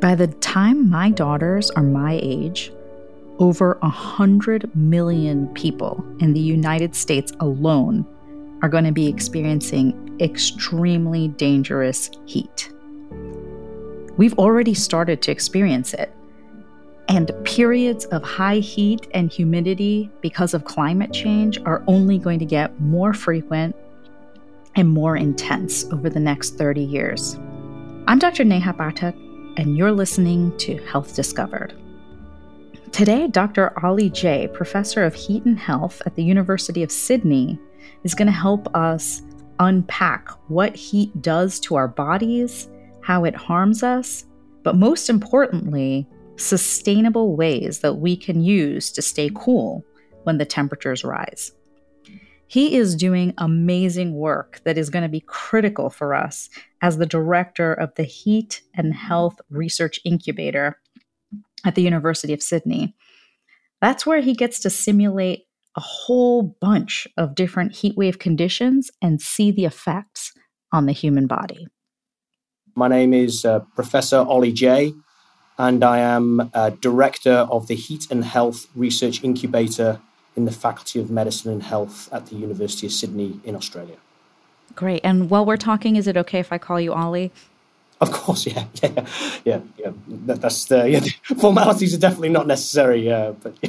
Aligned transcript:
By 0.00 0.14
the 0.14 0.28
time 0.28 0.88
my 0.88 1.10
daughters 1.10 1.72
are 1.72 1.82
my 1.82 2.20
age, 2.22 2.72
over 3.40 3.78
100 3.80 4.74
million 4.76 5.48
people 5.54 6.04
in 6.20 6.34
the 6.34 6.40
United 6.40 6.94
States 6.94 7.32
alone 7.40 8.06
are 8.62 8.68
going 8.68 8.84
to 8.84 8.92
be 8.92 9.08
experiencing 9.08 10.16
extremely 10.20 11.28
dangerous 11.28 12.10
heat. 12.26 12.72
We've 14.16 14.38
already 14.38 14.72
started 14.72 15.20
to 15.22 15.32
experience 15.32 15.94
it. 15.94 16.14
And 17.08 17.32
periods 17.44 18.04
of 18.06 18.22
high 18.22 18.58
heat 18.58 19.08
and 19.14 19.32
humidity 19.32 20.10
because 20.20 20.54
of 20.54 20.64
climate 20.64 21.12
change 21.12 21.58
are 21.64 21.82
only 21.88 22.18
going 22.18 22.38
to 22.38 22.44
get 22.44 22.80
more 22.80 23.12
frequent 23.12 23.74
and 24.76 24.88
more 24.88 25.16
intense 25.16 25.84
over 25.92 26.08
the 26.08 26.20
next 26.20 26.56
30 26.56 26.82
years. 26.82 27.36
I'm 28.06 28.18
Dr. 28.18 28.44
Neha 28.44 28.74
Pathak, 28.74 29.27
and 29.58 29.76
you're 29.76 29.92
listening 29.92 30.56
to 30.56 30.76
Health 30.84 31.16
Discovered. 31.16 31.74
Today, 32.92 33.26
Dr. 33.26 33.76
Ollie 33.84 34.08
Jay, 34.08 34.48
professor 34.54 35.02
of 35.02 35.14
heat 35.14 35.44
and 35.44 35.58
health 35.58 36.00
at 36.06 36.14
the 36.14 36.22
University 36.22 36.84
of 36.84 36.92
Sydney, 36.92 37.58
is 38.04 38.14
going 38.14 38.26
to 38.26 38.32
help 38.32 38.72
us 38.76 39.20
unpack 39.58 40.28
what 40.48 40.76
heat 40.76 41.20
does 41.20 41.58
to 41.60 41.74
our 41.74 41.88
bodies, 41.88 42.68
how 43.02 43.24
it 43.24 43.34
harms 43.34 43.82
us, 43.82 44.24
but 44.62 44.76
most 44.76 45.10
importantly, 45.10 46.06
sustainable 46.36 47.34
ways 47.34 47.80
that 47.80 47.94
we 47.94 48.16
can 48.16 48.40
use 48.40 48.92
to 48.92 49.02
stay 49.02 49.28
cool 49.34 49.84
when 50.22 50.38
the 50.38 50.46
temperatures 50.46 51.02
rise. 51.02 51.50
He 52.48 52.76
is 52.76 52.96
doing 52.96 53.34
amazing 53.36 54.14
work 54.14 54.62
that 54.64 54.78
is 54.78 54.88
going 54.88 55.02
to 55.02 55.08
be 55.08 55.20
critical 55.20 55.90
for 55.90 56.14
us 56.14 56.48
as 56.80 56.96
the 56.96 57.04
director 57.04 57.74
of 57.74 57.94
the 57.96 58.04
Heat 58.04 58.62
and 58.74 58.94
Health 58.94 59.38
Research 59.50 60.00
Incubator 60.02 60.80
at 61.66 61.74
the 61.74 61.82
University 61.82 62.32
of 62.32 62.42
Sydney. 62.42 62.96
That's 63.82 64.06
where 64.06 64.22
he 64.22 64.32
gets 64.32 64.60
to 64.60 64.70
simulate 64.70 65.44
a 65.76 65.80
whole 65.80 66.56
bunch 66.58 67.06
of 67.18 67.34
different 67.34 67.72
heat 67.76 67.96
wave 67.98 68.18
conditions 68.18 68.90
and 69.02 69.20
see 69.20 69.50
the 69.50 69.66
effects 69.66 70.32
on 70.72 70.86
the 70.86 70.92
human 70.92 71.26
body. 71.26 71.66
My 72.74 72.88
name 72.88 73.12
is 73.12 73.44
uh, 73.44 73.60
Professor 73.74 74.16
Ollie 74.16 74.52
Jay, 74.52 74.94
and 75.58 75.84
I 75.84 75.98
am 75.98 76.50
uh, 76.54 76.70
director 76.70 77.46
of 77.50 77.66
the 77.66 77.74
Heat 77.74 78.10
and 78.10 78.24
Health 78.24 78.68
Research 78.74 79.22
Incubator 79.22 80.00
in 80.38 80.44
the 80.44 80.52
Faculty 80.52 81.00
of 81.00 81.10
Medicine 81.10 81.50
and 81.50 81.64
Health 81.64 82.08
at 82.12 82.26
the 82.26 82.36
University 82.36 82.86
of 82.86 82.92
Sydney 82.92 83.40
in 83.42 83.56
Australia. 83.56 83.96
Great. 84.76 85.00
And 85.02 85.28
while 85.30 85.44
we're 85.44 85.56
talking, 85.56 85.96
is 85.96 86.06
it 86.06 86.16
okay 86.16 86.38
if 86.38 86.52
I 86.52 86.58
call 86.58 86.80
you 86.80 86.92
Ollie? 86.92 87.32
Of 88.00 88.12
course, 88.12 88.46
yeah, 88.54 88.64
yeah, 88.82 89.06
yeah, 89.44 89.60
yeah. 89.76 89.90
That, 90.26 90.40
that's 90.40 90.66
the, 90.66 90.88
yeah, 90.88 91.00
the 91.00 91.34
formalities 91.34 91.94
are 91.94 91.98
definitely 91.98 92.28
not 92.28 92.46
necessary. 92.46 93.10
Uh, 93.10 93.32
but 93.32 93.58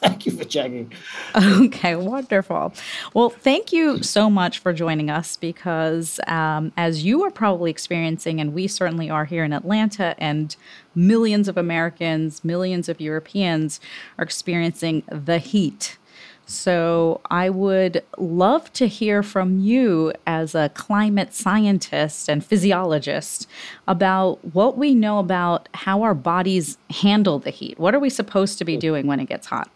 thank 0.00 0.26
you 0.26 0.32
for 0.32 0.44
checking. 0.44 0.92
Okay, 1.36 1.94
wonderful. 1.94 2.74
Well, 3.14 3.30
thank 3.30 3.72
you 3.72 4.02
so 4.02 4.28
much 4.28 4.58
for 4.58 4.72
joining 4.72 5.10
us 5.10 5.36
because, 5.36 6.18
um, 6.26 6.72
as 6.76 7.04
you 7.04 7.22
are 7.22 7.30
probably 7.30 7.70
experiencing, 7.70 8.40
and 8.40 8.52
we 8.52 8.66
certainly 8.66 9.08
are 9.08 9.26
here 9.26 9.44
in 9.44 9.52
Atlanta, 9.52 10.16
and 10.18 10.56
millions 10.94 11.46
of 11.46 11.56
Americans, 11.56 12.44
millions 12.44 12.88
of 12.88 13.00
Europeans 13.00 13.78
are 14.18 14.24
experiencing 14.24 15.04
the 15.08 15.38
heat 15.38 15.98
so 16.52 17.20
I 17.30 17.48
would 17.48 18.02
love 18.18 18.72
to 18.74 18.86
hear 18.86 19.22
from 19.22 19.58
you 19.60 20.12
as 20.26 20.54
a 20.54 20.68
climate 20.74 21.34
scientist 21.34 22.28
and 22.28 22.44
physiologist 22.44 23.48
about 23.88 24.44
what 24.54 24.76
we 24.76 24.94
know 24.94 25.18
about 25.18 25.68
how 25.74 26.02
our 26.02 26.14
bodies 26.14 26.78
handle 26.90 27.38
the 27.38 27.50
heat. 27.50 27.78
What 27.78 27.94
are 27.94 27.98
we 27.98 28.10
supposed 28.10 28.58
to 28.58 28.64
be 28.64 28.76
doing 28.76 29.06
when 29.06 29.18
it 29.18 29.28
gets 29.28 29.46
hot? 29.46 29.70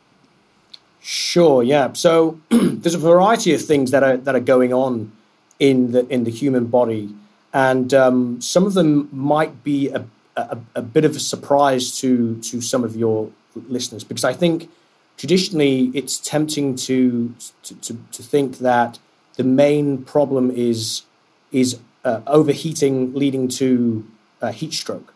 Sure, 1.00 1.62
yeah. 1.62 1.92
So 1.92 2.40
there's 2.50 2.94
a 2.94 2.98
variety 2.98 3.54
of 3.54 3.64
things 3.64 3.90
that 3.92 4.02
are 4.02 4.16
that 4.16 4.34
are 4.34 4.40
going 4.40 4.72
on 4.74 5.12
in 5.58 5.92
the 5.92 6.06
in 6.08 6.24
the 6.24 6.30
human 6.30 6.66
body, 6.66 7.14
and 7.52 7.94
um, 7.94 8.40
some 8.40 8.66
of 8.66 8.74
them 8.74 9.08
might 9.12 9.62
be 9.62 9.88
a, 9.88 10.04
a, 10.36 10.58
a 10.74 10.82
bit 10.82 11.04
of 11.04 11.16
a 11.16 11.20
surprise 11.20 11.96
to 12.00 12.40
to 12.40 12.60
some 12.60 12.84
of 12.84 12.96
your 12.96 13.30
listeners 13.68 14.04
because 14.04 14.24
I 14.24 14.32
think 14.32 14.68
traditionally 15.16 15.90
it's 15.94 16.18
tempting 16.18 16.76
to, 16.76 17.34
to, 17.62 17.74
to, 17.76 17.98
to 18.12 18.22
think 18.22 18.58
that 18.58 18.98
the 19.36 19.44
main 19.44 20.02
problem 20.04 20.50
is, 20.50 21.02
is 21.52 21.78
uh, 22.04 22.20
overheating 22.26 23.14
leading 23.14 23.48
to 23.48 24.06
uh, 24.40 24.52
heat 24.52 24.72
stroke. 24.72 25.12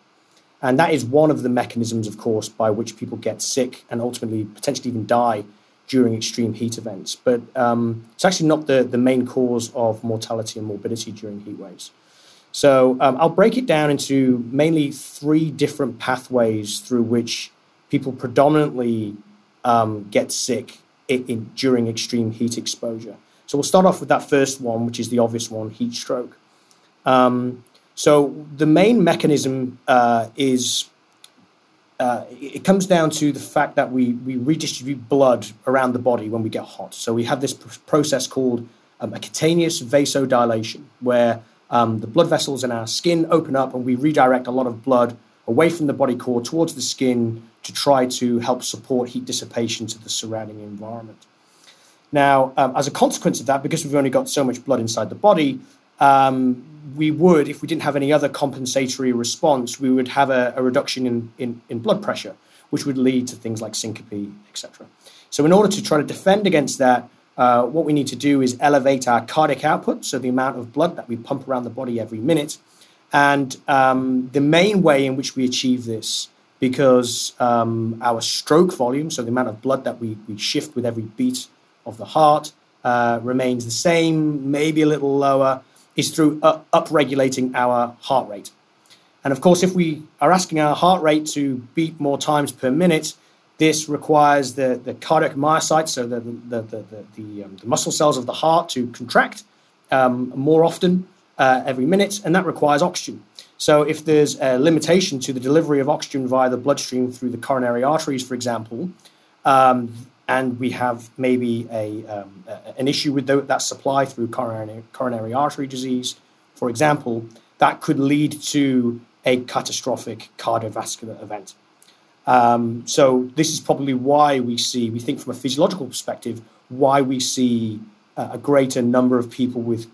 And 0.62 0.78
that 0.78 0.92
is 0.92 1.04
one 1.04 1.30
of 1.30 1.42
the 1.42 1.48
mechanisms, 1.48 2.06
of 2.06 2.18
course, 2.18 2.48
by 2.48 2.70
which 2.70 2.96
people 2.96 3.16
get 3.16 3.40
sick 3.40 3.84
and 3.90 4.00
ultimately 4.00 4.44
potentially 4.44 4.90
even 4.90 5.06
die 5.06 5.44
during 5.88 6.14
extreme 6.14 6.52
heat 6.52 6.76
events. 6.78 7.16
But 7.16 7.40
um, 7.56 8.04
it's 8.12 8.24
actually 8.24 8.48
not 8.48 8.66
the, 8.66 8.84
the 8.84 8.98
main 8.98 9.26
cause 9.26 9.72
of 9.74 10.04
mortality 10.04 10.58
and 10.58 10.68
morbidity 10.68 11.12
during 11.12 11.40
heat 11.40 11.58
waves. 11.58 11.90
So 12.52 12.96
um, 13.00 13.16
I'll 13.18 13.28
break 13.30 13.56
it 13.56 13.66
down 13.66 13.90
into 13.90 14.44
mainly 14.50 14.90
three 14.90 15.50
different 15.50 15.98
pathways 15.98 16.80
through 16.80 17.02
which 17.02 17.50
people 17.90 18.12
predominantly 18.12 19.16
um, 19.64 20.08
get 20.10 20.32
sick 20.32 20.78
in, 21.08 21.26
in, 21.26 21.50
during 21.54 21.88
extreme 21.88 22.30
heat 22.30 22.56
exposure. 22.56 23.16
So 23.46 23.58
we'll 23.58 23.64
start 23.64 23.86
off 23.86 24.00
with 24.00 24.08
that 24.10 24.22
first 24.22 24.60
one, 24.60 24.86
which 24.86 25.00
is 25.00 25.08
the 25.08 25.18
obvious 25.18 25.50
one, 25.50 25.70
heat 25.70 25.94
stroke. 25.94 26.36
Um, 27.04 27.64
so 27.94 28.46
the 28.56 28.66
main 28.66 29.02
mechanism 29.02 29.78
uh, 29.88 30.28
is 30.36 30.88
uh, 31.98 32.24
it 32.30 32.64
comes 32.64 32.86
down 32.86 33.10
to 33.10 33.30
the 33.30 33.40
fact 33.40 33.76
that 33.76 33.92
we, 33.92 34.12
we 34.12 34.36
redistribute 34.36 35.06
blood 35.08 35.46
around 35.66 35.92
the 35.92 35.98
body 35.98 36.30
when 36.30 36.42
we 36.42 36.48
get 36.48 36.64
hot. 36.64 36.94
So 36.94 37.12
we 37.12 37.24
have 37.24 37.42
this 37.42 37.52
pr- 37.52 37.78
process 37.86 38.26
called 38.26 38.66
um, 39.00 39.12
a 39.12 39.20
cutaneous 39.20 39.82
vasodilation, 39.82 40.84
where 41.00 41.42
um, 41.68 42.00
the 42.00 42.06
blood 42.06 42.28
vessels 42.28 42.64
in 42.64 42.72
our 42.72 42.86
skin 42.86 43.26
open 43.30 43.54
up 43.54 43.74
and 43.74 43.84
we 43.84 43.96
redirect 43.96 44.46
a 44.46 44.50
lot 44.50 44.66
of 44.66 44.82
blood 44.82 45.16
away 45.46 45.68
from 45.68 45.88
the 45.88 45.92
body 45.92 46.16
core 46.16 46.40
towards 46.40 46.74
the 46.74 46.80
skin 46.80 47.42
to 47.62 47.72
try 47.72 48.06
to 48.06 48.38
help 48.38 48.62
support 48.62 49.10
heat 49.10 49.24
dissipation 49.24 49.86
to 49.86 49.98
the 50.02 50.08
surrounding 50.08 50.60
environment. 50.60 51.26
Now, 52.12 52.52
um, 52.56 52.74
as 52.76 52.86
a 52.86 52.90
consequence 52.90 53.40
of 53.40 53.46
that, 53.46 53.62
because 53.62 53.84
we've 53.84 53.94
only 53.94 54.10
got 54.10 54.28
so 54.28 54.42
much 54.42 54.64
blood 54.64 54.80
inside 54.80 55.10
the 55.10 55.14
body, 55.14 55.60
um, 56.00 56.64
we 56.96 57.10
would, 57.10 57.48
if 57.48 57.62
we 57.62 57.68
didn't 57.68 57.82
have 57.82 57.94
any 57.94 58.12
other 58.12 58.28
compensatory 58.28 59.12
response, 59.12 59.78
we 59.78 59.90
would 59.90 60.08
have 60.08 60.30
a, 60.30 60.52
a 60.56 60.62
reduction 60.62 61.06
in, 61.06 61.32
in, 61.38 61.60
in, 61.68 61.78
blood 61.78 62.02
pressure, 62.02 62.34
which 62.70 62.86
would 62.86 62.98
lead 62.98 63.28
to 63.28 63.36
things 63.36 63.60
like 63.60 63.74
syncope, 63.74 64.30
etc. 64.48 64.86
So, 65.28 65.44
in 65.44 65.52
order 65.52 65.68
to 65.68 65.82
try 65.82 65.98
to 65.98 66.04
defend 66.04 66.46
against 66.46 66.78
that, 66.78 67.08
uh, 67.36 67.64
what 67.64 67.84
we 67.84 67.92
need 67.92 68.06
to 68.08 68.16
do 68.16 68.42
is 68.42 68.56
elevate 68.60 69.06
our 69.06 69.24
cardiac 69.24 69.64
output, 69.64 70.04
so 70.04 70.18
the 70.18 70.28
amount 70.28 70.58
of 70.58 70.72
blood 70.72 70.96
that 70.96 71.08
we 71.08 71.16
pump 71.16 71.46
around 71.46 71.64
the 71.64 71.70
body 71.70 72.00
every 72.00 72.18
minute, 72.18 72.58
and 73.12 73.56
um, 73.68 74.30
the 74.32 74.40
main 74.40 74.82
way 74.82 75.06
in 75.06 75.16
which 75.16 75.36
we 75.36 75.44
achieve 75.44 75.84
this, 75.84 76.28
because 76.60 77.32
um, 77.40 77.98
our 78.02 78.20
stroke 78.20 78.72
volume, 78.74 79.10
so 79.10 79.22
the 79.22 79.28
amount 79.28 79.48
of 79.48 79.60
blood 79.60 79.84
that 79.84 79.98
we, 79.98 80.16
we 80.28 80.36
shift 80.38 80.76
with 80.76 80.86
every 80.86 81.02
beat 81.02 81.46
of 81.84 81.96
the 81.96 82.04
heart, 82.04 82.52
uh, 82.84 83.18
remains 83.22 83.64
the 83.64 83.70
same, 83.70 84.50
maybe 84.50 84.82
a 84.82 84.86
little 84.86 85.16
lower, 85.16 85.62
is 85.96 86.10
through 86.10 86.38
uh, 86.42 86.60
upregulating 86.72 87.54
our 87.54 87.96
heart 88.02 88.28
rate. 88.28 88.50
And 89.24 89.32
of 89.32 89.40
course, 89.40 89.62
if 89.62 89.74
we 89.74 90.02
are 90.20 90.32
asking 90.32 90.60
our 90.60 90.76
heart 90.76 91.02
rate 91.02 91.26
to 91.28 91.56
beat 91.74 91.98
more 91.98 92.18
times 92.18 92.52
per 92.52 92.70
minute, 92.70 93.14
this 93.58 93.88
requires 93.88 94.54
the, 94.54 94.80
the 94.82 94.94
cardiac 94.94 95.34
myocytes, 95.34 95.88
so 95.88 96.06
the, 96.06 96.20
the, 96.20 96.62
the, 96.62 96.62
the, 96.62 97.04
the, 97.16 97.44
um, 97.44 97.56
the 97.56 97.66
muscle 97.66 97.92
cells 97.92 98.16
of 98.16 98.26
the 98.26 98.32
heart, 98.32 98.70
to 98.70 98.86
contract 98.88 99.44
um, 99.90 100.32
more 100.34 100.64
often 100.64 101.06
uh, 101.38 101.62
every 101.66 101.84
minute, 101.84 102.20
and 102.24 102.34
that 102.34 102.46
requires 102.46 102.80
oxygen. 102.80 103.22
So, 103.60 103.82
if 103.82 104.06
there's 104.06 104.40
a 104.40 104.58
limitation 104.58 105.20
to 105.20 105.34
the 105.34 105.38
delivery 105.38 105.80
of 105.80 105.88
oxygen 105.90 106.26
via 106.26 106.48
the 106.48 106.56
bloodstream 106.56 107.12
through 107.12 107.28
the 107.28 107.36
coronary 107.36 107.84
arteries, 107.84 108.26
for 108.26 108.32
example, 108.32 108.88
um, 109.44 109.92
and 110.26 110.58
we 110.58 110.70
have 110.70 111.10
maybe 111.18 111.68
a, 111.70 112.06
um, 112.06 112.44
an 112.78 112.88
issue 112.88 113.12
with 113.12 113.26
that 113.26 113.60
supply 113.60 114.06
through 114.06 114.28
coronary, 114.28 114.82
coronary 114.94 115.34
artery 115.34 115.66
disease, 115.66 116.16
for 116.54 116.70
example, 116.70 117.26
that 117.58 117.82
could 117.82 117.98
lead 117.98 118.40
to 118.40 119.02
a 119.26 119.40
catastrophic 119.40 120.30
cardiovascular 120.38 121.22
event. 121.22 121.52
Um, 122.26 122.86
so, 122.86 123.28
this 123.36 123.52
is 123.52 123.60
probably 123.60 123.92
why 123.92 124.40
we 124.40 124.56
see, 124.56 124.88
we 124.88 125.00
think 125.00 125.20
from 125.20 125.32
a 125.32 125.36
physiological 125.36 125.86
perspective, 125.86 126.40
why 126.70 127.02
we 127.02 127.20
see 127.20 127.78
a 128.16 128.38
greater 128.38 128.80
number 128.80 129.18
of 129.18 129.30
people 129.30 129.60
with 129.60 129.86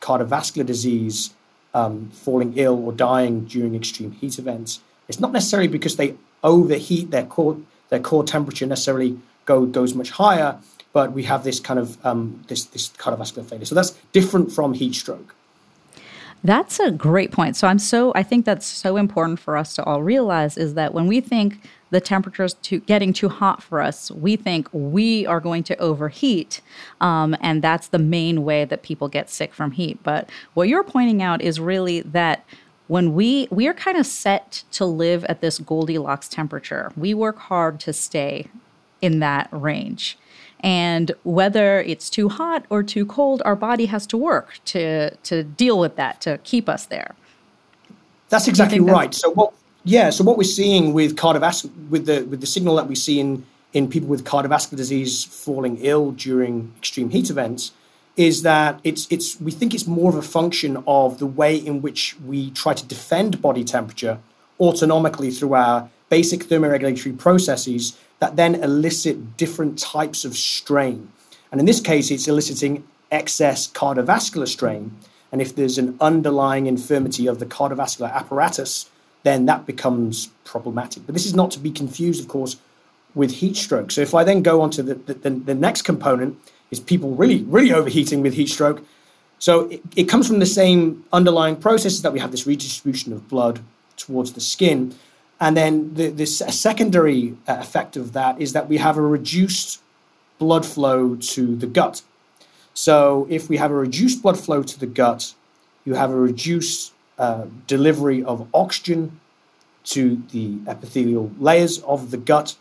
cardiovascular 0.00 0.64
disease, 0.64 1.34
um, 1.74 2.10
falling 2.10 2.54
ill 2.56 2.84
or 2.84 2.92
dying 2.92 3.44
during 3.44 3.74
extreme 3.74 4.12
heat 4.12 4.38
events. 4.38 4.80
It's 5.08 5.20
not 5.20 5.32
necessarily 5.32 5.68
because 5.68 5.96
they 5.96 6.14
overheat 6.42 7.10
their 7.10 7.24
core 7.24 7.58
their 7.88 8.00
core 8.00 8.24
temperature 8.24 8.66
necessarily 8.66 9.18
go, 9.46 9.64
goes 9.64 9.94
much 9.94 10.10
higher, 10.10 10.58
but 10.92 11.12
we 11.12 11.22
have 11.24 11.42
this 11.42 11.58
kind 11.58 11.80
of 11.80 12.04
um, 12.04 12.44
this 12.48 12.64
this 12.64 12.90
cardiovascular 12.90 13.48
failure. 13.48 13.64
So 13.64 13.74
that's 13.74 13.90
different 14.12 14.52
from 14.52 14.74
heat 14.74 14.94
stroke. 14.94 15.34
That's 16.44 16.78
a 16.78 16.90
great 16.90 17.32
point. 17.32 17.56
So 17.56 17.66
I'm 17.66 17.78
so 17.78 18.12
I 18.14 18.22
think 18.22 18.44
that's 18.44 18.66
so 18.66 18.96
important 18.96 19.40
for 19.40 19.56
us 19.56 19.74
to 19.74 19.84
all 19.84 20.02
realize 20.02 20.56
is 20.56 20.74
that 20.74 20.94
when 20.94 21.06
we 21.06 21.20
think 21.20 21.68
the 21.90 22.00
temperature's 22.00 22.54
too, 22.54 22.80
getting 22.80 23.12
too 23.12 23.28
hot 23.28 23.62
for 23.62 23.80
us, 23.80 24.10
we 24.10 24.36
think 24.36 24.68
we 24.72 25.26
are 25.26 25.40
going 25.40 25.62
to 25.64 25.76
overheat, 25.78 26.60
um, 27.00 27.36
and 27.40 27.62
that's 27.62 27.88
the 27.88 27.98
main 27.98 28.44
way 28.44 28.64
that 28.64 28.82
people 28.82 29.08
get 29.08 29.30
sick 29.30 29.52
from 29.52 29.72
heat. 29.72 29.98
But 30.02 30.28
what 30.54 30.68
you're 30.68 30.84
pointing 30.84 31.22
out 31.22 31.42
is 31.42 31.58
really 31.58 32.02
that 32.02 32.44
when 32.86 33.14
we 33.14 33.48
we 33.50 33.66
are 33.66 33.74
kind 33.74 33.98
of 33.98 34.06
set 34.06 34.64
to 34.72 34.84
live 34.84 35.24
at 35.24 35.40
this 35.40 35.58
Goldilocks 35.58 36.28
temperature, 36.28 36.92
we 36.96 37.14
work 37.14 37.38
hard 37.38 37.80
to 37.80 37.92
stay 37.92 38.46
in 39.00 39.18
that 39.20 39.48
range. 39.50 40.18
And 40.60 41.12
whether 41.22 41.80
it's 41.80 42.10
too 42.10 42.28
hot 42.28 42.64
or 42.68 42.82
too 42.82 43.06
cold, 43.06 43.42
our 43.44 43.56
body 43.56 43.86
has 43.86 44.06
to 44.08 44.16
work 44.16 44.58
to 44.66 45.14
to 45.16 45.42
deal 45.44 45.78
with 45.78 45.96
that 45.96 46.20
to 46.22 46.38
keep 46.38 46.68
us 46.68 46.86
there. 46.86 47.14
That's 48.28 48.48
exactly 48.48 48.80
right. 48.80 49.12
That's- 49.12 49.20
so 49.20 49.30
what? 49.30 49.52
Yeah. 49.84 50.10
So 50.10 50.24
what 50.24 50.36
we're 50.36 50.44
seeing 50.44 50.92
with 50.92 51.16
cardiovascular 51.16 51.88
with 51.88 52.06
the 52.06 52.24
with 52.24 52.40
the 52.40 52.46
signal 52.46 52.76
that 52.76 52.88
we 52.88 52.94
see 52.94 53.20
in 53.20 53.46
in 53.72 53.88
people 53.88 54.08
with 54.08 54.24
cardiovascular 54.24 54.76
disease 54.76 55.24
falling 55.24 55.78
ill 55.78 56.12
during 56.12 56.72
extreme 56.78 57.10
heat 57.10 57.30
events 57.30 57.72
is 58.16 58.42
that 58.42 58.80
it's 58.82 59.06
it's 59.10 59.40
we 59.40 59.52
think 59.52 59.72
it's 59.72 59.86
more 59.86 60.10
of 60.10 60.16
a 60.16 60.22
function 60.22 60.82
of 60.86 61.18
the 61.18 61.26
way 61.26 61.56
in 61.56 61.80
which 61.80 62.16
we 62.26 62.50
try 62.50 62.74
to 62.74 62.84
defend 62.86 63.40
body 63.40 63.64
temperature 63.64 64.18
autonomically 64.60 65.36
through 65.36 65.54
our 65.54 65.88
basic 66.08 66.40
thermoregulatory 66.44 67.16
processes 67.16 67.96
that 68.20 68.36
then 68.36 68.56
elicit 68.56 69.36
different 69.36 69.78
types 69.78 70.24
of 70.24 70.36
strain. 70.36 71.10
And 71.50 71.60
in 71.60 71.66
this 71.66 71.80
case, 71.80 72.10
it's 72.10 72.28
eliciting 72.28 72.84
excess 73.10 73.68
cardiovascular 73.68 74.48
strain. 74.48 74.96
And 75.30 75.40
if 75.40 75.54
there's 75.54 75.78
an 75.78 75.96
underlying 76.00 76.66
infirmity 76.66 77.26
of 77.26 77.38
the 77.38 77.46
cardiovascular 77.46 78.12
apparatus, 78.12 78.90
then 79.22 79.46
that 79.46 79.66
becomes 79.66 80.28
problematic. 80.44 81.06
But 81.06 81.14
this 81.14 81.26
is 81.26 81.34
not 81.34 81.50
to 81.52 81.58
be 81.58 81.70
confused, 81.70 82.22
of 82.22 82.28
course, 82.28 82.56
with 83.14 83.32
heat 83.32 83.56
stroke. 83.56 83.90
So 83.90 84.00
if 84.00 84.14
I 84.14 84.24
then 84.24 84.42
go 84.42 84.60
on 84.60 84.70
to 84.70 84.82
the, 84.82 84.94
the, 84.94 85.30
the 85.30 85.54
next 85.54 85.82
component, 85.82 86.38
is 86.70 86.80
people 86.80 87.14
really, 87.14 87.42
really 87.44 87.72
overheating 87.72 88.20
with 88.20 88.34
heat 88.34 88.48
stroke. 88.48 88.84
So 89.38 89.68
it, 89.68 89.82
it 89.96 90.04
comes 90.04 90.26
from 90.26 90.38
the 90.38 90.46
same 90.46 91.04
underlying 91.12 91.56
processes 91.56 92.02
that 92.02 92.12
we 92.12 92.20
have 92.20 92.30
this 92.30 92.46
redistribution 92.46 93.12
of 93.12 93.28
blood 93.28 93.60
towards 93.96 94.32
the 94.32 94.40
skin. 94.40 94.94
And 95.40 95.56
then 95.56 95.94
the, 95.94 96.26
secondary 96.26 97.36
uh, 97.46 97.58
effect 97.60 97.96
of 97.96 98.12
that 98.12 98.40
is 98.40 98.52
that 98.54 98.68
we 98.68 98.78
have 98.78 98.96
a 98.96 99.02
reduced 99.02 99.80
blood 100.38 100.66
flow 100.66 101.14
to 101.14 101.56
the 101.56 101.66
gut. 101.66 102.02
So 102.74 103.26
if 103.30 103.48
we 103.48 103.56
have 103.56 103.70
a 103.70 103.74
reduced 103.74 104.22
blood 104.22 104.38
flow 104.38 104.62
to 104.62 104.78
the 104.78 104.86
gut, 104.86 105.34
you 105.84 105.94
have 105.94 106.10
a 106.10 106.16
reduced 106.16 106.92
uh, 107.18 107.46
delivery 107.66 108.22
of 108.22 108.48
oxygen 108.52 109.20
to 109.84 110.22
the 110.32 110.58
epithelial 110.66 111.30
layers 111.38 111.78
of 111.82 112.10
the 112.10 112.16
gut. 112.16 112.56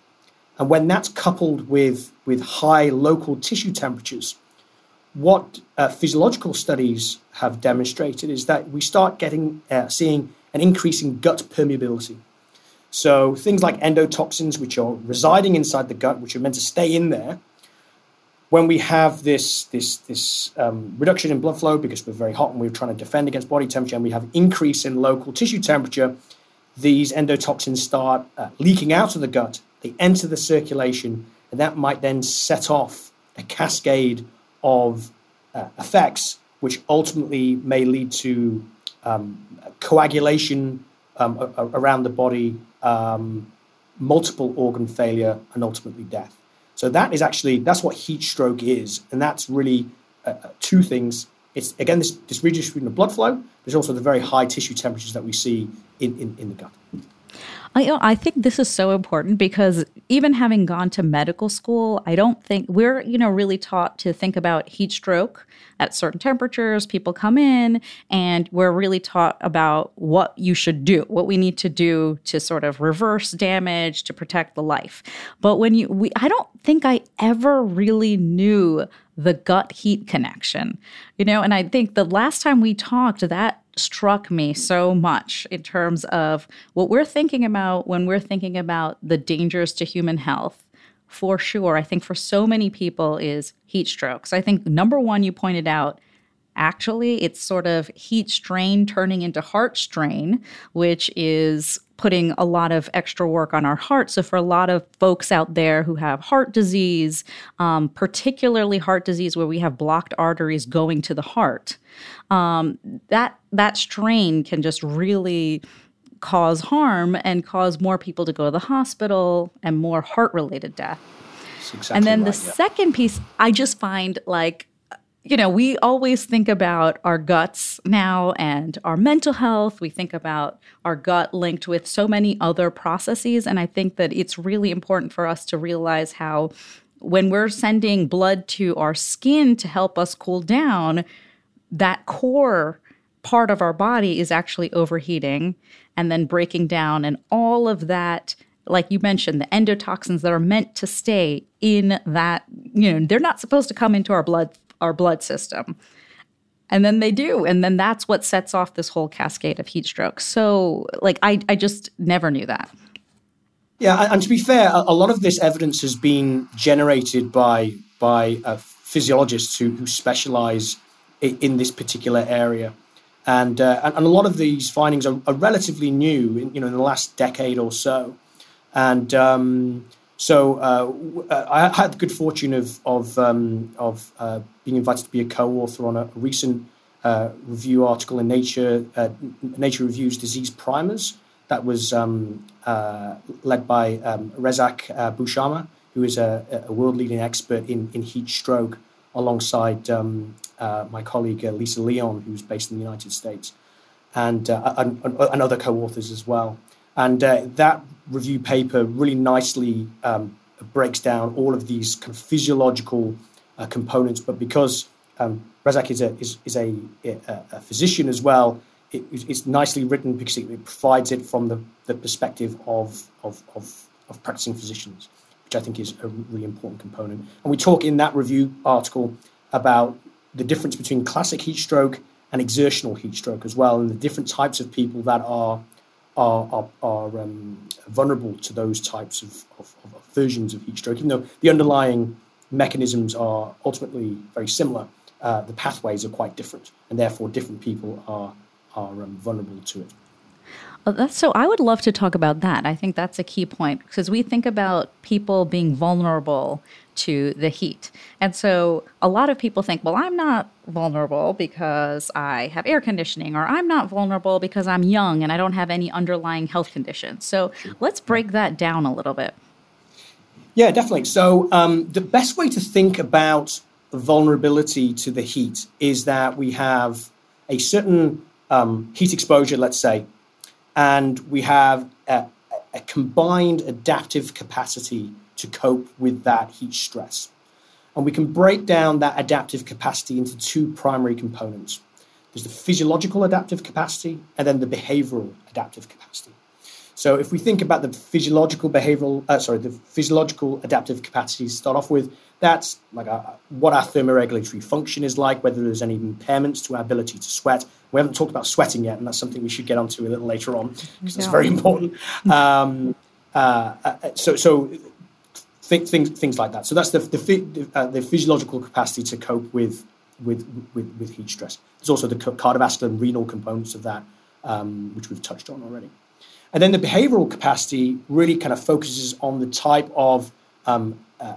And 0.60 0.70
when 0.70 0.88
that's 0.88 1.10
coupled 1.10 1.70
with, 1.70 2.12
with 2.26 2.42
high 2.42 2.90
local 2.90 3.36
tissue 3.36 3.72
temperatures, 3.72 4.36
what 5.14 5.62
uh, 5.78 5.88
physiological 5.88 6.54
studies 6.54 7.18
have 7.34 7.60
demonstrated 7.60 8.30
is 8.30 8.46
that 8.46 8.70
we 8.70 8.82
start 8.82 9.18
getting 9.18 9.62
uh, 9.70 9.88
seeing 9.88 10.34
an 10.54 10.62
increase 10.62 11.02
in 11.02 11.20
gut 11.20 11.44
permeability. 11.50 12.18
So 12.98 13.36
things 13.36 13.62
like 13.62 13.80
endotoxins, 13.80 14.60
which 14.60 14.80
are 14.80 14.96
residing 15.06 15.56
inside 15.56 15.88
the 15.88 15.94
gut, 15.94 16.20
which 16.20 16.36
are 16.36 16.40
meant 16.40 16.56
to 16.56 16.62
stay 16.62 16.96
in 16.96 17.10
there, 17.10 17.38
when 18.50 18.66
we 18.66 18.80
have 18.80 19.22
this 19.22 19.66
this 19.66 19.98
this 20.10 20.52
um, 20.58 20.96
reduction 20.98 21.30
in 21.30 21.40
blood 21.40 21.60
flow 21.60 21.78
because 21.78 22.08
we're 22.08 22.14
very 22.14 22.34
hot 22.34 22.50
and 22.52 22.60
we're 22.60 22.72
trying 22.72 22.92
to 22.96 22.98
defend 22.98 23.28
against 23.28 23.48
body 23.48 23.68
temperature, 23.68 23.96
and 23.98 24.04
we 24.04 24.10
have 24.10 24.26
increase 24.34 24.84
in 24.84 24.96
local 24.96 25.32
tissue 25.32 25.60
temperature, 25.60 26.16
these 26.76 27.14
endotoxins 27.14 27.78
start 27.78 28.26
uh, 28.36 28.50
leaking 28.58 28.92
out 28.92 29.14
of 29.14 29.22
the 29.22 29.28
gut. 29.28 29.62
They 29.82 29.94
enter 30.00 30.26
the 30.26 30.38
circulation, 30.38 31.28
and 31.52 31.60
that 31.60 31.78
might 31.78 32.02
then 32.02 32.24
set 32.24 32.72
off 32.72 33.12
a 33.38 33.44
cascade 33.44 34.26
of 34.64 35.12
uh, 35.54 35.68
effects, 35.78 36.40
which 36.62 36.82
ultimately 36.90 37.58
may 37.58 37.86
lead 37.86 38.12
to 38.24 38.66
um, 39.04 39.46
coagulation 39.82 40.84
um, 41.18 41.38
around 41.58 42.02
the 42.04 42.10
body, 42.10 42.58
um, 42.84 43.52
multiple 44.00 44.54
organ 44.56 44.88
failure, 44.88 45.40
and 45.54 45.64
ultimately 45.64 46.04
death. 46.04 46.36
So 46.76 46.90
that 46.90 47.14
is 47.14 47.22
actually 47.22 47.60
that's 47.60 47.84
what 47.84 47.96
heat 47.96 48.22
stroke 48.24 48.62
is, 48.64 49.02
and 49.12 49.22
that's 49.22 49.50
really 49.50 49.88
uh, 50.26 50.36
uh, 50.44 50.50
two 50.60 50.84
things. 50.84 51.28
It's 51.56 51.74
again 51.80 52.00
this, 52.00 52.12
this 52.28 52.44
redistribution 52.44 52.88
of 52.88 52.96
blood 52.96 53.12
flow. 53.12 53.42
There's 53.66 53.76
also 53.76 53.94
the 53.94 54.02
very 54.02 54.20
high 54.20 54.46
tissue 54.46 54.74
temperatures 54.74 55.14
that 55.14 55.24
we 55.24 55.34
see 55.34 55.70
in, 56.00 56.18
in, 56.20 56.36
in 56.40 56.50
the 56.50 56.56
gut. 56.56 56.72
I, 57.76 57.98
I 58.02 58.16
think 58.16 58.42
this 58.42 58.60
is 58.60 58.70
so 58.70 58.92
important 58.92 59.38
because 59.38 59.86
even 60.10 60.34
having 60.34 60.66
gone 60.66 60.90
to 60.92 61.04
medical 61.04 61.50
school, 61.50 62.02
I 62.06 62.16
don't 62.16 62.42
think 62.44 62.68
we're, 62.70 63.02
you 63.02 63.18
know, 63.18 63.30
really 63.30 63.58
taught 63.58 64.00
to 64.00 64.14
think 64.14 64.36
about 64.36 64.70
heat 64.70 64.92
stroke 64.92 65.46
at 65.80 65.96
certain 65.96 66.20
temperatures. 66.20 66.86
People 66.86 67.14
come 67.14 67.38
in 67.38 67.82
and 68.10 68.50
we're 68.52 68.72
really 68.72 69.00
taught 69.00 69.38
about 69.42 69.92
what 69.96 70.34
you 70.38 70.54
should 70.54 70.86
do, 70.86 71.06
what 71.08 71.28
we 71.28 71.38
need 71.38 71.58
to 71.58 71.70
do 71.70 72.20
to 72.26 72.40
sort 72.40 72.64
of 72.64 72.80
reverse 72.82 73.32
damage, 73.32 74.04
to 74.04 74.14
protect 74.14 74.56
the 74.56 74.64
life. 74.64 75.04
But 75.42 75.58
when 75.58 75.74
you, 75.74 75.88
we, 75.88 76.12
I 76.16 76.28
don't 76.28 76.48
think 76.64 76.86
I 76.86 77.02
ever 77.20 77.64
really 77.64 78.18
knew 78.18 78.86
the 79.18 79.34
gut 79.34 79.72
heat 79.72 80.08
connection, 80.08 80.78
you 81.18 81.26
know, 81.26 81.42
and 81.42 81.54
I 81.54 81.64
think 81.64 81.96
the 81.96 82.04
last 82.04 82.42
time 82.42 82.62
we 82.62 82.74
talked, 82.76 83.22
that 83.22 83.64
struck 83.76 84.30
me 84.30 84.54
so 84.54 84.94
much 84.94 85.48
in 85.52 85.64
terms 85.64 86.04
of 86.06 86.48
what 86.74 86.90
we're 86.90 87.06
thinking 87.06 87.46
about 87.46 87.88
when 87.88 88.06
we're 88.06 88.20
thinking 88.20 88.58
about 88.58 88.98
the 89.02 89.18
dangers 89.18 89.74
to 89.74 89.86
human 89.86 90.18
health. 90.18 90.64
For 91.08 91.38
sure, 91.38 91.78
I 91.78 91.84
think 91.84 92.04
for 92.04 92.16
so 92.16 92.46
many 92.46 92.70
people 92.70 93.18
is 93.18 93.54
heat 93.66 93.88
strokes. 93.88 94.34
I 94.34 94.42
think 94.42 94.66
number 94.68 95.00
one, 95.00 95.24
you 95.24 95.32
pointed 95.32 95.68
out, 95.68 96.00
actually, 96.58 97.24
it's 97.24 97.40
sort 97.40 97.66
of 97.66 97.90
heat 97.96 98.30
strain 98.30 98.86
turning 98.86 99.22
into 99.22 99.40
heart 99.40 99.78
strain, 99.78 100.44
which 100.74 101.10
is 101.16 101.80
putting 101.98 102.32
a 102.38 102.46
lot 102.46 102.72
of 102.72 102.90
extra 102.94 103.28
work 103.28 103.54
on 103.54 103.66
our 103.66 103.76
heart. 103.76 104.10
So, 104.10 104.22
for 104.22 104.36
a 104.36 104.42
lot 104.42 104.70
of 104.70 104.86
folks 105.00 105.32
out 105.32 105.54
there 105.54 105.84
who 105.84 105.96
have 105.96 106.20
heart 106.20 106.54
disease, 106.54 107.24
um, 107.60 107.90
particularly 107.90 108.78
heart 108.78 109.06
disease 109.06 109.38
where 109.38 109.48
we 109.48 109.60
have 109.60 109.78
blocked 109.78 110.14
arteries 110.18 110.66
going 110.66 111.02
to 111.04 111.14
the 111.14 111.22
heart, 111.22 111.78
um, 112.30 112.78
that 113.10 113.40
that 113.52 113.78
strain 113.78 114.44
can 114.44 114.62
just 114.62 114.84
really 114.84 115.64
cause 116.20 116.62
harm 116.62 117.18
and 117.24 117.46
cause 117.46 117.80
more 117.80 117.98
people 117.98 118.26
to 118.26 118.34
go 118.34 118.46
to 118.46 118.52
the 118.52 118.60
hospital 118.60 119.52
and 119.64 119.78
more 119.78 120.02
heart 120.02 120.34
related 120.34 120.76
death. 120.76 121.00
Exactly 121.74 121.98
and 121.98 122.06
then 122.06 122.24
right, 122.24 122.34
the 122.34 122.46
yeah. 122.46 122.54
second 122.54 122.94
piece, 122.94 123.20
I 123.40 123.52
just 123.52 123.80
find 123.80 124.20
like 124.26 124.68
you 125.30 125.36
know, 125.36 125.50
we 125.50 125.78
always 125.80 126.24
think 126.24 126.48
about 126.48 127.00
our 127.04 127.18
guts 127.18 127.82
now 127.84 128.32
and 128.38 128.78
our 128.86 128.96
mental 128.96 129.34
health. 129.34 129.82
We 129.82 129.90
think 129.90 130.14
about 130.14 130.58
our 130.86 130.96
gut 130.96 131.34
linked 131.34 131.68
with 131.68 131.86
so 131.86 132.08
many 132.08 132.38
other 132.40 132.72
processes. 132.72 133.46
And 133.46 133.60
I 133.60 133.66
think 133.66 133.98
that 133.98 134.14
it's 134.14 134.38
really 134.38 134.72
important 134.72 135.12
for 135.12 135.28
us 135.28 135.46
to 135.48 135.58
realize 135.58 136.14
how, 136.14 136.52
when 137.00 137.30
we're 137.30 137.50
sending 137.50 138.08
blood 138.08 138.48
to 138.50 138.74
our 138.78 138.96
skin 138.96 139.58
to 139.58 139.68
help 139.68 140.00
us 140.00 140.16
cool 140.16 140.42
down, 140.42 141.04
that 141.72 142.06
core 142.06 142.80
part 143.28 143.52
of 143.52 143.62
our 143.62 143.74
body 143.74 144.22
is 144.22 144.32
actually 144.32 144.72
overheating 144.72 145.54
and 145.98 146.10
then 146.10 146.26
breaking 146.26 146.68
down. 146.68 147.04
And 147.04 147.18
all 147.30 147.68
of 147.68 147.88
that 147.88 148.36
like 148.70 148.88
you 148.90 149.00
mentioned, 149.02 149.40
the 149.42 149.46
endotoxins 149.46 150.22
that 150.22 150.32
are 150.32 150.40
meant 150.40 150.76
to 150.76 150.88
stay 150.88 151.46
in 151.62 152.00
that, 152.06 152.44
you 152.74 152.92
know, 152.92 153.06
they're 153.06 153.20
not 153.20 153.40
supposed 153.40 153.68
to 153.70 153.74
come 153.74 153.96
into 153.96 154.14
our 154.14 154.24
blood 154.24 154.58
our 154.82 154.94
blood 154.94 155.24
system. 155.24 155.76
And 156.70 156.84
then 156.84 157.00
they 157.00 157.12
do. 157.12 157.46
And 157.46 157.64
then 157.64 157.78
that's 157.78 158.08
what 158.08 158.26
sets 158.26 158.54
off 158.54 158.74
this 158.74 158.90
whole 158.90 159.08
cascade 159.08 159.60
of 159.60 159.68
heat 159.68 159.86
stroke. 159.86 160.20
So, 160.20 160.86
like, 161.02 161.18
I, 161.24 161.40
I 161.48 161.56
just 161.56 161.90
never 161.98 162.30
knew 162.30 162.46
that. 162.46 162.70
Yeah, 163.80 164.12
and 164.12 164.22
to 164.22 164.28
be 164.28 164.38
fair, 164.38 164.72
a, 164.74 164.94
lot 164.94 165.10
of 165.10 165.22
this 165.22 165.40
evidence 165.40 165.82
has 165.82 165.96
been 165.96 166.48
generated 166.56 167.32
by 167.32 167.74
by 168.00 168.42
uh, 168.44 168.58
physiologists 168.58 169.58
who, 169.58 169.72
who 169.72 169.88
specialize 169.88 170.78
in, 171.22 171.38
in 171.40 171.58
this 171.58 171.72
particular 171.72 172.26
area, 172.28 172.74
and, 173.28 173.60
uh, 173.60 173.82
and, 173.84 173.96
and 173.98 174.06
a 174.06 174.10
lot 174.10 174.26
of 174.26 174.38
these 174.38 174.72
findings 174.72 175.06
are, 175.06 175.20
are 175.28 175.34
relatively 175.34 175.92
new, 175.92 176.38
in, 176.38 176.56
you 176.56 176.62
know, 176.62 176.68
in 176.68 176.74
the 176.74 176.82
last 176.82 177.16
decade 177.18 177.60
or 177.60 177.72
so, 177.72 178.16
and 178.74 179.14
um, 179.14 179.86
so 180.16 180.56
uh, 180.56 180.92
uh, 181.30 181.46
I 181.50 181.68
had 181.68 181.94
the 181.94 181.98
good 181.98 182.12
fortune 182.12 182.54
of 182.54 182.80
of, 182.86 183.20
um, 183.20 183.76
of 183.78 184.12
uh, 184.18 184.40
being 184.64 184.78
invited 184.78 185.06
to 185.06 185.12
be 185.12 185.20
a 185.20 185.26
co-author 185.26 185.86
on 185.86 185.98
a 185.98 186.10
recent 186.16 186.68
uh, 187.04 187.30
review 187.46 187.86
article 187.86 188.18
in 188.20 188.28
Nature 188.28 188.86
uh, 188.96 189.10
Nature 189.42 189.84
Reviews 189.84 190.18
Disease 190.18 190.50
Primers 190.50 191.18
that 191.50 191.64
was 191.64 191.94
um, 191.94 192.46
led 193.44 193.68
by 193.68 193.98
um, 194.00 194.32
Rezak 194.32 194.88
Bouchama, 195.16 195.68
who 195.94 196.04
is 196.04 196.18
a, 196.18 196.46
a 196.68 196.74
world-leading 196.74 197.20
expert 197.20 197.70
in, 197.70 197.90
in 197.94 198.02
heat 198.02 198.28
stroke, 198.28 198.78
alongside 199.18 199.90
um, 199.90 200.36
my 200.60 201.02
colleague 201.04 201.44
Lisa 201.44 201.82
Leon, 201.82 202.22
who's 202.22 202.42
based 202.42 202.72
in 202.72 202.78
the 202.78 202.84
United 202.84 203.12
States. 203.12 203.54
and, 204.16 204.50
uh, 204.50 204.74
and, 204.78 205.00
and, 205.04 205.42
other 205.42 205.58
co 205.58 205.76
authors 205.84 206.12
as 206.12 206.26
well. 206.26 206.58
And 206.96 207.24
uh, 207.24 207.44
that 207.56 207.82
review 208.10 208.40
paper 208.40 208.84
really 208.84 209.16
nicely 209.16 209.88
um, 210.04 210.36
breaks 210.74 211.00
down 211.00 211.36
all 211.36 211.54
of 211.54 211.68
these 211.68 211.96
kind 211.96 212.10
of 212.10 212.18
physiological 212.18 213.16
uh, 213.58 213.68
components. 213.68 214.20
But 214.20 214.40
because 214.40 214.88
um, 215.20 215.44
Razak 215.66 215.92
is 215.92 216.02
a, 216.02 216.18
is, 216.20 216.38
is 216.46 216.56
a, 216.56 216.74
a, 217.52 217.62
physician 217.62 218.10
as 218.10 218.22
well, 218.22 218.60
it, 218.92 219.04
it's 219.12 219.46
nicely 219.46 219.84
written 219.84 220.14
because 220.14 220.38
it, 220.38 220.50
it, 220.50 220.66
provides 220.66 221.12
it 221.12 221.24
from 221.24 221.50
the, 221.50 221.62
the 221.86 221.94
perspective 221.94 222.58
of, 222.66 223.04
of, 223.24 223.44
of, 223.56 223.86
of 224.10 224.24
practicing 224.24 224.56
physicians, 224.56 225.10
which 225.48 225.56
I 225.56 225.62
think 225.64 225.80
is 225.80 225.94
a 226.04 226.08
really 226.08 226.44
important 226.44 226.82
component. 226.82 227.22
And 227.44 227.52
we 227.52 227.56
talk 227.56 227.86
in 227.86 227.98
that 227.98 228.14
review 228.14 228.54
article 228.66 229.16
about 229.54 229.98
the 230.36 230.44
difference 230.44 230.76
between 230.76 231.06
classic 231.06 231.42
heat 231.42 231.56
stroke 231.56 232.02
and 232.34 232.42
exertional 232.42 232.96
heat 232.96 233.16
stroke 233.16 233.46
as 233.46 233.56
well, 233.56 233.80
and 233.80 233.90
the 233.90 233.96
different 233.96 234.28
types 234.28 234.60
of 234.60 234.72
people 234.72 235.02
that 235.04 235.22
are 235.22 235.64
are, 236.18 236.50
are, 236.52 236.70
are 236.82 237.20
um, 237.20 237.70
vulnerable 237.88 238.34
to 238.40 238.52
those 238.52 238.82
types 238.82 239.22
of, 239.22 239.46
of, 239.60 239.76
of, 239.84 240.04
versions 240.16 240.56
of 240.56 240.64
heat 240.64 240.76
stroke, 240.76 240.98
even 240.98 241.10
though 241.10 241.24
the 241.42 241.50
underlying 241.50 242.18
mechanisms 242.50 243.14
are 243.14 243.54
ultimately 243.64 244.18
very 244.34 244.48
similar. 244.48 244.88
Uh, 245.22 245.42
the 245.42 245.54
pathways 245.54 246.04
are 246.04 246.10
quite 246.10 246.36
different, 246.36 246.72
and 246.90 247.00
therefore 247.00 247.30
different 247.30 247.62
people 247.62 248.04
are 248.08 248.34
are 248.76 249.02
um, 249.02 249.18
vulnerable 249.22 249.62
to 249.64 249.82
it. 249.82 249.88
Well, 250.88 250.94
that's 250.94 251.18
so. 251.18 251.34
I 251.34 251.48
would 251.48 251.60
love 251.60 251.82
to 251.82 251.92
talk 251.92 252.16
about 252.16 252.40
that. 252.40 252.66
I 252.66 252.74
think 252.74 252.96
that's 252.96 253.20
a 253.20 253.24
key 253.24 253.46
point 253.46 253.86
because 253.86 254.10
we 254.10 254.24
think 254.24 254.46
about 254.46 254.90
people 255.02 255.44
being 255.44 255.76
vulnerable 255.76 256.64
to 256.96 257.34
the 257.34 257.50
heat. 257.50 257.92
And 258.22 258.34
so 258.34 258.86
a 259.02 259.10
lot 259.10 259.30
of 259.30 259.38
people 259.38 259.64
think, 259.64 259.84
well, 259.84 259.98
I'm 259.98 260.16
not 260.16 260.50
vulnerable 260.66 261.34
because 261.34 262.10
I 262.16 262.48
have 262.54 262.66
air 262.66 262.80
conditioning, 262.80 263.36
or 263.36 263.46
I'm 263.46 263.68
not 263.68 263.90
vulnerable 263.90 264.40
because 264.40 264.66
I'm 264.66 264.82
young 264.82 265.24
and 265.24 265.32
I 265.34 265.36
don't 265.36 265.52
have 265.52 265.70
any 265.70 265.92
underlying 265.92 266.48
health 266.48 266.72
conditions. 266.72 267.26
So 267.26 267.52
let's 267.82 268.00
break 268.00 268.32
that 268.32 268.58
down 268.58 268.86
a 268.86 268.94
little 268.94 269.14
bit. 269.14 269.36
Yeah, 270.56 270.72
definitely. 270.72 271.04
So 271.04 271.50
um, 271.52 271.92
the 271.92 272.00
best 272.00 272.38
way 272.38 272.48
to 272.48 272.62
think 272.62 272.98
about 272.98 273.60
vulnerability 273.92 274.94
to 274.94 275.12
the 275.12 275.22
heat 275.22 275.66
is 275.82 276.06
that 276.06 276.38
we 276.38 276.52
have 276.52 277.10
a 277.50 277.58
certain 277.58 278.26
um, 278.50 278.90
heat 278.96 279.12
exposure, 279.12 279.58
let's 279.58 279.78
say, 279.78 280.06
and 280.78 281.20
we 281.32 281.42
have 281.42 281.90
a, 282.08 282.28
a 282.72 282.80
combined 282.82 283.62
adaptive 283.62 284.36
capacity 284.36 285.12
to 285.36 285.48
cope 285.48 285.88
with 285.98 286.24
that 286.24 286.52
heat 286.52 286.74
stress. 286.74 287.30
And 287.96 288.06
we 288.06 288.12
can 288.12 288.32
break 288.32 288.68
down 288.68 289.00
that 289.00 289.20
adaptive 289.20 289.66
capacity 289.66 290.20
into 290.20 290.38
two 290.38 290.72
primary 290.74 291.16
components. 291.16 291.82
There's 292.32 292.44
the 292.44 292.50
physiological 292.50 293.24
adaptive 293.24 293.64
capacity 293.64 294.20
and 294.38 294.48
then 294.48 294.60
the 294.60 294.68
behavioral 294.68 295.34
adaptive 295.50 295.90
capacity. 295.90 296.32
So 296.98 297.14
if 297.14 297.32
we 297.32 297.38
think 297.38 297.62
about 297.62 297.84
the 297.84 297.94
physiological 297.94 298.72
behavioral, 298.72 299.24
uh, 299.30 299.38
sorry, 299.38 299.60
the 299.60 299.70
physiological 299.70 300.60
adaptive 300.64 301.04
capacities 301.04 301.52
to 301.52 301.58
start 301.58 301.78
off 301.78 301.92
with, 301.92 302.12
that's 302.40 302.80
like 302.92 303.06
a, 303.06 303.38
what 303.50 303.74
our 303.74 303.84
thermoregulatory 303.84 304.64
function 304.64 305.04
is 305.04 305.16
like, 305.16 305.44
whether 305.44 305.62
there's 305.64 305.84
any 305.84 306.00
impairments 306.00 306.66
to 306.66 306.76
our 306.76 306.82
ability 306.82 307.20
to 307.20 307.24
sweat. 307.24 307.66
We 307.92 308.00
haven't 308.00 308.16
talked 308.16 308.32
about 308.32 308.48
sweating 308.48 308.84
yet, 308.84 308.98
and 308.98 309.06
that's 309.06 309.20
something 309.20 309.44
we 309.44 309.50
should 309.50 309.68
get 309.68 309.78
onto 309.78 310.08
a 310.08 310.10
little 310.10 310.26
later 310.26 310.58
on 310.58 310.70
because 310.70 310.90
yeah. 311.04 311.20
it's 311.20 311.28
very 311.28 311.46
important. 311.46 311.94
Um, 312.32 312.96
uh, 313.36 313.76
uh, 313.86 314.16
so, 314.16 314.36
so 314.36 314.72
th- 315.70 315.88
things 315.88 316.10
things 316.10 316.40
like 316.40 316.52
that. 316.54 316.66
So 316.66 316.74
that's 316.74 316.90
the 316.90 316.98
the, 316.98 317.68
uh, 317.76 317.86
the 317.86 318.02
physiological 318.02 318.60
capacity 318.60 319.04
to 319.04 319.18
cope 319.18 319.54
with, 319.54 319.86
with 320.26 320.48
with 320.74 320.92
with 321.00 321.16
heat 321.16 321.30
stress. 321.30 321.60
There's 321.78 321.92
also 321.92 322.08
the 322.08 322.16
cardiovascular 322.16 322.88
and 322.88 323.00
renal 323.00 323.26
components 323.26 323.76
of 323.76 323.84
that, 323.84 324.02
um, 324.44 324.96
which 324.96 325.12
we've 325.12 325.22
touched 325.22 325.52
on 325.52 325.62
already. 325.62 325.92
And 326.54 326.64
then 326.64 326.72
the 326.72 326.80
behavioral 326.80 327.30
capacity 327.30 327.98
really 328.10 328.38
kind 328.38 328.54
of 328.54 328.64
focuses 328.64 329.16
on 329.22 329.40
the 329.40 329.48
type 329.48 329.92
of 329.96 330.32
um, 330.66 331.00
uh, 331.20 331.36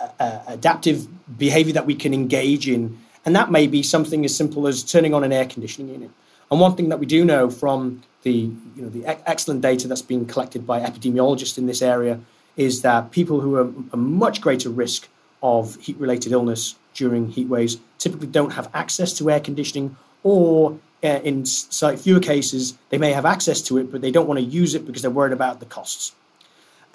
uh, 0.00 0.08
uh 0.18 0.42
adaptive 0.48 1.06
behavior 1.38 1.72
that 1.74 1.86
we 1.86 1.94
can 1.94 2.12
engage 2.12 2.68
in, 2.68 2.98
and 3.24 3.36
that 3.36 3.50
may 3.50 3.66
be 3.66 3.82
something 3.82 4.24
as 4.24 4.36
simple 4.36 4.66
as 4.66 4.82
turning 4.82 5.14
on 5.14 5.24
an 5.24 5.32
air 5.32 5.46
conditioning 5.46 5.92
unit. 5.92 6.10
And 6.50 6.60
one 6.60 6.76
thing 6.76 6.90
that 6.90 6.98
we 6.98 7.06
do 7.06 7.24
know 7.24 7.48
from 7.50 8.02
the 8.22 8.32
you 8.76 8.82
know 8.82 8.88
the 8.88 9.06
excellent 9.06 9.62
data 9.62 9.88
that's 9.88 10.02
been 10.02 10.26
collected 10.26 10.66
by 10.66 10.80
epidemiologists 10.80 11.58
in 11.58 11.66
this 11.66 11.82
area 11.82 12.20
is 12.56 12.82
that 12.82 13.10
people 13.10 13.40
who 13.40 13.56
are 13.56 13.72
a 13.92 13.96
much 13.96 14.40
greater 14.40 14.68
risk 14.68 15.08
of 15.42 15.76
heat 15.76 15.96
related 15.96 16.32
illness 16.32 16.76
during 16.94 17.28
heat 17.30 17.48
waves 17.48 17.78
typically 17.98 18.26
don't 18.26 18.52
have 18.52 18.68
access 18.74 19.12
to 19.14 19.30
air 19.30 19.40
conditioning 19.40 19.96
or 20.22 20.78
in 21.02 21.44
slightly 21.44 22.00
fewer 22.00 22.20
cases 22.20 22.76
they 22.90 22.98
may 22.98 23.12
have 23.12 23.26
access 23.26 23.60
to 23.60 23.78
it 23.78 23.90
but 23.90 24.00
they 24.00 24.10
don't 24.10 24.26
want 24.26 24.38
to 24.38 24.44
use 24.44 24.74
it 24.74 24.86
because 24.86 25.02
they're 25.02 25.10
worried 25.10 25.32
about 25.32 25.60
the 25.60 25.66
costs 25.66 26.12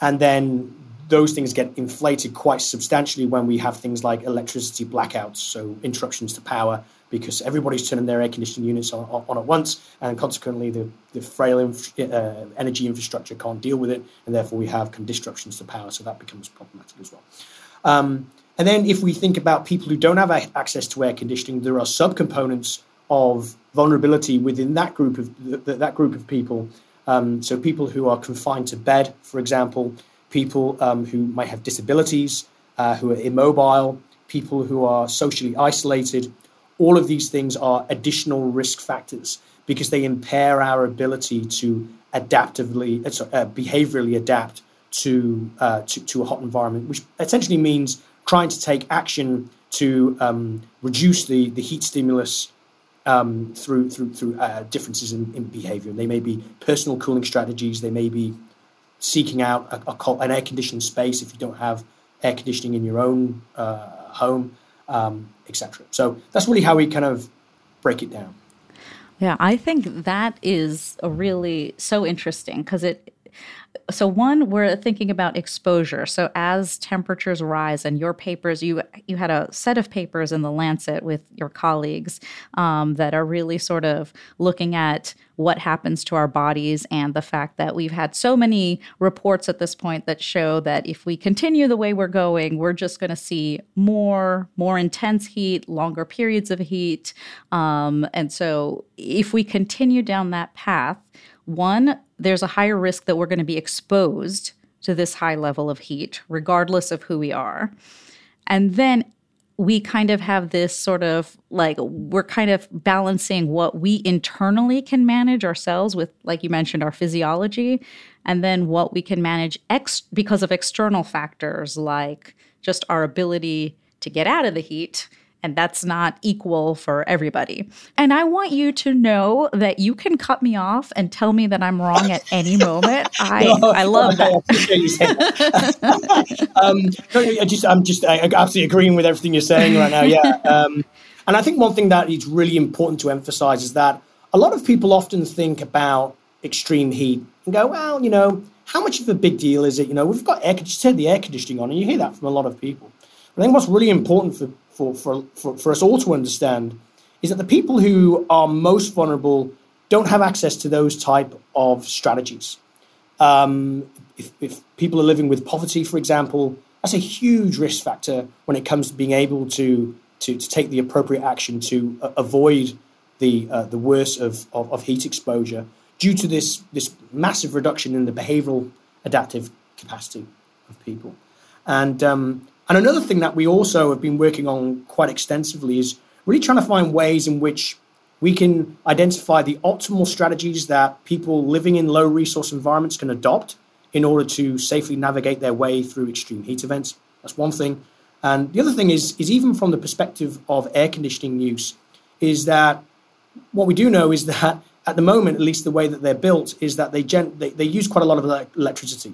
and 0.02 0.20
then 0.20 0.74
those 1.10 1.34
things 1.34 1.54
get 1.54 1.72
inflated 1.78 2.34
quite 2.34 2.62
substantially 2.62 3.26
when 3.26 3.48
we 3.48 3.58
have 3.58 3.78
things 3.78 4.04
like 4.04 4.24
electricity 4.24 4.86
blackouts 4.86 5.38
so 5.38 5.76
interruptions 5.84 6.34
to 6.34 6.42
power 6.42 6.84
because 7.10 7.42
everybody's 7.42 7.90
turning 7.90 8.06
their 8.06 8.22
air 8.22 8.30
conditioning 8.30 8.68
units 8.68 8.92
on, 8.92 9.06
on 9.28 9.38
at 9.38 9.46
once, 9.46 9.90
and 10.02 10.18
consequently 10.18 10.70
the, 10.70 10.90
the 11.14 11.22
frail 11.22 11.60
inf- 11.60 11.98
uh, 12.00 12.46
energy 12.58 12.86
infrastructure 12.86 13.36
can't 13.36 13.62
deal 13.62 13.78
with 13.78 13.92
it, 13.92 14.04
and 14.26 14.36
therefore 14.36 14.60
we 14.60 14.68
have 14.68 14.92
disruptions 15.06 15.58
to 15.58 15.64
power, 15.64 15.90
so 15.92 16.04
that 16.04 16.20
becomes 16.20 16.50
problematic 16.50 17.00
as 17.00 17.12
well. 17.12 17.22
Um, 17.86 18.30
and 18.58 18.68
then 18.68 18.86
if 18.86 19.02
we 19.02 19.14
think 19.14 19.38
about 19.38 19.66
people 19.66 19.88
who 19.88 19.98
don't 19.98 20.18
have 20.18 20.32
access 20.56 20.88
to 20.88 21.04
air 21.04 21.14
conditioning, 21.14 21.62
there 21.62 21.76
are 21.76 21.86
subcomponents 21.86 22.82
of 23.10 23.56
vulnerability 23.74 24.38
within 24.38 24.74
that 24.74 24.96
group 24.96 25.18
of 25.18 25.66
th- 25.66 25.80
that 25.80 25.96
group 25.96 26.16
of 26.16 26.28
people. 26.28 26.68
Um, 27.08 27.42
so 27.42 27.58
people 27.58 27.88
who 27.88 28.10
are 28.10 28.18
confined 28.18 28.68
to 28.70 28.78
bed, 28.78 29.14
for 29.22 29.40
example, 29.40 29.94
people 30.30 30.78
um, 30.82 31.06
who 31.06 31.20
might 31.28 31.48
have 31.48 31.64
disabilities, 31.64 32.48
uh, 32.78 32.96
who 32.96 33.12
are 33.12 33.16
immobile, 33.16 34.02
people 34.28 34.64
who 34.64 34.84
are 34.84 35.08
socially 35.08 35.56
isolated, 35.56 36.34
all 36.80 36.98
of 36.98 37.08
these 37.08 37.30
things 37.30 37.56
are 37.56 37.86
additional 37.90 38.52
risk 38.52 38.80
factors 38.82 39.40
because 39.66 39.90
they 39.90 40.04
impair 40.04 40.62
our 40.62 40.86
ability 40.86 41.46
to 41.46 41.88
adaptively, 42.14 43.06
uh, 43.06 43.26
uh, 43.36 43.46
behaviorally 43.46 44.16
adapt 44.16 44.62
to, 44.92 45.50
uh, 45.60 45.82
to, 45.82 46.04
to 46.06 46.22
a 46.22 46.26
hot 46.26 46.42
environment, 46.42 46.88
which 46.88 47.02
essentially 47.20 47.58
means 47.58 48.02
trying 48.26 48.50
to 48.50 48.60
take 48.60 48.86
action 48.90 49.50
to 49.70 50.18
um, 50.20 50.62
reduce 50.82 51.26
the, 51.26 51.50
the 51.52 51.62
heat 51.62 51.84
stimulus 51.84 52.52
um, 53.08 53.54
through 53.56 53.90
through 53.90 54.14
through 54.14 54.40
uh, 54.40 54.64
differences 54.64 55.12
in, 55.14 55.34
in 55.34 55.46
behavior. 55.46 55.92
They 55.92 56.08
may 56.08 56.20
be 56.20 56.44
personal 56.60 56.98
cooling 57.00 57.24
strategies. 57.24 57.82
They 57.82 57.90
may 57.90 58.10
be 58.10 58.36
seeking 59.00 59.42
out 59.42 59.68
a, 59.72 59.92
a, 59.92 60.14
an 60.18 60.32
air 60.32 60.42
conditioned 60.42 60.84
space 60.84 61.22
if 61.22 61.34
you 61.34 61.40
don't 61.40 61.58
have 61.58 61.84
air 62.24 62.36
conditioning 62.36 62.74
in 62.76 62.84
your 62.84 63.00
own 63.00 63.42
uh, 63.56 63.88
home 64.10 64.58
um, 64.88 65.34
etc. 65.48 65.86
So 65.92 66.20
that's 66.32 66.48
really 66.48 66.62
how 66.62 66.76
we 66.76 66.88
kind 66.88 67.06
of 67.06 67.30
break 67.82 68.02
it 68.02 68.12
down. 68.12 68.36
Yeah, 69.20 69.36
I 69.40 69.58
think 69.58 70.04
that 70.04 70.38
is 70.44 70.96
a 71.02 71.10
really 71.10 71.74
so 71.78 72.06
interesting 72.06 72.58
because 72.58 72.84
it 72.84 73.14
so 73.90 74.08
one 74.08 74.50
we're 74.50 74.76
thinking 74.76 75.12
about 75.12 75.38
exposure. 75.38 76.06
So 76.06 76.30
as 76.36 76.78
temperatures 76.80 77.42
rise 77.42 77.86
and 77.86 78.00
your 78.00 78.14
papers 78.14 78.64
you 78.64 78.82
you 79.08 79.18
had 79.18 79.30
a 79.30 79.48
set 79.52 79.78
of 79.78 79.90
papers 79.90 80.32
in 80.32 80.42
the 80.42 80.52
lancet 80.52 81.04
with 81.04 81.24
your 81.36 81.50
colleagues 81.50 82.20
um, 82.56 82.96
that 82.96 83.14
are 83.14 83.26
really 83.26 83.58
sort 83.58 83.86
of 83.86 84.14
looking 84.40 84.76
at 84.76 85.14
what 85.38 85.58
happens 85.58 86.04
to 86.04 86.16
our 86.16 86.28
bodies 86.28 86.86
and 86.92 87.14
the 87.14 87.22
fact 87.22 87.58
that 87.58 87.74
we've 87.74 87.92
had 87.92 88.16
so 88.16 88.38
many 88.38 88.80
reports 89.00 89.50
at 89.50 89.58
this 89.58 89.74
point 89.74 90.06
that 90.06 90.22
show 90.22 90.60
that 90.60 90.86
if 90.86 91.06
we 91.06 91.18
continue 91.18 91.68
the 91.68 91.78
way 91.78 91.94
we're 91.94 92.08
going 92.08 92.58
we're 92.58 92.74
just 92.74 93.00
going 93.00 93.10
to 93.10 93.16
see 93.16 93.60
more 93.76 94.48
more 94.58 94.78
intense 94.78 95.26
heat 95.26 95.68
longer 95.68 96.06
periods 96.06 96.52
of 96.52 96.60
heat 96.60 97.14
um, 97.52 98.06
and 98.14 98.32
so 98.32 98.84
if 98.98 99.34
we 99.34 99.44
continue 99.44 100.02
down 100.04 100.30
that 100.30 100.54
path 100.54 100.98
one, 101.48 101.98
there's 102.20 102.44
a 102.44 102.48
higher 102.48 102.78
risk 102.78 103.06
that 103.06 103.16
we're 103.16 103.26
going 103.26 103.40
to 103.40 103.46
be 103.46 103.58
exposed 103.58 104.52
to 104.82 104.94
this 104.94 105.16
high 105.16 105.36
level 105.36 105.70
of 105.70 105.80
heat, 105.80 106.22
regardless 106.28 106.92
of 106.92 107.04
who 107.04 107.18
we 107.18 107.32
are. 107.32 107.72
And 108.48 108.76
then 108.76 109.06
we 109.58 109.80
kind 109.80 110.12
of 110.12 110.22
have 110.22 110.52
this 110.52 110.76
sort 110.76 111.04
of 111.04 111.36
like 111.50 111.78
we're 111.80 112.24
kind 112.24 112.52
of 112.52 112.68
balancing 112.72 113.48
what 113.48 113.80
we 113.80 114.02
internally 114.06 114.82
can 114.82 115.06
manage 115.06 115.44
ourselves 115.44 115.96
with 115.96 116.10
like 116.24 116.44
you 116.44 116.50
mentioned 116.50 116.84
our 116.84 116.92
physiology 116.92 117.84
and 118.24 118.44
then 118.44 118.68
what 118.68 118.94
we 118.94 119.02
can 119.02 119.22
manage 119.22 119.58
ex- 119.70 120.02
because 120.14 120.44
of 120.44 120.52
external 120.52 121.04
factors 121.04 121.76
like 121.76 122.36
just 122.62 122.86
our 122.88 123.04
ability 123.04 123.76
to 124.00 124.10
get 124.10 124.28
out 124.28 124.46
of 124.46 124.54
the 124.54 124.62
heat 124.62 125.10
and 125.44 125.56
that's 125.56 125.86
not 125.86 126.18
equal 126.22 126.76
for 126.76 127.08
everybody. 127.08 127.70
And 127.98 128.14
I 128.14 128.24
want 128.24 128.52
you 128.52 128.72
to 128.72 128.94
know 128.94 129.50
that 129.54 129.80
you 129.80 129.96
can 129.96 130.18
cut 130.18 130.42
me 130.42 130.56
off 130.56 130.92
and 130.96 131.12
tell 131.12 131.34
me 131.34 131.48
that 131.48 131.62
I'm 131.62 131.82
wrong 131.82 132.12
at 132.12 132.24
any 132.32 132.58
moment. 132.70 133.10
I 133.20 133.44
no, 133.44 133.72
I 133.72 133.84
love 133.84 134.18
that. 134.18 134.46
that. 134.48 136.48
um, 136.62 136.90
I 137.42 137.46
just 137.46 137.66
I'm 137.66 137.84
just 137.84 138.06
I, 138.06 138.20
absolutely 138.20 138.64
agreeing 138.64 138.96
with 138.96 139.06
everything 139.06 139.34
you're 139.34 139.42
saying 139.42 139.78
right 139.78 139.92
now. 139.92 140.04
Yeah. 140.04 140.42
Um, 140.48 140.86
and 141.28 141.36
I 141.36 141.42
think 141.42 141.60
one 141.60 141.74
thing 141.74 141.90
that 141.90 142.10
is 142.10 142.26
really 142.26 142.56
important 142.56 143.02
to 143.02 143.10
emphasize 143.10 143.62
is 143.62 143.74
that 143.74 144.02
a 144.34 144.38
a 144.38 144.40
lot 144.40 144.54
of 144.54 144.64
people 144.64 144.94
often 144.94 145.26
think 145.26 145.62
about 145.62 146.16
extreme 146.44 146.92
heat 146.92 147.24
and 147.46 147.54
go, 147.54 147.66
well, 147.66 148.04
you 148.04 148.10
know, 148.10 148.44
how 148.66 148.84
much 148.84 149.00
of 149.00 149.10
a 149.10 149.16
big 149.16 149.40
deal 149.40 149.66
is 149.66 149.80
it? 149.80 149.88
You 149.88 149.96
know, 149.96 150.06
we've 150.06 150.24
got 150.24 150.46
air, 150.46 150.54
just 150.54 150.80
turn 150.80 150.96
the 150.96 151.10
air 151.10 151.20
conditioning 151.20 151.60
on, 151.60 151.72
and 151.72 151.80
you 151.80 151.86
hear 151.86 151.98
that 151.98 152.16
from 152.16 152.28
a 152.28 152.32
lot 152.32 152.46
of 152.46 152.62
people. 152.62 152.92
I 153.36 153.42
think 153.42 153.54
what's 153.54 153.68
really 153.68 153.90
important 153.90 154.36
for, 154.36 154.50
for, 154.78 154.94
for, 154.94 155.26
for, 155.34 155.58
for 155.58 155.72
us 155.72 155.82
all 155.82 155.98
to 155.98 156.14
understand 156.14 156.80
is 157.22 157.32
that 157.32 157.38
the 157.38 157.44
people 157.44 157.80
who 157.80 158.26
are 158.30 158.48
most 158.48 158.94
vulnerable 158.94 159.52
don't 159.90 160.08
have 160.08 160.22
access 160.22 160.56
to 160.58 160.70
those 160.70 161.02
type 161.02 161.34
of 161.56 161.88
strategies. 161.88 162.58
Um, 163.20 163.90
if, 164.18 164.32
if 164.40 164.62
people 164.78 165.00
are 165.00 165.04
living 165.04 165.28
with 165.28 165.46
poverty, 165.46 165.84
for 165.84 165.98
example, 165.98 166.56
that's 166.82 166.94
a 166.94 167.00
huge 167.00 167.58
risk 167.58 167.84
factor 167.84 168.28
when 168.46 168.56
it 168.56 168.66
comes 168.66 168.90
to 168.90 168.94
being 168.94 169.12
able 169.12 169.50
to 169.52 169.98
to, 170.20 170.36
to 170.36 170.50
take 170.50 170.72
the 170.72 170.80
appropriate 170.80 171.22
action 171.22 171.60
to 171.60 172.00
uh, 172.02 172.10
avoid 172.18 172.78
the 173.20 173.48
uh, 173.52 173.64
the 173.64 173.78
worst 173.78 174.20
of, 174.20 174.48
of, 174.52 174.72
of, 174.72 174.84
heat 174.84 175.06
exposure 175.06 175.66
due 176.00 176.14
to 176.14 176.28
this 176.28 176.64
this 176.74 176.96
massive 177.12 177.54
reduction 177.54 177.94
in 177.94 178.06
the 178.06 178.12
behavioral 178.12 178.72
adaptive 179.06 179.52
capacity 179.78 180.26
of 180.70 180.80
people. 180.86 181.16
And 181.68 182.02
um, 182.04 182.48
and 182.70 182.78
another 182.78 183.02
thing 183.02 183.20
that 183.20 183.36
we 183.36 183.48
also 183.48 183.90
have 183.90 184.02
been 184.02 184.18
working 184.18 184.48
on 184.48 184.84
quite 184.88 185.10
extensively 185.10 185.80
is 185.80 185.98
really 186.26 186.40
trying 186.40 186.58
to 186.58 186.66
find 186.66 186.94
ways 186.94 187.28
in 187.28 187.40
which 187.40 187.78
we 188.20 188.34
can 188.34 188.78
identify 188.86 189.42
the 189.42 189.56
optimal 189.64 190.08
strategies 190.08 190.68
that 190.68 191.04
people 191.06 191.46
living 191.46 191.76
in 191.76 191.88
low 191.88 192.08
resource 192.08 192.52
environments 192.52 192.98
can 192.98 193.10
adopt 193.10 193.56
in 193.94 194.04
order 194.04 194.26
to 194.26 194.58
safely 194.58 194.96
navigate 194.96 195.40
their 195.40 195.54
way 195.54 195.82
through 195.84 196.10
extreme 196.10 196.44
heat 196.44 196.64
events. 196.64 196.96
That's 197.22 197.38
one 197.38 197.52
thing. 197.52 197.84
And 198.24 198.52
the 198.52 198.60
other 198.60 198.74
thing 198.74 198.90
is, 198.90 199.16
is 199.20 199.32
even 199.32 199.54
from 199.54 199.72
the 199.72 199.78
perspective 199.78 200.40
of 200.50 200.68
air 200.74 200.90
conditioning 200.90 201.40
use, 201.40 201.76
is 202.20 202.46
that 202.46 202.84
what 203.52 203.68
we 203.68 203.74
do 203.74 203.90
know 203.90 204.12
is 204.12 204.26
that 204.26 204.62
at 204.86 204.96
the 204.96 205.02
moment, 205.02 205.36
at 205.36 205.42
least 205.42 205.64
the 205.64 205.72
way 205.72 205.88
that 205.88 206.02
they're 206.02 206.16
built, 206.16 206.56
is 206.60 206.78
that 206.78 206.92
they, 206.92 207.04
gen- 207.04 207.38
they, 207.38 207.50
they 207.50 207.66
use 207.66 207.88
quite 207.88 208.02
a 208.02 208.06
lot 208.06 208.18
of 208.18 208.48
electricity. 208.56 209.14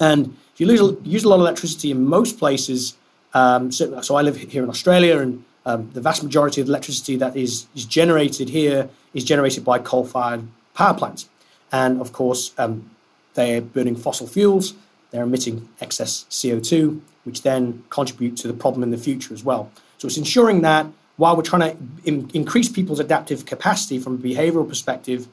And 0.00 0.36
if 0.54 0.60
you 0.60 0.66
lose, 0.66 0.96
use 1.04 1.24
a 1.24 1.28
lot 1.28 1.36
of 1.36 1.42
electricity 1.42 1.90
in 1.90 2.04
most 2.04 2.38
places, 2.38 2.96
um, 3.34 3.70
so, 3.70 4.00
so, 4.00 4.16
I 4.16 4.22
live 4.22 4.36
here 4.36 4.62
in 4.62 4.70
Australia, 4.70 5.18
and 5.18 5.44
um, 5.66 5.90
the 5.92 6.00
vast 6.00 6.22
majority 6.22 6.60
of 6.60 6.68
electricity 6.68 7.16
that 7.16 7.36
is, 7.36 7.66
is 7.74 7.84
generated 7.84 8.48
here 8.48 8.88
is 9.12 9.24
generated 9.24 9.64
by 9.64 9.78
coal 9.78 10.06
fired 10.06 10.46
power 10.74 10.94
plants. 10.94 11.28
And 11.72 12.00
of 12.00 12.12
course, 12.12 12.52
um, 12.56 12.88
they're 13.34 13.60
burning 13.60 13.96
fossil 13.96 14.26
fuels, 14.26 14.74
they're 15.10 15.24
emitting 15.24 15.68
excess 15.80 16.24
CO2, 16.30 17.00
which 17.24 17.42
then 17.42 17.84
contribute 17.90 18.36
to 18.38 18.48
the 18.48 18.54
problem 18.54 18.82
in 18.82 18.90
the 18.90 18.98
future 18.98 19.34
as 19.34 19.44
well. 19.44 19.70
So 19.98 20.06
it's 20.06 20.16
ensuring 20.16 20.62
that 20.62 20.86
while 21.16 21.36
we're 21.36 21.42
trying 21.42 21.70
to 21.72 21.76
in, 22.08 22.30
increase 22.34 22.68
people's 22.70 23.00
adaptive 23.00 23.46
capacity 23.46 23.98
from 23.98 24.14
a 24.14 24.18
behavioral 24.18 24.68
perspective, 24.68 25.28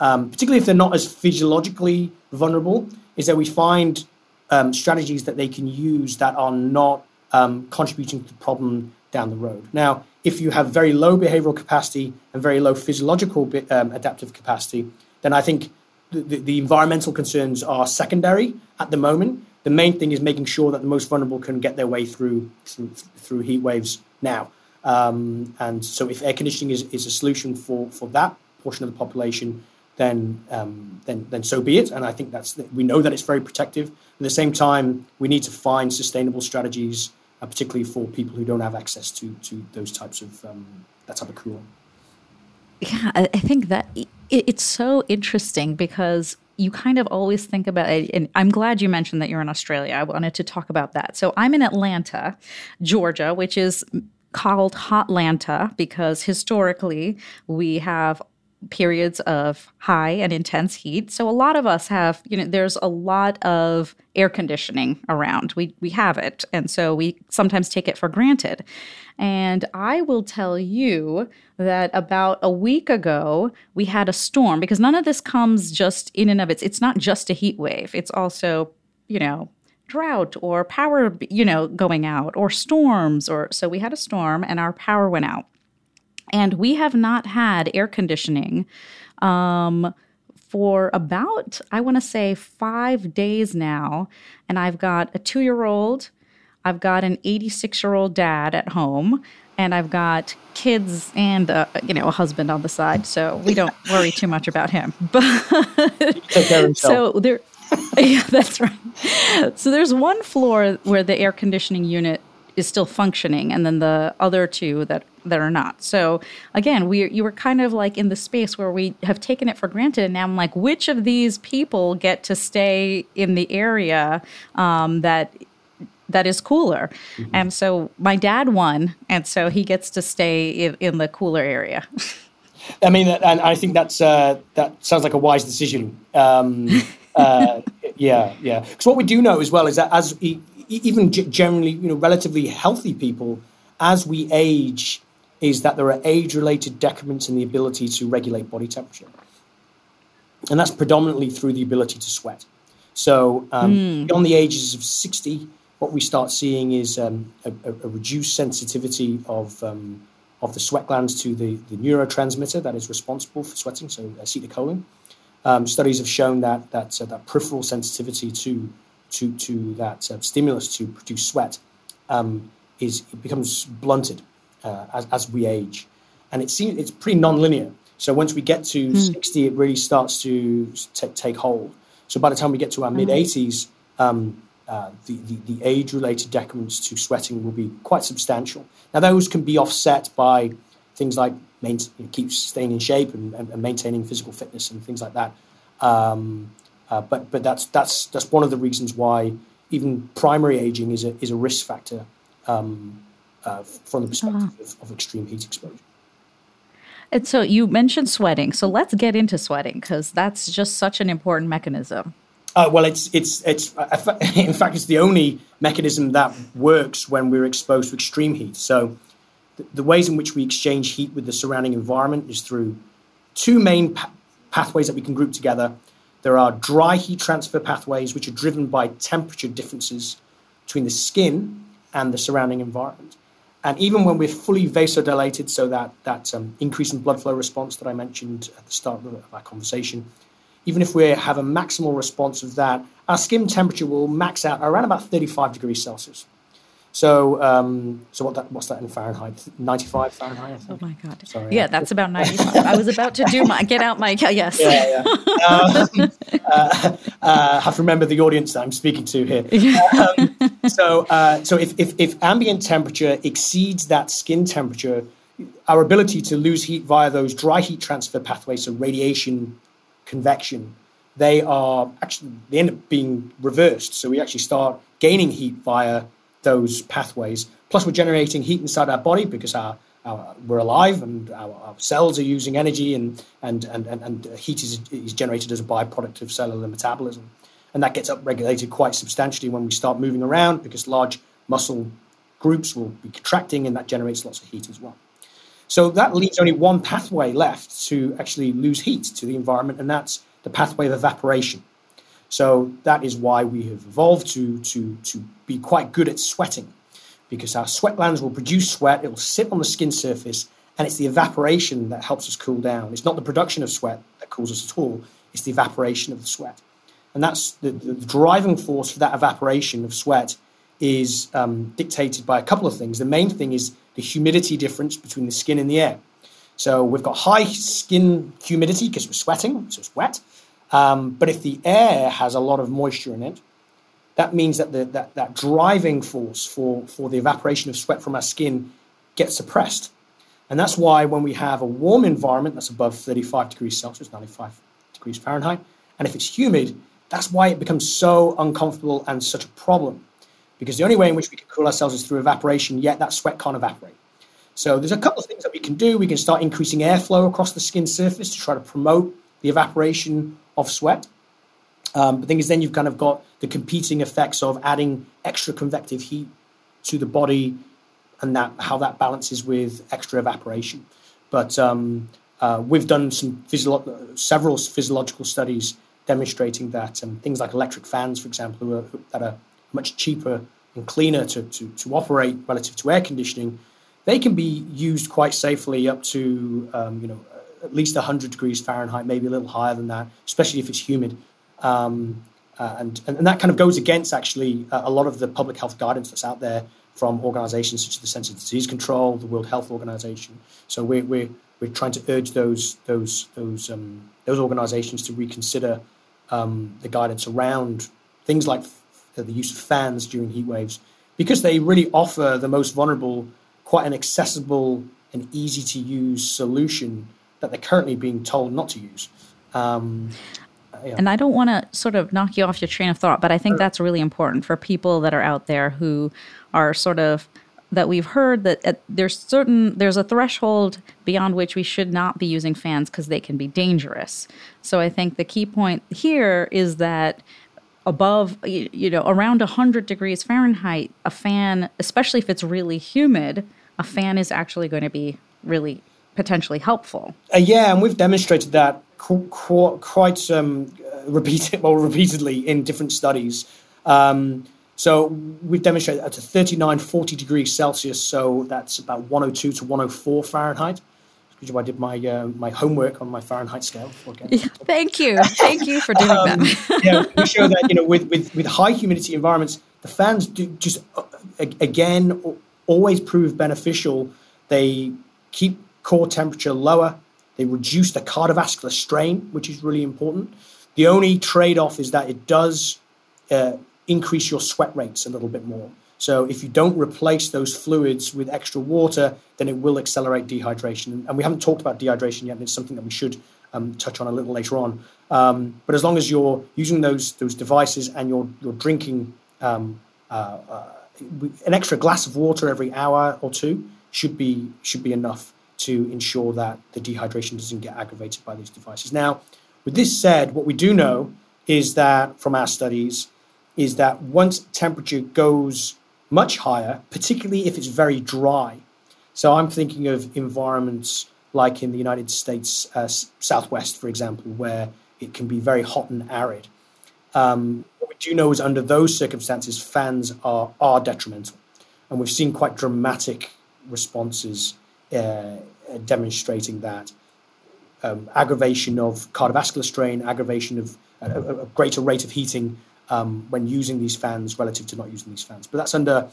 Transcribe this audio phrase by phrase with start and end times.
[0.00, 4.06] um, particularly if they're not as physiologically vulnerable, is that we find
[4.48, 9.28] um, strategies that they can use that are not um, contributing to the problem down
[9.28, 9.68] the road.
[9.72, 14.90] Now, if you have very low behavioral capacity and very low physiological um, adaptive capacity,
[15.22, 15.70] then I think
[16.10, 19.44] the, the, the, environmental concerns are secondary at the moment.
[19.64, 22.50] The main thing is making sure that the most vulnerable can get their way through
[22.64, 24.50] through, through heat waves now.
[24.84, 28.92] Um, and so, if air conditioning is, is a solution for, for that portion of
[28.92, 29.64] the population,
[29.98, 31.90] then um, then then so be it.
[31.90, 33.88] And I think that's we know that it's very protective.
[33.88, 37.10] At the same time, we need to find sustainable strategies,
[37.42, 41.16] uh, particularly for people who don't have access to to those types of um, that
[41.16, 41.66] type of cooling.
[42.80, 43.88] Yeah, I think that
[44.30, 48.10] it's so interesting because you kind of always think about it.
[48.14, 49.94] And I'm glad you mentioned that you're in Australia.
[49.94, 51.16] I wanted to talk about that.
[51.16, 52.36] So I'm in Atlanta,
[52.82, 53.84] Georgia, which is
[54.32, 57.16] called Hotlanta because historically
[57.48, 58.22] we have
[58.70, 61.10] periods of high and intense heat.
[61.10, 65.52] So a lot of us have, you know, there's a lot of air conditioning around.
[65.54, 66.44] We we have it.
[66.52, 68.64] And so we sometimes take it for granted.
[69.18, 74.80] And I will tell you that about a week ago we had a storm because
[74.80, 76.62] none of this comes just in and of it.
[76.62, 77.94] It's not just a heat wave.
[77.94, 78.70] It's also,
[79.06, 79.48] you know,
[79.86, 84.44] drought or power, you know, going out or storms or so we had a storm
[84.46, 85.46] and our power went out.
[86.32, 88.66] And we have not had air conditioning
[89.22, 89.94] um,
[90.36, 94.08] for about, I want to say, five days now.
[94.48, 96.10] And I've got a two year old,
[96.64, 99.22] I've got an 86 year old dad at home,
[99.56, 103.54] and I've got kids and uh, you know a husband on the side, so we
[103.54, 104.92] don't worry too much about him.
[105.12, 107.40] But so there,
[107.98, 109.58] yeah, that's right.
[109.58, 112.20] So there's one floor where the air conditioning unit
[112.58, 115.82] is still functioning, and then the other two that that are not.
[115.82, 116.20] So
[116.54, 119.56] again, we you were kind of like in the space where we have taken it
[119.56, 123.50] for granted, and now I'm like, which of these people get to stay in the
[123.50, 124.22] area
[124.56, 125.32] um, that
[126.08, 126.90] that is cooler?
[127.16, 127.30] Mm-hmm.
[127.34, 131.42] And so my dad won, and so he gets to stay in, in the cooler
[131.42, 131.86] area.
[132.82, 135.98] I mean, and I think that's uh, that sounds like a wise decision.
[136.14, 136.68] Um,
[137.14, 137.62] uh,
[137.96, 138.60] yeah, yeah.
[138.60, 140.16] Because what we do know as well is that as
[140.68, 143.40] even generally, you know, relatively healthy people,
[143.80, 145.00] as we age,
[145.40, 149.06] is that there are age-related decrements in the ability to regulate body temperature,
[150.50, 152.44] and that's predominantly through the ability to sweat.
[152.94, 154.06] So, um, mm.
[154.08, 159.20] beyond the ages of sixty, what we start seeing is um, a, a, reduced sensitivity
[159.28, 160.02] of um,
[160.42, 164.82] of the sweat glands to the, the neurotransmitter that is responsible for sweating, so acetylcholine.
[165.44, 168.68] Um, studies have shown that that uh, that peripheral sensitivity to
[169.12, 171.58] to, to that uh, stimulus to produce sweat
[172.08, 174.22] um, is it becomes blunted
[174.64, 175.86] uh, as, as we age,
[176.32, 177.70] and it seems it's pretty non-linear.
[177.98, 179.14] So once we get to mm.
[179.14, 181.74] 60, it really starts to t- take hold.
[182.06, 183.66] So by the time we get to our mid 80s,
[183.98, 188.66] um, uh, the, the, the age-related decrements to sweating will be quite substantial.
[188.94, 190.52] Now those can be offset by
[190.94, 194.70] things like main, you know, keep staying in shape and, and, and, maintaining physical fitness
[194.70, 195.32] and things like that.
[195.80, 196.52] Um,
[196.90, 199.32] uh, but but that's that's that's one of the reasons why
[199.70, 202.04] even primary aging is a is a risk factor
[202.46, 203.02] um,
[203.44, 204.62] uh, from the perspective uh-huh.
[204.62, 205.74] of, of, extreme heat exposure.
[207.12, 208.52] And so you mentioned sweating.
[208.52, 212.14] So let's get into sweating because that's just such an important mechanism.
[212.56, 217.30] Uh, well, it's it's it's uh, in fact it's the only mechanism that works when
[217.30, 218.56] we're exposed to extreme heat.
[218.56, 218.96] So
[219.56, 222.76] the, the ways in which we exchange heat with the surrounding environment is through
[223.34, 224.10] two main pa-
[224.50, 225.72] pathways that we can group together.
[226.22, 230.16] There are dry heat transfer pathways, which are driven by temperature differences
[230.66, 233.16] between the skin and the surrounding environment.
[233.64, 237.76] And even when we're fully vasodilated, so that, that um, increase in blood flow response
[237.76, 240.06] that I mentioned at the start of our conversation,
[240.64, 244.60] even if we have a maximal response of that, our skin temperature will max out
[244.62, 246.26] around about 35 degrees Celsius.
[246.92, 249.46] So, um, so what that, what's that in Fahrenheit?
[249.58, 250.60] 95 Fahrenheit?
[250.68, 251.28] Oh my God.
[251.28, 251.54] Sorry.
[251.54, 252.56] Yeah, that's about 95.
[252.56, 254.58] I was about to do my, get out my, yes.
[254.58, 255.46] Yeah, yeah.
[255.46, 256.10] Um,
[256.50, 259.44] uh, uh, have to remember the audience that I'm speaking to here.
[259.98, 260.36] Um,
[260.68, 265.04] so, uh, so if, if, if ambient temperature exceeds that skin temperature,
[265.66, 269.58] our ability to lose heat via those dry heat transfer pathways, so radiation,
[270.04, 270.74] convection,
[271.16, 273.94] they are actually, they end up being reversed.
[273.94, 276.04] So we actually start gaining heat via
[276.48, 277.46] those pathways.
[277.70, 281.74] Plus, we're generating heat inside our body because our, our we're alive and our, our,
[281.76, 285.68] cells are using energy, and and and and, and heat is, is generated as a
[285.74, 287.24] byproduct of cellular metabolism,
[287.74, 291.90] and that gets upregulated quite substantially when we start moving around because large muscle
[292.38, 294.96] groups will be contracting, and that generates lots of heat as well.
[295.68, 299.90] So that leaves only one pathway left to actually lose heat to the environment, and
[299.90, 301.62] that's the pathway of evaporation.
[302.28, 306.72] So that is why we have evolved to, to, to be quite good at sweating
[307.28, 310.86] because our sweat glands will produce sweat, it will sit on the skin surface, and
[310.86, 312.92] it's the evaporation that helps us cool down.
[312.92, 316.20] It's not the production of sweat that cools us at all, it's the evaporation of
[316.20, 316.60] the sweat.
[317.14, 320.36] And that's the, the driving force for that evaporation of sweat
[320.80, 322.98] is um, dictated by a couple of things.
[322.98, 325.98] The main thing is the humidity difference between the skin and the air.
[326.56, 330.20] So we've got high skin humidity because we're sweating, so it's wet.
[330.70, 333.40] Um, but if the air has a lot of moisture in it,
[334.16, 338.14] that means that the, that, that driving force for, for the evaporation of sweat from
[338.14, 338.72] our skin
[339.14, 339.92] gets suppressed.
[340.50, 344.58] And that's why when we have a warm environment that's above 35 degrees Celsius, 95
[344.92, 345.60] degrees Fahrenheit,
[345.98, 346.78] and if it's humid,
[347.10, 350.04] that's why it becomes so uncomfortable and such a problem.
[350.58, 353.12] Because the only way in which we can cool ourselves is through evaporation, yet that
[353.12, 353.94] sweat can't evaporate.
[354.54, 355.96] So there's a couple of things that we can do.
[355.96, 360.36] We can start increasing airflow across the skin surface to try to promote the evaporation
[360.58, 361.06] of sweat.
[361.94, 365.54] Um, the thing is, then you've kind of got the competing effects of adding extra
[365.54, 366.28] convective heat
[366.84, 367.56] to the body,
[368.20, 370.84] and that how that balances with extra evaporation.
[371.30, 372.08] But um,
[372.40, 378.20] uh, we've done some physio- several physiological studies demonstrating that um, things like electric fans,
[378.20, 379.36] for example, are, that are
[379.72, 380.40] much cheaper
[380.74, 383.58] and cleaner to, to, to operate relative to air conditioning,
[384.04, 387.20] they can be used quite safely up to um, you know
[387.62, 391.16] at least 100 degrees Fahrenheit, maybe a little higher than that, especially if it's humid.
[391.60, 392.24] Um,
[392.58, 395.78] uh, and, and that kind of goes against actually a lot of the public health
[395.78, 399.46] guidance that's out there from organizations such as the Centers for Disease Control, the World
[399.46, 400.38] Health Organization.
[400.66, 401.28] So we're, we're,
[401.60, 405.80] we're trying to urge those, those, those, um, those organizations to reconsider
[406.30, 407.88] um, the guidance around
[408.24, 408.64] things like
[409.14, 410.80] the use of fans during heat waves
[411.16, 413.26] because they really offer the most vulnerable
[413.64, 417.08] quite an accessible and easy to use solution
[417.40, 419.08] that they're currently being told not to use.
[419.54, 420.10] Um,
[420.84, 420.94] yeah.
[420.96, 423.32] And I don't want to sort of knock you off your train of thought, but
[423.32, 426.12] I think that's really important for people that are out there who
[426.54, 427.28] are sort of
[427.70, 432.18] that we've heard that at, there's certain there's a threshold beyond which we should not
[432.18, 434.26] be using fans because they can be dangerous.
[434.62, 437.20] So I think the key point here is that
[437.84, 443.46] above you know around 100 degrees Fahrenheit, a fan, especially if it's really humid,
[443.78, 445.82] a fan is actually going to be really
[446.18, 447.14] potentially helpful.
[447.32, 450.74] Uh, yeah, and we've demonstrated that qu- qu- quite um,
[451.06, 453.46] repeated, well, repeatedly in different studies.
[453.86, 455.06] Um, so
[455.46, 460.80] we've demonstrated at a 39, 40 degrees Celsius, so that's about 102 to 104 Fahrenheit.
[461.40, 463.92] I did my uh, my homework on my Fahrenheit scale.
[464.28, 466.80] Yeah, thank you, thank you for doing um, that.
[466.82, 470.46] yeah, we show that you know with, with, with high humidity environments, the fans do
[470.58, 471.04] just uh,
[471.38, 472.20] again
[472.66, 474.10] always prove beneficial.
[474.48, 474.90] They
[475.30, 476.98] keep core temperature lower.
[477.36, 480.34] They reduce the cardiovascular strain, which is really important.
[480.74, 482.78] The only trade off is that it does
[483.30, 483.52] uh,
[483.86, 485.70] increase your sweat rates a little bit more.
[485.98, 491.06] So if you don't replace those fluids with extra water, then it will accelerate dehydration.
[491.08, 493.20] And we haven't talked about dehydration yet, and it's something that we should
[493.52, 494.84] um, touch on a little later on.
[495.10, 499.80] Um, but as long as you're using those those devices and you're you're drinking um,
[500.10, 500.72] uh, uh,
[501.46, 505.90] an extra glass of water every hour or two, should be should be enough to
[505.90, 508.92] ensure that the dehydration doesn't get aggravated by these devices.
[508.92, 509.20] Now,
[509.64, 511.12] with this said, what we do know
[511.46, 513.08] is that from our studies
[513.56, 515.74] is that once temperature goes
[516.10, 518.58] much higher, particularly if it's very dry.
[519.14, 524.70] So I'm thinking of environments like in the United States uh, Southwest, for example, where
[525.00, 526.48] it can be very hot and arid.
[527.14, 531.36] Um, what we do know is under those circumstances, fans are, are detrimental.
[531.90, 533.30] And we've seen quite dramatic
[533.68, 534.54] responses
[534.92, 535.36] uh,
[535.84, 536.92] demonstrating that
[537.82, 542.58] um, aggravation of cardiovascular strain, aggravation of a, a greater rate of heating
[542.90, 545.46] um, when using these fans relative to not using these fans.
[545.46, 546.08] But that's under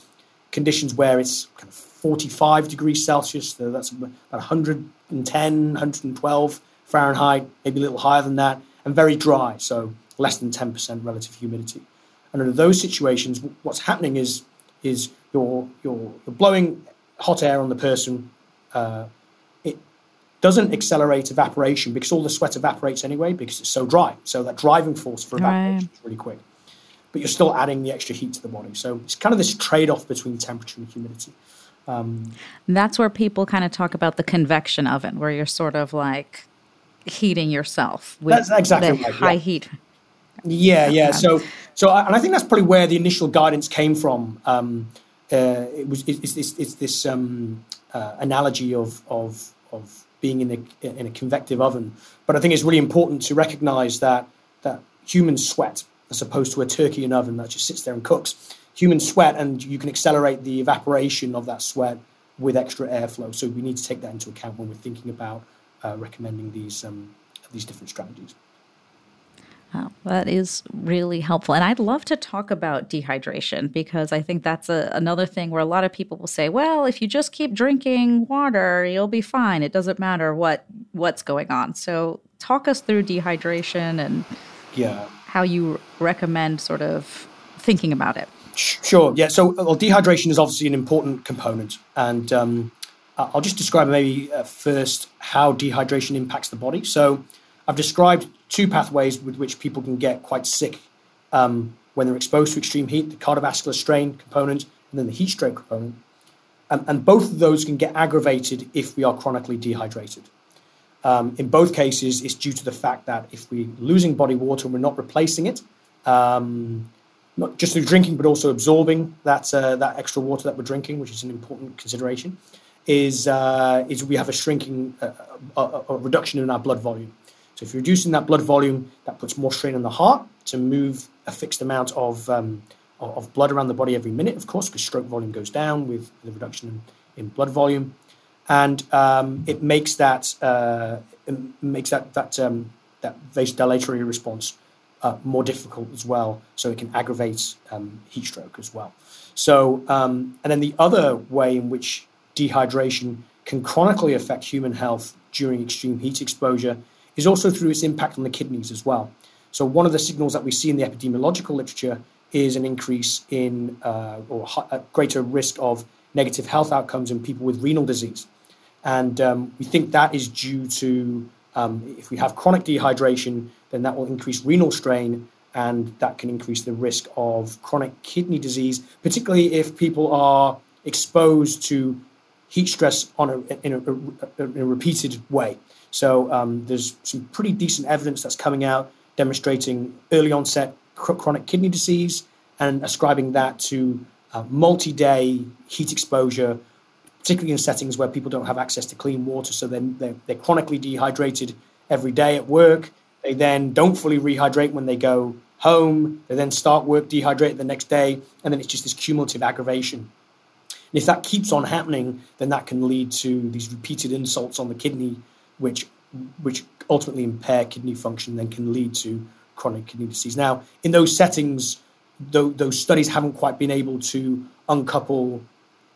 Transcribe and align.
conditions 0.52 0.94
where 0.94 1.20
it's 1.20 1.48
kind 1.58 1.70
of 1.70 1.74
45 1.74 2.68
degrees 2.68 3.06
Celsius, 3.06 3.52
so 3.52 3.72
that's 3.72 3.90
about 3.92 4.12
110, 4.30 5.74
112 5.74 6.62
Fahrenheit, 6.86 7.48
maybe 7.64 7.80
a 7.80 7.82
little 7.82 7.98
higher 7.98 8.22
than 8.22 8.36
that, 8.36 8.62
and 8.84 8.96
very 8.96 9.16
dry, 9.16 9.56
so 9.58 9.94
less 10.18 10.38
than 10.38 10.52
10% 10.52 11.04
relative 11.04 11.36
humidity. 11.36 11.82
And 12.32 12.42
under 12.42 12.54
those 12.54 12.80
situations, 12.80 13.42
what's 13.64 13.80
happening 13.80 14.18
is 14.18 14.44
is 14.84 15.10
you're, 15.34 15.68
you're 15.84 16.14
blowing 16.28 16.86
hot 17.20 17.42
air 17.42 17.60
on 17.60 17.70
the 17.70 17.76
person. 17.76 18.30
Uh, 18.76 19.06
it 19.64 19.78
doesn't 20.42 20.72
accelerate 20.72 21.32
evaporation 21.32 21.94
because 21.94 22.12
all 22.12 22.22
the 22.22 22.30
sweat 22.30 22.56
evaporates 22.56 23.04
anyway 23.04 23.34
because 23.34 23.60
it's 23.60 23.70
so 23.70 23.86
dry. 23.86 24.16
So 24.24 24.44
that 24.44 24.58
driving 24.58 24.96
force 24.96 25.24
for 25.24 25.38
evaporation 25.38 25.74
right. 25.74 25.84
is 25.84 26.04
really 26.04 26.18
quick 26.18 26.40
but 27.16 27.22
you're 27.22 27.30
still 27.30 27.56
adding 27.56 27.84
the 27.84 27.94
extra 27.94 28.14
heat 28.14 28.34
to 28.34 28.42
the 28.42 28.50
body. 28.50 28.74
So 28.74 28.98
it's 29.06 29.16
kind 29.16 29.32
of 29.32 29.38
this 29.38 29.56
trade 29.56 29.90
off 29.90 30.06
between 30.06 30.38
temperature 30.38 30.82
and 30.82 30.90
humidity. 30.90 31.32
Um, 31.88 32.34
That's 32.68 33.00
where 33.00 33.10
people 33.10 33.46
kind 33.46 33.64
of 33.64 33.72
talk 33.72 33.94
about 33.94 34.18
the 34.18 34.24
convection 34.24 34.86
oven, 34.86 35.18
where 35.18 35.32
you're 35.32 35.46
sort 35.46 35.78
of 35.78 35.94
like 35.94 36.44
heating 37.06 37.50
yourself 37.50 38.18
with 38.20 38.36
that's 38.36 38.52
exactly 38.52 38.98
the 38.98 39.04
right, 39.04 39.14
high 39.14 39.32
yeah. 39.32 39.40
heat. 39.40 39.70
Yeah, 40.44 40.90
yeah. 40.90 41.12
So, 41.12 41.42
so, 41.74 41.90
and 41.90 42.14
I 42.14 42.20
think 42.20 42.34
that's 42.34 42.44
probably 42.44 42.66
where 42.66 42.86
the 42.86 42.98
initial 42.98 43.30
guidance 43.30 43.70
came 43.70 43.96
from. 43.96 44.42
Um, 44.46 44.90
uh, 45.32 45.68
it 45.74 45.88
was 45.88 46.04
it's, 46.08 46.36
it's, 46.36 46.60
it's 46.60 46.74
this 46.74 47.06
um, 47.06 47.64
uh, 47.96 48.16
analogy 48.20 48.76
of 48.76 49.02
of 49.08 49.54
of 49.72 50.06
being 50.22 50.42
in 50.42 50.50
a 50.52 50.88
in 51.00 51.08
a 51.08 51.12
convective 51.12 51.60
oven. 51.62 51.96
But 52.26 52.36
I 52.36 52.40
think 52.40 52.54
it's 52.54 52.64
really 52.64 52.84
important 52.90 53.22
to 53.28 53.34
recognise 53.36 54.00
that 54.02 54.28
that 54.62 54.80
human 55.06 55.38
sweat 55.38 55.84
as 56.12 56.22
opposed 56.22 56.52
to 56.54 56.62
a 56.62 56.66
turkey 56.66 57.04
in 57.04 57.12
an 57.12 57.18
oven 57.18 57.38
that 57.38 57.50
just 57.50 57.66
sits 57.66 57.82
there 57.84 57.94
and 57.94 58.04
cooks. 58.04 58.30
Human 58.76 59.00
sweat, 59.00 59.36
and 59.38 59.64
you 59.64 59.80
can 59.80 59.90
accelerate 59.90 60.44
the 60.44 60.60
evaporation 60.60 61.34
of 61.36 61.46
that 61.46 61.62
sweat 61.62 61.98
with 62.38 62.58
extra 62.58 62.88
airflow. 62.88 63.34
So 63.34 63.48
we 63.48 63.62
need 63.62 63.78
to 63.78 63.84
take 63.84 64.02
that 64.02 64.12
into 64.12 64.30
account 64.30 64.60
when 64.60 64.68
we're 64.68 64.76
thinking 64.76 65.10
about 65.10 65.44
uh, 65.84 65.96
recommending 65.98 66.52
these 66.52 66.84
um, 66.84 67.16
these 67.54 67.66
different 67.66 67.90
strategies. 67.90 68.36
Oh, 69.74 69.92
that 70.06 70.30
is 70.30 70.64
really 70.74 71.20
helpful. 71.20 71.54
And 71.54 71.64
I'd 71.64 71.80
love 71.80 72.06
to 72.06 72.16
talk 72.16 72.50
about 72.50 72.90
dehydration 72.90 73.72
because 73.72 74.14
I 74.14 74.22
think 74.22 74.44
that's 74.44 74.70
a, 74.70 74.90
another 74.94 75.26
thing 75.26 75.50
where 75.50 75.62
a 75.62 75.66
lot 75.66 75.84
of 75.84 75.92
people 75.92 76.18
will 76.18 76.28
say, 76.28 76.48
well, 76.48 76.86
if 76.86 77.02
you 77.02 77.08
just 77.08 77.34
keep 77.34 77.54
drinking 77.54 78.28
water, 78.28 78.86
you'll 78.86 79.08
be 79.10 79.22
fine. 79.22 79.64
It 79.64 79.74
doesn't 79.74 80.00
matter 80.00 80.34
what 80.34 80.66
what's 80.94 81.22
going 81.22 81.52
on. 81.52 81.74
So 81.76 82.22
talk 82.40 82.68
us 82.68 82.80
through 82.80 83.04
dehydration 83.04 84.00
and 84.00 84.24
yeah 84.76 85.08
how 85.36 85.42
you 85.42 85.78
recommend 86.00 86.62
sort 86.62 86.82
of 86.82 87.28
thinking 87.58 87.92
about 87.92 88.16
it. 88.16 88.30
Sure. 88.56 89.14
Yeah. 89.18 89.28
So, 89.28 89.50
well, 89.50 89.76
dehydration 89.76 90.28
is 90.32 90.40
obviously 90.40 90.66
an 90.66 90.74
important 90.74 91.26
component, 91.26 91.78
and 91.98 92.32
um, 92.32 92.72
I'll 93.18 93.42
just 93.42 93.58
describe 93.58 93.90
maybe 93.90 94.32
uh, 94.32 94.44
first 94.44 95.10
how 95.20 95.52
dehydration 95.52 96.16
impacts 96.16 96.48
the 96.48 96.56
body. 96.56 96.86
So, 96.86 97.26
I've 97.68 97.76
described 97.76 98.28
two 98.50 98.68
pathways 98.68 99.20
with 99.20 99.38
which 99.38 99.60
people 99.60 99.82
can 99.82 99.98
get 99.98 100.24
quite 100.24 100.46
sick 100.46 100.80
um, 101.32 101.76
when 101.94 102.08
they're 102.08 102.16
exposed 102.16 102.54
to 102.54 102.60
extreme 102.60 102.88
heat: 102.88 103.10
the 103.10 103.16
cardiovascular 103.16 103.74
strain 103.74 104.16
component, 104.16 104.64
and 104.92 105.00
then 105.00 105.08
the 105.08 105.14
heat 105.14 105.30
stroke 105.30 105.56
component. 105.56 105.96
Um, 106.70 106.84
and 106.88 107.06
both 107.06 107.26
of 107.26 107.40
those 107.40 107.64
can 107.64 107.78
get 107.78 107.96
aggravated 107.96 108.70
if 108.74 108.98
we 108.98 109.04
are 109.04 109.16
chronically 109.16 109.58
dehydrated. 109.58 110.24
Um, 111.04 111.36
in 111.38 111.50
both 111.50 111.76
cases, 111.76 112.24
it's 112.24 112.34
due 112.34 112.52
to 112.52 112.66
the 112.66 112.72
fact 112.72 113.06
that 113.06 113.28
if 113.32 113.50
we're 113.52 113.68
losing 113.78 114.16
body 114.16 114.34
water 114.34 114.66
and 114.66 114.74
we're 114.74 114.80
not 114.80 114.98
replacing 114.98 115.46
it, 115.46 115.62
um, 116.08 116.90
not 117.38 117.58
just 117.58 117.74
through 117.74 117.86
drinking, 117.86 118.18
but 118.18 118.26
also 118.26 118.50
absorbing 118.50 119.16
that, 119.24 119.54
uh, 119.54 119.76
that 119.76 120.00
extra 120.00 120.22
water 120.22 120.44
that 120.44 120.58
we're 120.58 120.64
drinking, 120.64 121.00
which 121.00 121.12
is 121.12 121.22
an 121.24 121.30
important 121.30 121.78
consideration, 121.78 122.38
is, 122.88 123.28
uh, 123.28 123.86
is 123.88 124.04
we 124.04 124.16
have 124.16 124.30
a 124.30 124.34
shrinking, 124.34 124.96
uh, 125.02 125.12
a, 125.58 125.82
a, 125.90 125.98
reduction 125.98 126.40
in 126.40 126.50
our 126.50 126.60
blood 126.60 126.80
volume. 126.80 127.14
So 127.56 127.66
if 127.66 127.74
you're 127.74 127.82
reducing 127.82 128.12
that 128.12 128.28
blood 128.28 128.42
volume, 128.42 128.92
that 129.06 129.20
puts 129.20 129.38
more 129.38 129.52
strain 129.52 129.76
on 129.76 129.82
the 129.82 129.90
heart 129.90 130.26
to 130.46 130.58
move 130.58 131.08
a 131.26 131.32
fixed 131.32 131.62
amount 131.62 131.92
of, 131.94 132.30
um, 132.30 132.64
of 133.00 133.34
blood 133.34 133.52
around 133.52 133.68
the 133.68 133.74
body 133.74 133.96
every 133.96 134.12
minute, 134.12 134.36
of 134.36 134.46
course, 134.48 134.68
because 134.70 134.84
stroke 134.84 135.06
volume 135.06 135.32
goes 135.32 135.50
down 135.50 135.88
with 135.88 136.12
the 136.24 136.32
reduction 136.32 136.82
in, 137.18 137.24
in 137.24 137.30
blood 137.30 137.50
volume 137.50 137.96
and 138.48 138.84
um, 138.94 139.44
it 139.48 139.64
makes 139.64 139.96
that 139.96 140.36
uh, 140.42 140.98
it 141.26 141.38
makes 141.62 141.90
that 141.90 142.14
that 142.14 142.40
um, 142.40 142.72
that 143.02 143.16
vasodilatory 143.34 144.06
response 144.06 144.58
uh, 145.02 145.18
more 145.24 145.44
difficult 145.44 145.92
as 145.94 146.06
well. 146.06 146.42
So 146.56 146.72
it 146.72 146.78
can 146.78 146.92
aggravate 146.96 147.56
um, 147.72 148.02
heat 148.10 148.26
stroke 148.26 148.58
as 148.60 148.74
well. 148.74 148.94
So 149.34 149.84
um, 149.88 150.40
and 150.44 150.52
then 150.52 150.60
the 150.60 150.76
other 150.78 151.16
way 151.16 151.58
in 151.58 151.70
which 151.70 152.08
dehydration 152.36 153.18
can 153.46 153.64
chronically 153.64 154.14
affect 154.14 154.44
human 154.46 154.74
health 154.74 155.16
during 155.32 155.62
extreme 155.62 156.00
heat 156.00 156.22
exposure 156.22 156.78
is 157.16 157.26
also 157.28 157.50
through 157.50 157.70
its 157.70 157.84
impact 157.84 158.18
on 158.18 158.24
the 158.24 158.30
kidneys 158.30 158.72
as 158.72 158.86
well. 158.86 159.12
So 159.52 159.66
one 159.66 159.86
of 159.86 159.92
the 159.92 160.00
signals 160.00 160.34
that 160.34 160.44
we 160.44 160.52
see 160.52 160.70
in 160.70 160.78
the 160.78 160.84
epidemiological 160.84 161.56
literature 161.56 162.02
is 162.32 162.56
an 162.56 162.66
increase 162.66 163.26
in 163.30 163.78
uh, 163.84 164.20
or 164.28 164.48
a 164.72 164.82
greater 164.92 165.22
risk 165.22 165.56
of 165.60 165.86
negative 166.14 166.48
health 166.48 166.72
outcomes 166.72 167.12
in 167.12 167.22
people 167.22 167.46
with 167.46 167.62
renal 167.62 167.86
disease. 167.86 168.28
And 168.84 169.20
um, 169.22 169.54
we 169.58 169.66
think 169.66 169.92
that 169.92 170.14
is 170.14 170.28
due 170.28 170.68
to 170.68 171.30
um, 171.56 171.96
if 171.98 172.12
we 172.12 172.18
have 172.18 172.36
chronic 172.36 172.64
dehydration, 172.64 173.50
then 173.70 173.84
that 173.84 173.96
will 173.96 174.06
increase 174.06 174.44
renal 174.44 174.72
strain 174.72 175.30
and 175.54 175.98
that 176.00 176.18
can 176.18 176.30
increase 176.30 176.64
the 176.64 176.74
risk 176.74 177.08
of 177.16 177.62
chronic 177.62 178.02
kidney 178.04 178.38
disease, 178.38 178.80
particularly 179.02 179.54
if 179.54 179.78
people 179.78 180.14
are 180.14 180.58
exposed 180.84 181.64
to 181.64 182.00
heat 182.50 182.68
stress 182.68 183.12
on 183.18 183.30
a, 183.30 183.38
in, 183.66 183.74
a, 183.74 184.44
in 184.44 184.62
a 184.62 184.66
repeated 184.66 185.22
way. 185.30 185.58
So 185.96 186.32
um, 186.32 186.66
there's 186.66 186.98
some 187.04 187.30
pretty 187.32 187.54
decent 187.54 187.88
evidence 187.88 188.22
that's 188.22 188.36
coming 188.36 188.64
out 188.66 188.92
demonstrating 189.16 189.98
early 190.12 190.32
onset 190.34 190.76
chronic 190.96 191.46
kidney 191.46 191.70
disease 191.70 192.24
and 192.60 192.84
ascribing 192.84 193.32
that 193.32 193.60
to 193.60 194.06
uh, 194.34 194.44
multi-day 194.50 195.46
heat 195.68 195.92
exposure 195.94 196.60
particularly 197.20 197.54
in 197.54 197.58
settings 197.58 197.98
where 197.98 198.08
people 198.08 198.30
don't 198.30 198.46
have 198.46 198.60
access 198.60 198.86
to 198.86 198.94
clean 198.94 199.26
water. 199.26 199.52
So 199.52 199.66
then 199.66 199.96
they're, 199.98 200.14
they're 200.28 200.36
chronically 200.36 200.78
dehydrated 200.78 201.56
every 201.90 202.12
day 202.12 202.36
at 202.36 202.48
work. 202.48 202.92
They 203.24 203.34
then 203.34 203.74
don't 203.74 203.96
fully 203.96 204.20
rehydrate 204.20 204.74
when 204.74 204.86
they 204.86 204.96
go 204.96 205.36
home. 205.58 206.24
They 206.28 206.36
then 206.36 206.52
start 206.52 206.86
work 206.86 207.10
dehydrated 207.10 207.58
the 207.58 207.64
next 207.64 207.86
day. 207.86 208.20
And 208.44 208.54
then 208.54 208.60
it's 208.60 208.68
just 208.68 208.84
this 208.84 208.94
cumulative 208.94 209.42
aggravation. 209.42 210.12
And 210.70 211.02
if 211.02 211.08
that 211.08 211.24
keeps 211.24 211.52
on 211.52 211.64
happening, 211.64 212.22
then 212.38 212.50
that 212.50 212.68
can 212.68 212.88
lead 212.88 213.12
to 213.24 213.50
these 213.50 213.72
repeated 213.72 214.12
insults 214.12 214.60
on 214.60 214.70
the 214.70 214.76
kidney, 214.76 215.16
which 215.58 215.88
which 216.42 216.64
ultimately 216.90 217.24
impair 217.24 217.66
kidney 217.66 217.94
function, 217.94 218.36
then 218.36 218.48
can 218.48 218.72
lead 218.72 218.94
to 218.96 219.28
chronic 219.56 219.88
kidney 219.88 220.08
disease. 220.08 220.38
Now, 220.38 220.64
in 220.84 220.92
those 220.92 221.16
settings, 221.16 221.78
those 222.20 222.80
studies 222.80 223.10
haven't 223.10 223.34
quite 223.34 223.60
been 223.60 223.72
able 223.72 224.00
to 224.00 224.46
uncouple 224.70 225.42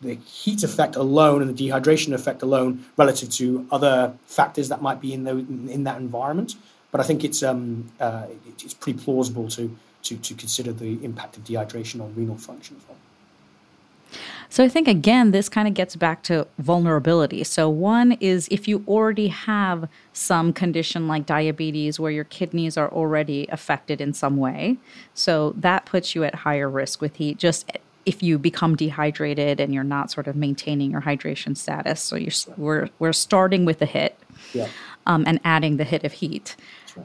the 0.01 0.15
heat 0.15 0.63
effect 0.63 0.95
alone 0.95 1.41
and 1.41 1.55
the 1.55 1.69
dehydration 1.69 2.13
effect 2.13 2.41
alone 2.41 2.85
relative 2.97 3.29
to 3.29 3.67
other 3.71 4.13
factors 4.25 4.69
that 4.69 4.81
might 4.81 5.01
be 5.01 5.13
in, 5.13 5.23
the, 5.23 5.31
in 5.37 5.83
that 5.83 5.97
environment. 5.97 6.55
But 6.91 7.01
I 7.01 7.03
think 7.03 7.23
it's 7.23 7.43
um, 7.43 7.91
uh, 7.99 8.25
it's 8.47 8.73
pretty 8.73 8.99
plausible 8.99 9.47
to, 9.49 9.77
to 10.03 10.17
to 10.17 10.33
consider 10.33 10.73
the 10.73 11.03
impact 11.03 11.37
of 11.37 11.43
dehydration 11.43 12.01
on 12.01 12.15
renal 12.15 12.37
function 12.37 12.77
as 12.77 12.87
well. 12.87 12.97
So 14.51 14.63
I 14.63 14.67
think 14.67 14.88
again, 14.88 15.29
this 15.31 15.47
kind 15.47 15.67
of 15.67 15.75
gets 15.75 15.95
back 15.95 16.23
to 16.23 16.47
vulnerability. 16.57 17.43
So 17.43 17.69
one 17.69 18.13
is 18.13 18.47
if 18.49 18.67
you 18.67 18.83
already 18.88 19.27
have 19.27 19.88
some 20.12 20.53
condition 20.53 21.07
like 21.07 21.27
diabetes 21.27 21.99
where 21.99 22.12
your 22.12 22.23
kidneys 22.23 22.75
are 22.75 22.89
already 22.91 23.47
affected 23.49 24.01
in 24.01 24.13
some 24.13 24.38
way, 24.38 24.77
so 25.13 25.53
that 25.55 25.85
puts 25.85 26.15
you 26.15 26.23
at 26.23 26.33
higher 26.33 26.69
risk 26.69 26.99
with 26.99 27.17
heat. 27.17 27.38
Just 27.38 27.71
if 28.05 28.23
you 28.23 28.39
become 28.39 28.75
dehydrated 28.75 29.59
and 29.59 29.71
you're 29.71 29.83
not 29.83 30.09
sort 30.09 30.25
of 30.25 30.35
maintaining 30.35 30.89
your 30.89 31.01
hydration 31.01 31.55
status. 31.55 32.01
So 32.01 32.15
you're, 32.15 32.33
we're, 32.57 32.89
we're 32.97 33.13
starting 33.13 33.65
with 33.65 33.81
a 33.83 33.85
hit. 33.85 34.17
yeah. 34.53 34.67
Um, 35.05 35.23
and 35.27 35.39
adding 35.43 35.77
the 35.77 35.83
hit 35.83 36.03
of 36.03 36.13
heat. 36.13 36.55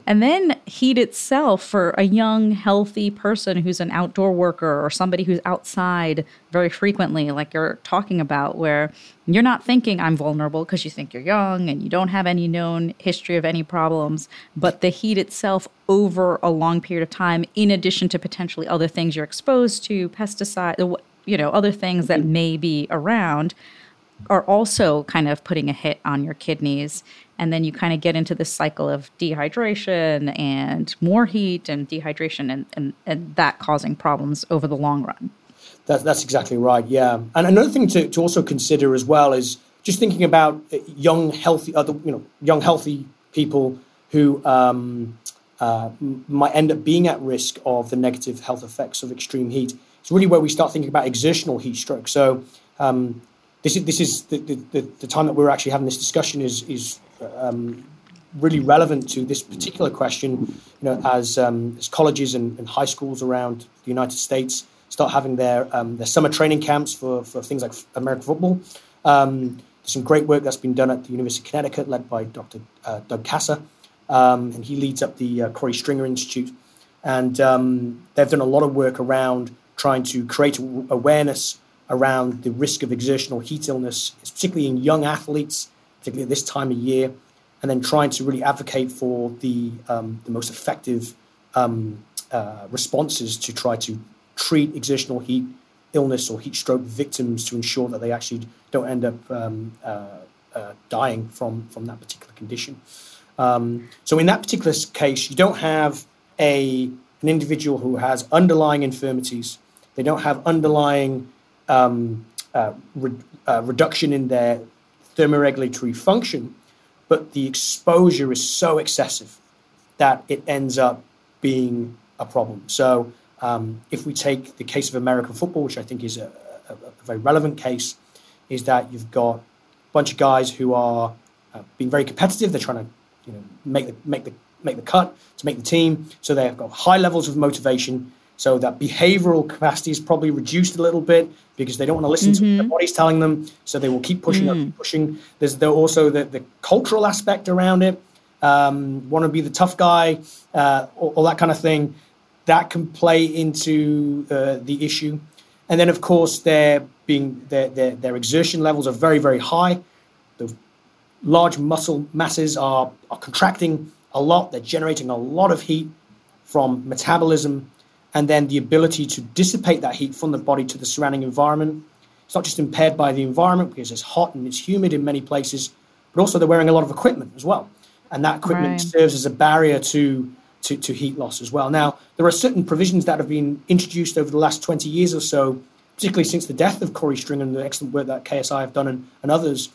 And 0.06 0.22
then 0.22 0.58
heat 0.66 0.98
itself 0.98 1.62
for 1.62 1.90
a 1.90 2.02
young, 2.02 2.52
healthy 2.52 3.10
person 3.10 3.58
who's 3.58 3.80
an 3.80 3.90
outdoor 3.90 4.32
worker 4.32 4.84
or 4.84 4.90
somebody 4.90 5.24
who's 5.24 5.40
outside 5.44 6.24
very 6.50 6.68
frequently, 6.68 7.30
like 7.30 7.54
you're 7.54 7.78
talking 7.84 8.20
about, 8.20 8.56
where 8.56 8.92
you're 9.26 9.42
not 9.42 9.64
thinking 9.64 10.00
I'm 10.00 10.16
vulnerable 10.16 10.64
because 10.64 10.84
you 10.84 10.90
think 10.90 11.12
you're 11.14 11.22
young 11.22 11.68
and 11.68 11.82
you 11.82 11.88
don't 11.88 12.08
have 12.08 12.26
any 12.26 12.48
known 12.48 12.94
history 12.98 13.36
of 13.36 13.44
any 13.44 13.62
problems. 13.62 14.28
But 14.56 14.80
the 14.80 14.88
heat 14.88 15.18
itself 15.18 15.68
over 15.88 16.38
a 16.42 16.50
long 16.50 16.80
period 16.80 17.02
of 17.02 17.10
time, 17.10 17.44
in 17.54 17.70
addition 17.70 18.08
to 18.10 18.18
potentially 18.18 18.66
other 18.66 18.88
things 18.88 19.16
you're 19.16 19.24
exposed 19.24 19.84
to, 19.84 20.08
pesticide, 20.08 20.98
you 21.24 21.38
know, 21.38 21.50
other 21.50 21.72
things 21.72 22.06
that 22.06 22.24
may 22.24 22.56
be 22.56 22.86
around, 22.90 23.54
are 24.30 24.42
also 24.44 25.04
kind 25.04 25.28
of 25.28 25.42
putting 25.44 25.68
a 25.68 25.72
hit 25.72 26.00
on 26.04 26.24
your 26.24 26.34
kidneys. 26.34 27.02
And 27.38 27.52
then 27.52 27.64
you 27.64 27.72
kind 27.72 27.92
of 27.92 28.00
get 28.00 28.14
into 28.14 28.34
this 28.34 28.52
cycle 28.52 28.88
of 28.88 29.10
dehydration 29.18 30.38
and 30.38 30.94
more 31.00 31.26
heat 31.26 31.68
and 31.68 31.88
dehydration 31.88 32.52
and, 32.52 32.66
and, 32.74 32.94
and 33.06 33.34
that 33.36 33.58
causing 33.58 33.96
problems 33.96 34.44
over 34.50 34.68
the 34.68 34.76
long 34.76 35.02
run. 35.02 35.30
That's, 35.86 36.02
that's 36.02 36.24
exactly 36.24 36.56
right 36.56 36.86
yeah. 36.86 37.20
And 37.34 37.46
another 37.46 37.68
thing 37.68 37.88
to, 37.88 38.08
to 38.08 38.20
also 38.20 38.42
consider 38.42 38.94
as 38.94 39.04
well 39.04 39.32
is 39.32 39.58
just 39.82 39.98
thinking 39.98 40.24
about 40.24 40.62
young 40.96 41.30
healthy 41.30 41.74
other 41.74 41.92
you 42.04 42.12
know 42.12 42.24
young 42.40 42.60
healthy 42.60 43.06
people 43.32 43.78
who 44.10 44.44
um, 44.46 45.18
uh, 45.60 45.90
might 46.28 46.54
end 46.54 46.70
up 46.72 46.84
being 46.84 47.06
at 47.06 47.20
risk 47.20 47.58
of 47.66 47.90
the 47.90 47.96
negative 47.96 48.40
health 48.40 48.62
effects 48.62 49.02
of 49.02 49.10
extreme 49.12 49.50
heat. 49.50 49.74
It's 50.00 50.10
really 50.12 50.26
where 50.26 50.40
we 50.40 50.48
start 50.48 50.72
thinking 50.72 50.88
about 50.88 51.06
exertional 51.06 51.58
heat 51.58 51.76
stroke. 51.76 52.08
So 52.08 52.44
um, 52.78 53.22
this 53.64 53.76
is 53.76 53.84
this 53.84 54.00
is 54.00 54.22
the, 54.24 54.38
the, 54.38 54.82
the, 55.00 55.06
time 55.06 55.26
that 55.26 55.32
we're 55.32 55.48
actually 55.48 55.72
having 55.72 55.86
this 55.86 55.96
discussion 55.96 56.42
is 56.42 56.62
is 56.68 57.00
um, 57.36 57.82
really 58.38 58.60
relevant 58.60 59.08
to 59.08 59.24
this 59.24 59.42
particular 59.42 59.90
question. 59.90 60.30
You 60.80 60.82
know, 60.82 61.00
as 61.02 61.38
um, 61.38 61.76
as 61.78 61.88
colleges 61.88 62.34
and, 62.34 62.58
and, 62.58 62.68
high 62.68 62.84
schools 62.84 63.22
around 63.22 63.60
the 63.84 63.90
United 63.90 64.18
States 64.18 64.66
start 64.90 65.12
having 65.12 65.36
their 65.36 65.74
um, 65.74 65.96
their 65.96 66.06
summer 66.06 66.28
training 66.28 66.60
camps 66.60 66.94
for 66.94 67.24
for 67.24 67.42
things 67.42 67.62
like 67.62 67.72
American 67.94 68.22
football. 68.22 68.60
Um, 69.04 69.56
there's 69.82 69.92
some 69.92 70.02
great 70.02 70.26
work 70.26 70.42
that's 70.42 70.58
been 70.58 70.74
done 70.74 70.90
at 70.90 71.04
the 71.04 71.12
University 71.12 71.46
of 71.46 71.50
Connecticut, 71.50 71.88
led 71.88 72.08
by 72.08 72.24
Dr. 72.24 72.60
Uh, 72.84 73.00
Doug 73.08 73.24
Casa, 73.24 73.62
um, 74.10 74.52
and 74.52 74.64
he 74.64 74.76
leads 74.76 75.02
up 75.02 75.16
the 75.16 75.42
uh, 75.42 75.48
Korey 75.50 75.74
Stringer 75.74 76.06
Institute. 76.06 76.52
And 77.02 77.38
um, 77.38 78.06
they've 78.14 78.28
done 78.28 78.40
a 78.40 78.46
lot 78.46 78.62
of 78.62 78.74
work 78.74 78.98
around 78.98 79.54
trying 79.76 80.04
to 80.04 80.24
create 80.26 80.58
awareness 80.58 81.58
around 81.90 82.42
the 82.42 82.50
risk 82.50 82.82
of 82.82 82.92
exertional 82.92 83.40
heat 83.40 83.68
illness, 83.68 84.10
particularly 84.20 84.66
in 84.66 84.78
young 84.78 85.04
athletes, 85.04 85.68
particularly 86.00 86.22
at 86.22 86.28
this 86.28 86.42
time 86.42 86.70
of 86.70 86.76
year, 86.76 87.12
and 87.62 87.70
then 87.70 87.80
trying 87.80 88.10
to 88.10 88.24
really 88.24 88.42
advocate 88.42 88.90
for 88.90 89.30
the, 89.40 89.70
um, 89.88 90.20
the 90.24 90.30
most 90.30 90.50
effective 90.50 91.14
um, 91.54 92.02
uh, 92.30 92.66
responses 92.70 93.36
to 93.36 93.54
try 93.54 93.76
to 93.76 93.98
treat 94.36 94.74
exertional 94.74 95.20
heat 95.20 95.44
illness 95.92 96.28
or 96.28 96.40
heat 96.40 96.56
stroke 96.56 96.82
victims 96.82 97.44
to 97.48 97.56
ensure 97.56 97.88
that 97.88 98.00
they 98.00 98.12
actually 98.12 98.40
don't 98.70 98.88
end 98.88 99.04
up 99.04 99.30
um, 99.30 99.72
uh, 99.84 100.06
uh, 100.54 100.72
dying 100.88 101.28
from, 101.28 101.66
from 101.68 101.86
that 101.86 102.00
particular 102.00 102.32
condition. 102.34 102.80
Um, 103.38 103.88
so 104.04 104.18
in 104.18 104.26
that 104.26 104.42
particular 104.42 104.74
case, 104.92 105.30
you 105.30 105.36
don't 105.36 105.58
have 105.58 106.06
a, 106.38 106.90
an 107.22 107.28
individual 107.28 107.78
who 107.78 107.96
has 107.96 108.28
underlying 108.32 108.82
infirmities. 108.82 109.58
They 109.94 110.02
don't 110.02 110.22
have 110.22 110.44
underlying 110.46 111.32
um, 111.68 112.26
uh, 112.54 112.72
re- 112.94 113.12
uh, 113.46 113.62
reduction 113.64 114.12
in 114.12 114.28
their 114.28 114.60
thermoregulatory 115.16 115.96
function, 115.96 116.54
but 117.08 117.32
the 117.32 117.46
exposure 117.46 118.32
is 118.32 118.48
so 118.48 118.78
excessive 118.78 119.38
that 119.98 120.24
it 120.28 120.42
ends 120.46 120.78
up 120.78 121.02
being 121.40 121.96
a 122.18 122.24
problem. 122.24 122.62
So, 122.66 123.12
um, 123.42 123.82
if 123.90 124.06
we 124.06 124.14
take 124.14 124.56
the 124.56 124.64
case 124.64 124.88
of 124.88 124.94
American 124.94 125.34
football, 125.34 125.64
which 125.64 125.76
I 125.76 125.82
think 125.82 126.02
is 126.02 126.16
a, 126.16 126.30
a, 126.68 126.72
a, 126.72 127.04
very 127.04 127.18
relevant 127.18 127.58
case, 127.58 127.96
is 128.48 128.64
that 128.64 128.90
you've 128.90 129.10
got 129.10 129.36
a 129.36 129.40
bunch 129.92 130.12
of 130.12 130.16
guys 130.16 130.50
who 130.50 130.72
are 130.72 131.12
uh, 131.52 131.62
being 131.76 131.90
very 131.90 132.04
competitive. 132.04 132.52
They're 132.52 132.60
trying 132.60 132.78
to, 132.78 132.86
you 133.26 133.32
know, 133.34 133.44
make 133.64 133.86
the 133.86 133.94
make 134.04 134.24
the 134.24 134.32
make 134.62 134.76
the 134.76 134.82
cut 134.82 135.14
to 135.38 135.46
make 135.46 135.56
the 135.56 135.62
team. 135.62 136.08
So 136.22 136.34
they've 136.34 136.56
got 136.56 136.70
high 136.70 136.96
levels 136.96 137.28
of 137.28 137.36
motivation. 137.36 138.12
So 138.36 138.58
that 138.58 138.78
behavioral 138.78 139.48
capacity 139.48 139.90
is 139.90 140.00
probably 140.00 140.30
reduced 140.30 140.76
a 140.76 140.82
little 140.82 141.00
bit 141.00 141.30
because 141.56 141.78
they 141.78 141.86
don't 141.86 141.94
want 141.94 142.04
to 142.04 142.10
listen 142.10 142.32
mm-hmm. 142.32 142.44
to 142.44 142.50
what 142.50 142.56
their 142.56 142.68
body's 142.68 142.92
telling 142.92 143.20
them. 143.20 143.46
So 143.64 143.78
they 143.78 143.88
will 143.88 144.00
keep 144.00 144.22
pushing 144.22 144.46
mm. 144.46 144.68
up, 144.68 144.76
pushing. 144.76 145.18
There's 145.38 145.60
also 145.62 146.10
the, 146.10 146.24
the 146.24 146.44
cultural 146.62 147.06
aspect 147.06 147.48
around 147.48 147.82
it. 147.82 148.02
Um, 148.42 149.08
want 149.08 149.22
to 149.22 149.28
be 149.28 149.40
the 149.40 149.50
tough 149.50 149.76
guy, 149.76 150.18
uh, 150.52 150.86
all, 150.96 151.14
all, 151.16 151.24
that 151.24 151.38
kind 151.38 151.50
of 151.50 151.58
thing. 151.58 151.94
That 152.44 152.68
can 152.68 152.88
play 152.88 153.24
into 153.24 154.26
uh, 154.30 154.58
the 154.60 154.84
issue. 154.84 155.18
And 155.68 155.80
then, 155.80 155.88
of 155.88 156.02
course, 156.02 156.40
their 156.40 156.86
being 157.06 157.46
their, 157.48 157.68
their, 157.68 157.94
their 157.94 158.16
exertion 158.16 158.60
levels 158.60 158.86
are 158.86 158.92
very, 158.92 159.18
very 159.18 159.38
high. 159.38 159.80
The 160.36 160.54
large 161.22 161.56
muscle 161.56 162.06
masses 162.12 162.56
are, 162.56 162.90
are 163.10 163.18
contracting 163.18 163.92
a 164.12 164.20
lot. 164.20 164.52
They're 164.52 164.60
generating 164.60 165.08
a 165.08 165.16
lot 165.16 165.50
of 165.50 165.62
heat 165.62 165.88
from 166.44 166.86
metabolism 166.86 167.70
and 168.14 168.28
then 168.28 168.46
the 168.46 168.56
ability 168.56 169.04
to 169.04 169.20
dissipate 169.20 169.80
that 169.80 169.96
heat 169.96 170.14
from 170.14 170.30
the 170.30 170.38
body 170.38 170.64
to 170.64 170.78
the 170.78 170.86
surrounding 170.86 171.24
environment. 171.24 171.84
It's 172.26 172.34
not 172.34 172.44
just 172.44 172.58
impaired 172.58 172.96
by 172.96 173.12
the 173.12 173.22
environment 173.22 173.70
because 173.70 173.90
it's 173.90 174.02
hot 174.02 174.34
and 174.34 174.46
it's 174.46 174.66
humid 174.66 174.92
in 174.92 175.04
many 175.04 175.20
places, 175.20 175.72
but 176.12 176.20
also 176.20 176.38
they're 176.38 176.48
wearing 176.48 176.68
a 176.68 176.72
lot 176.72 176.84
of 176.84 176.90
equipment 176.90 177.32
as 177.36 177.44
well. 177.44 177.68
And 178.10 178.24
that 178.24 178.36
equipment 178.36 178.70
right. 178.70 178.80
serves 178.80 179.14
as 179.14 179.26
a 179.26 179.30
barrier 179.30 179.80
to, 179.80 180.32
to, 180.62 180.76
to 180.76 180.92
heat 180.94 181.18
loss 181.18 181.42
as 181.42 181.50
well. 181.50 181.68
Now, 181.70 181.98
there 182.16 182.24
are 182.24 182.30
certain 182.30 182.64
provisions 182.64 183.04
that 183.06 183.18
have 183.18 183.28
been 183.28 183.62
introduced 183.68 184.16
over 184.16 184.30
the 184.30 184.38
last 184.38 184.62
20 184.62 184.88
years 184.88 185.12
or 185.12 185.20
so, 185.20 185.60
particularly 185.96 186.24
since 186.24 186.46
the 186.46 186.54
death 186.54 186.80
of 186.80 186.90
Korey 186.90 187.18
Stringer 187.18 187.42
and 187.42 187.56
the 187.56 187.64
excellent 187.64 187.92
work 187.92 188.06
that 188.06 188.24
KSI 188.24 188.60
have 188.60 188.72
done 188.72 188.86
and, 188.86 189.08
and 189.22 189.32
others, 189.32 189.70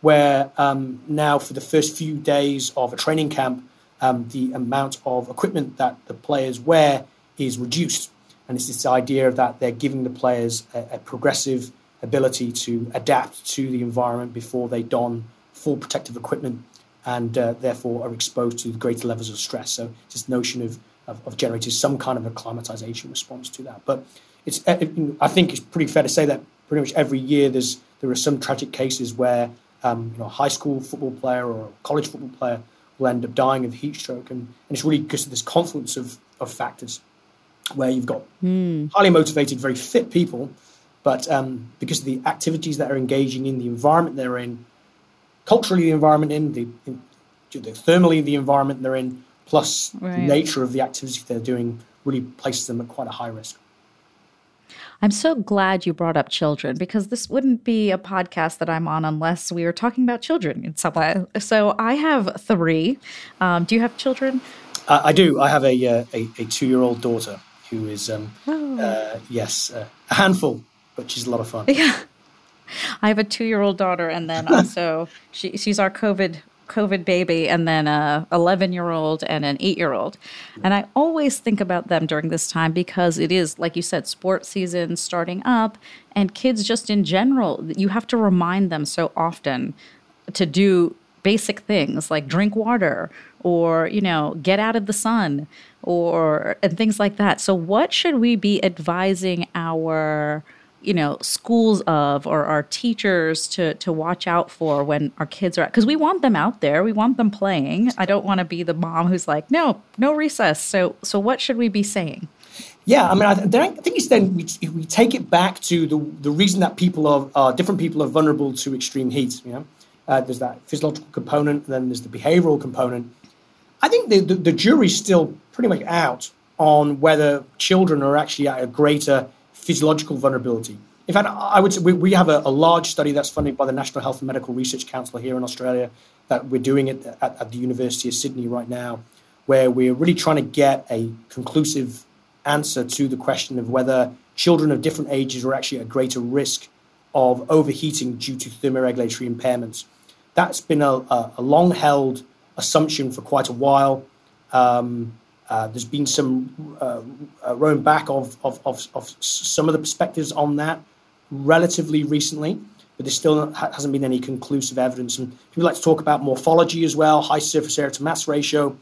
where 0.00 0.50
um, 0.58 1.00
now 1.06 1.38
for 1.38 1.52
the 1.52 1.60
first 1.60 1.96
few 1.96 2.16
days 2.16 2.72
of 2.76 2.92
a 2.92 2.96
training 2.96 3.30
camp, 3.30 3.68
um, 4.00 4.28
the 4.28 4.52
amount 4.52 5.00
of 5.06 5.28
equipment 5.28 5.76
that 5.78 5.96
the 6.06 6.14
players 6.14 6.58
wear 6.58 7.04
is 7.38 7.58
reduced. 7.58 8.10
And 8.48 8.56
it's 8.56 8.66
this 8.66 8.84
idea 8.84 9.30
that 9.30 9.60
they're 9.60 9.70
giving 9.72 10.04
the 10.04 10.10
players 10.10 10.66
a, 10.74 10.86
a 10.92 10.98
progressive 10.98 11.72
ability 12.02 12.52
to 12.52 12.90
adapt 12.94 13.46
to 13.46 13.68
the 13.70 13.80
environment 13.80 14.32
before 14.34 14.68
they 14.68 14.82
don 14.82 15.24
full 15.52 15.76
protective 15.76 16.16
equipment 16.16 16.62
and 17.06 17.36
uh, 17.36 17.54
therefore 17.54 18.06
are 18.06 18.12
exposed 18.12 18.58
to 18.58 18.72
greater 18.72 19.08
levels 19.08 19.30
of 19.30 19.38
stress. 19.38 19.70
So 19.70 19.92
it's 20.04 20.14
this 20.14 20.28
notion 20.28 20.62
of, 20.62 20.78
of, 21.06 21.26
of 21.26 21.36
generating 21.36 21.70
some 21.70 21.98
kind 21.98 22.18
of 22.18 22.26
acclimatization 22.26 23.10
response 23.10 23.48
to 23.50 23.62
that. 23.62 23.80
But 23.84 24.04
it's, 24.46 24.66
uh, 24.66 24.84
I 25.20 25.28
think 25.28 25.52
it's 25.52 25.60
pretty 25.60 25.90
fair 25.90 26.02
to 26.02 26.08
say 26.08 26.26
that 26.26 26.42
pretty 26.68 26.80
much 26.82 26.92
every 26.94 27.18
year 27.18 27.48
there's, 27.48 27.78
there 28.00 28.10
are 28.10 28.14
some 28.14 28.40
tragic 28.40 28.72
cases 28.72 29.14
where 29.14 29.50
um, 29.82 30.10
you 30.12 30.18
know, 30.18 30.26
a 30.26 30.28
high 30.28 30.48
school 30.48 30.80
football 30.80 31.12
player 31.12 31.46
or 31.46 31.66
a 31.66 31.68
college 31.82 32.08
football 32.08 32.30
player 32.30 32.62
will 32.98 33.08
end 33.08 33.24
up 33.24 33.34
dying 33.34 33.64
of 33.64 33.74
heat 33.74 33.96
stroke. 33.96 34.30
And, 34.30 34.40
and 34.40 34.70
it's 34.70 34.84
really 34.84 35.02
because 35.02 35.24
of 35.24 35.30
this 35.30 35.42
confluence 35.42 35.96
of, 35.96 36.18
of 36.40 36.52
factors 36.52 37.00
where 37.74 37.90
you've 37.90 38.06
got 38.06 38.22
mm. 38.42 38.92
highly 38.92 39.10
motivated, 39.10 39.58
very 39.58 39.74
fit 39.74 40.10
people, 40.10 40.50
but 41.02 41.30
um, 41.30 41.70
because 41.80 42.00
of 42.00 42.04
the 42.04 42.20
activities 42.26 42.78
that 42.78 42.90
are 42.90 42.96
engaging 42.96 43.46
in, 43.46 43.58
the 43.58 43.66
environment 43.66 44.16
they're 44.16 44.38
in, 44.38 44.64
culturally 45.44 45.84
the 45.84 45.90
environment 45.90 46.32
in, 46.32 46.52
the, 46.52 46.66
in, 46.86 47.02
the 47.52 47.60
thermally 47.70 48.24
the 48.24 48.34
environment 48.34 48.82
they're 48.82 48.96
in, 48.96 49.24
plus 49.46 49.94
right. 50.00 50.16
the 50.16 50.22
nature 50.22 50.62
of 50.62 50.72
the 50.72 50.80
activity 50.80 51.20
they're 51.26 51.38
doing, 51.38 51.80
really 52.04 52.22
places 52.22 52.66
them 52.66 52.80
at 52.80 52.88
quite 52.88 53.06
a 53.06 53.12
high 53.12 53.28
risk. 53.28 53.58
I'm 55.02 55.10
so 55.10 55.34
glad 55.34 55.84
you 55.84 55.92
brought 55.92 56.16
up 56.16 56.30
children 56.30 56.78
because 56.78 57.08
this 57.08 57.28
wouldn't 57.28 57.64
be 57.64 57.90
a 57.90 57.98
podcast 57.98 58.58
that 58.58 58.70
I'm 58.70 58.88
on 58.88 59.04
unless 59.04 59.52
we 59.52 59.64
were 59.64 59.72
talking 59.72 60.04
about 60.04 60.22
children 60.22 60.64
in 60.64 60.76
some 60.76 60.94
way. 60.94 61.24
So 61.38 61.74
I 61.78 61.94
have 61.94 62.40
three. 62.40 62.98
Um, 63.40 63.64
do 63.64 63.74
you 63.74 63.82
have 63.82 63.96
children? 63.98 64.40
Uh, 64.88 65.02
I 65.04 65.12
do. 65.12 65.40
I 65.40 65.48
have 65.50 65.64
a, 65.64 65.86
uh, 65.86 66.04
a, 66.14 66.28
a 66.38 66.44
two 66.46 66.66
year 66.66 66.80
old 66.80 67.02
daughter 67.02 67.38
who 67.70 67.88
is, 67.88 68.10
um, 68.10 68.32
oh. 68.46 68.80
uh, 68.80 69.20
yes, 69.28 69.72
uh, 69.72 69.86
a 70.10 70.14
handful, 70.14 70.62
but 70.96 71.10
she's 71.10 71.26
a 71.26 71.30
lot 71.30 71.40
of 71.40 71.48
fun. 71.48 71.66
Yeah. 71.68 72.00
I 73.02 73.08
have 73.08 73.18
a 73.18 73.24
two 73.24 73.44
year 73.44 73.60
old 73.60 73.76
daughter, 73.76 74.08
and 74.08 74.28
then 74.28 74.48
also 74.48 75.08
she, 75.32 75.56
she's 75.56 75.78
our 75.78 75.90
COVID 75.90 76.40
COVID 76.68 77.04
baby, 77.04 77.48
and 77.48 77.68
then 77.68 77.86
a 77.86 78.26
11 78.32 78.72
year 78.72 78.90
old 78.90 79.22
and 79.24 79.44
an 79.44 79.56
eight 79.60 79.76
year 79.76 79.92
old. 79.92 80.16
And 80.62 80.72
I 80.72 80.86
always 80.96 81.38
think 81.38 81.60
about 81.60 81.88
them 81.88 82.06
during 82.06 82.28
this 82.30 82.48
time 82.48 82.72
because 82.72 83.18
it 83.18 83.30
is, 83.30 83.58
like 83.58 83.76
you 83.76 83.82
said, 83.82 84.06
sports 84.06 84.48
season 84.48 84.96
starting 84.96 85.42
up, 85.44 85.76
and 86.12 86.34
kids 86.34 86.64
just 86.64 86.88
in 86.88 87.04
general, 87.04 87.64
you 87.76 87.88
have 87.88 88.06
to 88.08 88.16
remind 88.16 88.70
them 88.70 88.84
so 88.86 89.12
often 89.16 89.74
to 90.32 90.46
do 90.46 90.96
basic 91.22 91.60
things 91.60 92.10
like 92.10 92.26
drink 92.26 92.54
water 92.54 93.10
or 93.44 93.86
you 93.86 94.00
know 94.00 94.36
get 94.42 94.58
out 94.58 94.74
of 94.74 94.86
the 94.86 94.92
sun 94.92 95.46
or 95.82 96.56
and 96.62 96.76
things 96.76 96.98
like 96.98 97.16
that. 97.16 97.40
So 97.40 97.54
what 97.54 97.92
should 97.92 98.16
we 98.16 98.34
be 98.34 98.62
advising 98.64 99.46
our 99.54 100.42
you 100.84 100.94
know 100.94 101.16
schools 101.20 101.80
of 101.82 102.26
or 102.26 102.44
our 102.44 102.62
teachers 102.64 103.46
to 103.48 103.74
to 103.74 103.92
watch 103.92 104.26
out 104.26 104.50
for 104.50 104.84
when 104.84 105.12
our 105.18 105.26
kids 105.26 105.56
are 105.56 105.66
because 105.66 105.86
we 105.86 105.96
want 105.96 106.22
them 106.22 106.36
out 106.36 106.60
there. 106.60 106.84
We 106.84 106.92
want 106.92 107.16
them 107.16 107.30
playing. 107.30 107.92
I 107.96 108.04
don't 108.04 108.24
want 108.24 108.38
to 108.38 108.44
be 108.44 108.62
the 108.62 108.74
mom 108.74 109.08
who's 109.08 109.26
like 109.26 109.50
no 109.50 109.82
no 109.98 110.12
recess. 110.12 110.60
So 110.60 110.96
so 111.02 111.18
what 111.18 111.40
should 111.40 111.56
we 111.56 111.68
be 111.68 111.82
saying? 111.82 112.28
Yeah 112.86 113.10
i 113.10 113.14
mean 113.14 113.24
i, 113.24 113.34
th- 113.34 113.54
I 113.54 113.68
think 113.68 113.96
it's 113.96 114.08
then 114.08 114.34
we, 114.34 114.44
we 114.68 114.84
take 114.84 115.14
it 115.14 115.30
back 115.30 115.60
to 115.60 115.86
the 115.86 115.98
the 116.20 116.30
reason 116.30 116.60
that 116.60 116.76
people 116.76 117.06
are 117.06 117.28
uh, 117.34 117.52
different 117.52 117.80
people 117.80 118.02
are 118.02 118.06
vulnerable 118.06 118.52
to 118.52 118.74
extreme 118.74 119.10
heat 119.10 119.40
you 119.44 119.52
know? 119.52 119.64
Uh, 120.06 120.20
there's 120.20 120.38
that 120.38 120.60
physiological 120.66 121.08
component 121.10 121.66
then 121.66 121.88
there's 121.88 122.02
the 122.02 122.10
behavioral 122.10 122.60
component 122.60 123.10
i 123.84 123.88
think 123.88 124.02
the, 124.10 124.18
the, 124.20 124.34
the 124.48 124.52
jury's 124.52 124.96
still 125.04 125.24
pretty 125.52 125.68
much 125.68 125.82
out 125.82 126.30
on 126.58 127.00
whether 127.00 127.44
children 127.58 128.02
are 128.02 128.16
actually 128.16 128.48
at 128.48 128.62
a 128.62 128.66
greater 128.66 129.28
physiological 129.52 130.16
vulnerability. 130.16 130.76
In 131.08 131.14
fact, 131.14 131.28
I 131.28 131.60
would 131.60 131.72
say 131.72 131.80
we, 131.80 131.92
we 131.92 132.12
have 132.12 132.28
a, 132.28 132.42
a, 132.44 132.50
large 132.50 132.88
study 132.88 133.12
that's 133.12 133.30
funded 133.30 133.56
by 133.56 133.66
the 133.66 133.72
National 133.72 134.02
Health 134.02 134.20
and 134.20 134.26
Medical 134.26 134.54
Research 134.54 134.86
Council 134.86 135.18
here 135.18 135.36
in 135.36 135.42
Australia 135.42 135.90
that 136.28 136.46
we're 136.46 136.62
doing 136.62 136.88
it 136.88 137.04
at, 137.06 137.40
at 137.40 137.50
the 137.50 137.58
University 137.58 138.08
of 138.08 138.14
Sydney 138.14 138.46
right 138.46 138.68
now, 138.68 139.00
where 139.46 139.70
we're 139.70 139.94
really 139.94 140.14
trying 140.14 140.36
to 140.36 140.42
get 140.42 140.86
a 140.90 141.10
conclusive 141.28 142.04
answer 142.46 142.84
to 142.84 143.08
the 143.08 143.16
question 143.16 143.58
of 143.58 143.70
whether 143.70 144.12
children 144.34 144.70
of 144.70 144.82
different 144.82 145.10
ages 145.10 145.44
are 145.44 145.54
actually 145.54 145.80
at 145.80 145.88
greater 145.88 146.20
risk 146.20 146.68
of 147.14 147.48
overheating 147.50 148.16
due 148.16 148.36
to 148.36 148.48
thermoregulatory 148.48 149.32
impairments. 149.34 149.84
That's 150.34 150.60
been 150.60 150.82
a, 150.82 150.90
a, 150.90 151.32
a 151.38 151.42
long 151.42 151.70
held 151.70 152.22
assumption 152.56 153.10
for 153.10 153.22
quite 153.22 153.48
a 153.48 153.52
while. 153.52 154.04
Um, 154.52 155.12
uh, 155.48 155.68
there's 155.68 155.84
been 155.84 156.06
some 156.06 156.76
uh, 156.80 157.02
uh, 157.46 157.54
rowing 157.56 157.82
back 157.82 158.08
of, 158.08 158.36
of, 158.44 158.60
of, 158.64 158.86
of, 158.94 159.14
some 159.20 159.68
of 159.68 159.72
the 159.72 159.78
perspectives 159.78 160.32
on 160.32 160.56
that 160.56 160.80
relatively 161.30 162.02
recently, 162.02 162.58
but 162.96 163.04
there 163.04 163.12
still 163.12 163.52
hasn't 163.52 163.92
been 163.92 164.04
any 164.04 164.18
conclusive 164.18 164.78
evidence. 164.78 165.18
And 165.18 165.36
people 165.50 165.64
like 165.64 165.74
to 165.74 165.82
talk 165.82 166.00
about 166.00 166.22
morphology 166.22 166.84
as 166.84 166.96
well, 166.96 167.20
high 167.20 167.40
surface 167.40 167.78
area 167.78 167.90
to 167.90 168.02
mass 168.02 168.26
ratio. 168.26 168.76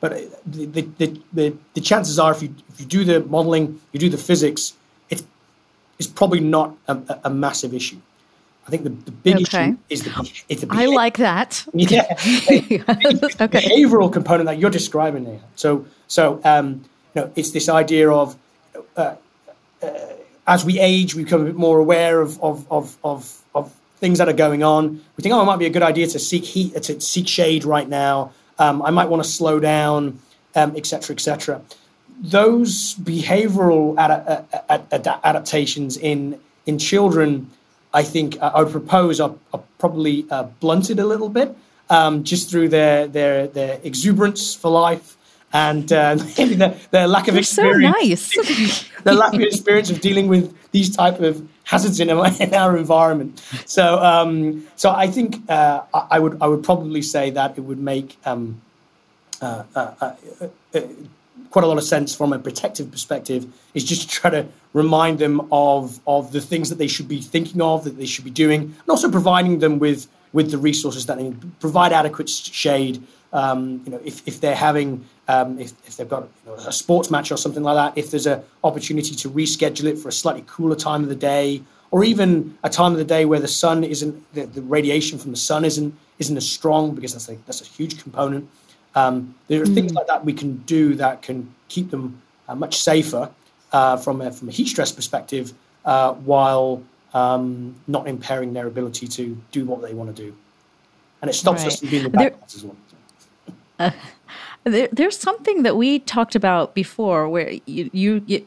But 0.00 0.12
uh, 0.12 0.20
the, 0.46 0.66
the, 0.66 1.20
the, 1.32 1.56
the 1.74 1.80
chances 1.80 2.18
are, 2.18 2.32
if 2.32 2.42
you, 2.42 2.54
if 2.70 2.80
you 2.80 2.86
do 2.86 3.04
the 3.04 3.20
modeling, 3.20 3.80
you 3.92 4.00
do 4.00 4.08
the 4.08 4.18
physics, 4.18 4.74
it's, 5.10 5.24
it's 5.98 6.08
probably 6.08 6.40
not 6.40 6.76
a, 6.88 7.20
a 7.24 7.30
massive 7.30 7.74
issue. 7.74 7.98
I 8.68 8.70
think 8.70 8.84
the, 8.84 8.90
the 8.90 9.10
big 9.10 9.36
okay. 9.36 9.68
issue 9.70 9.78
is 9.88 10.02
the, 10.02 10.42
is 10.50 10.60
the 10.60 10.68
I 10.70 10.84
like 10.86 11.16
that. 11.16 11.64
Yeah. 11.72 12.02
okay. 12.10 13.62
Behavioral 13.62 14.12
component 14.12 14.46
that 14.46 14.58
you're 14.58 14.70
describing 14.70 15.24
there. 15.24 15.40
So, 15.56 15.86
so 16.06 16.40
um, 16.44 16.84
you 17.14 17.22
know, 17.22 17.32
it's 17.34 17.50
this 17.52 17.70
idea 17.70 18.10
of 18.10 18.36
uh, 18.94 19.16
uh, 19.82 19.88
as 20.46 20.66
we 20.66 20.78
age, 20.78 21.14
we 21.14 21.24
become 21.24 21.42
a 21.42 21.44
bit 21.44 21.56
more 21.56 21.78
aware 21.78 22.20
of, 22.20 22.42
of, 22.42 22.70
of, 22.70 22.98
of, 23.02 23.42
of 23.54 23.72
things 23.96 24.18
that 24.18 24.28
are 24.28 24.34
going 24.34 24.62
on. 24.62 25.00
We 25.16 25.22
think, 25.22 25.34
oh, 25.34 25.40
it 25.40 25.46
might 25.46 25.58
be 25.58 25.66
a 25.66 25.70
good 25.70 25.82
idea 25.82 26.06
to 26.08 26.18
seek 26.18 26.44
heat, 26.44 26.82
to 26.82 27.00
seek 27.00 27.26
shade 27.26 27.64
right 27.64 27.88
now. 27.88 28.32
Um, 28.58 28.82
I 28.82 28.90
might 28.90 29.08
want 29.08 29.22
to 29.22 29.28
slow 29.28 29.60
down, 29.60 30.18
etc., 30.54 31.12
um, 31.12 31.16
etc. 31.16 31.56
Et 31.56 31.76
Those 32.20 32.94
behavioral 32.96 33.96
ad- 33.96 34.46
ad- 34.68 34.86
ad- 34.90 35.20
adaptations 35.24 35.96
in 35.96 36.38
in 36.66 36.78
children 36.78 37.50
I 37.92 38.02
think 38.02 38.40
uh, 38.40 38.50
I 38.54 38.62
would 38.62 38.72
propose 38.72 39.20
are, 39.20 39.34
are 39.52 39.62
probably 39.78 40.26
uh, 40.30 40.44
blunted 40.60 40.98
a 40.98 41.06
little 41.06 41.28
bit 41.28 41.56
um, 41.90 42.24
just 42.24 42.50
through 42.50 42.68
their, 42.68 43.06
their, 43.06 43.46
their 43.46 43.80
exuberance 43.82 44.54
for 44.54 44.70
life 44.70 45.16
and 45.52 45.90
uh, 45.92 46.14
their, 46.36 46.76
their, 46.90 47.08
lack 47.08 47.28
of 47.28 47.34
You're 47.34 47.40
experience. 47.40 48.34
So 48.34 48.42
nice. 48.42 48.88
their 49.04 49.14
lack 49.14 49.34
of 49.34 49.40
experience 49.40 49.90
of 49.90 50.00
dealing 50.00 50.28
with 50.28 50.54
these 50.72 50.94
type 50.94 51.20
of 51.20 51.48
hazards 51.64 52.00
in 52.00 52.10
our, 52.10 52.30
in 52.40 52.54
our 52.54 52.76
environment. 52.76 53.40
So, 53.64 53.98
um, 53.98 54.66
so 54.76 54.90
I 54.90 55.06
think 55.06 55.50
uh, 55.50 55.82
I 55.92 56.18
would 56.18 56.40
I 56.42 56.46
would 56.46 56.64
probably 56.64 57.02
say 57.02 57.30
that 57.30 57.56
it 57.56 57.62
would 57.62 57.78
make 57.78 58.18
um, 58.24 58.60
uh, 59.40 59.62
uh, 59.74 60.14
quite 61.50 61.64
a 61.64 61.68
lot 61.68 61.78
of 61.78 61.84
sense 61.84 62.14
from 62.14 62.32
a 62.32 62.38
protective 62.38 62.90
perspective 62.90 63.46
is 63.74 63.84
just 63.84 64.02
to 64.02 64.08
try 64.08 64.30
to 64.30 64.46
remind 64.72 65.18
them 65.18 65.48
of 65.52 66.00
of 66.06 66.32
the 66.32 66.40
things 66.40 66.68
that 66.68 66.78
they 66.78 66.88
should 66.88 67.08
be 67.08 67.20
thinking 67.20 67.60
of, 67.60 67.84
that 67.84 67.96
they 67.96 68.06
should 68.06 68.24
be 68.24 68.30
doing, 68.30 68.62
and 68.62 68.88
also 68.88 69.10
providing 69.10 69.58
them 69.58 69.78
with 69.78 70.08
with 70.32 70.50
the 70.50 70.58
resources 70.58 71.06
that 71.06 71.16
they 71.16 71.24
need. 71.24 71.60
Provide 71.60 71.92
adequate 71.92 72.28
shade. 72.28 73.02
Um, 73.30 73.82
you 73.84 73.92
know, 73.92 74.00
if, 74.04 74.26
if 74.26 74.40
they're 74.40 74.56
having 74.56 75.04
um, 75.28 75.58
if, 75.58 75.72
if 75.86 75.98
they've 75.98 76.08
got 76.08 76.22
you 76.22 76.52
know, 76.52 76.54
a 76.54 76.72
sports 76.72 77.10
match 77.10 77.30
or 77.30 77.36
something 77.36 77.62
like 77.62 77.76
that, 77.76 77.98
if 77.98 78.10
there's 78.10 78.26
an 78.26 78.42
opportunity 78.64 79.14
to 79.14 79.28
reschedule 79.28 79.84
it 79.84 79.98
for 79.98 80.08
a 80.08 80.12
slightly 80.12 80.44
cooler 80.46 80.74
time 80.76 81.02
of 81.02 81.10
the 81.10 81.14
day, 81.14 81.62
or 81.90 82.04
even 82.04 82.56
a 82.64 82.70
time 82.70 82.92
of 82.92 82.98
the 82.98 83.04
day 83.04 83.26
where 83.26 83.40
the 83.40 83.48
sun 83.48 83.84
isn't 83.84 84.34
the, 84.34 84.46
the 84.46 84.62
radiation 84.62 85.18
from 85.18 85.30
the 85.30 85.36
sun 85.36 85.64
isn't 85.64 85.94
isn't 86.18 86.36
as 86.36 86.48
strong 86.48 86.94
because 86.94 87.12
that's 87.12 87.28
a, 87.28 87.36
that's 87.46 87.60
a 87.60 87.64
huge 87.64 88.02
component. 88.02 88.48
Um, 88.94 89.34
there 89.48 89.62
are 89.62 89.66
mm. 89.66 89.74
things 89.74 89.92
like 89.92 90.06
that 90.06 90.24
we 90.24 90.32
can 90.32 90.56
do 90.58 90.94
that 90.94 91.22
can 91.22 91.54
keep 91.68 91.90
them 91.90 92.22
uh, 92.48 92.54
much 92.54 92.80
safer 92.80 93.30
uh, 93.72 93.96
from, 93.96 94.20
a, 94.20 94.30
from 94.30 94.48
a 94.48 94.52
heat 94.52 94.68
stress 94.68 94.92
perspective 94.92 95.52
uh, 95.84 96.12
while 96.14 96.82
um, 97.14 97.74
not 97.86 98.06
impairing 98.06 98.52
their 98.52 98.66
ability 98.66 99.06
to 99.06 99.40
do 99.52 99.64
what 99.64 99.82
they 99.82 99.94
want 99.94 100.14
to 100.14 100.22
do. 100.22 100.34
And 101.22 101.30
it 101.30 101.34
stops 101.34 101.62
right. 101.62 101.68
us 101.68 101.80
from 101.80 101.90
being 101.90 102.04
the 102.04 102.10
bad 102.10 102.38
guys 102.40 102.54
as 102.54 102.64
well. 102.64 102.76
There, 104.70 104.88
there's 104.92 105.18
something 105.18 105.62
that 105.62 105.76
we 105.76 106.00
talked 106.00 106.34
about 106.34 106.74
before 106.74 107.28
where 107.28 107.52
you, 107.66 107.90
you, 107.92 108.22
you, 108.26 108.46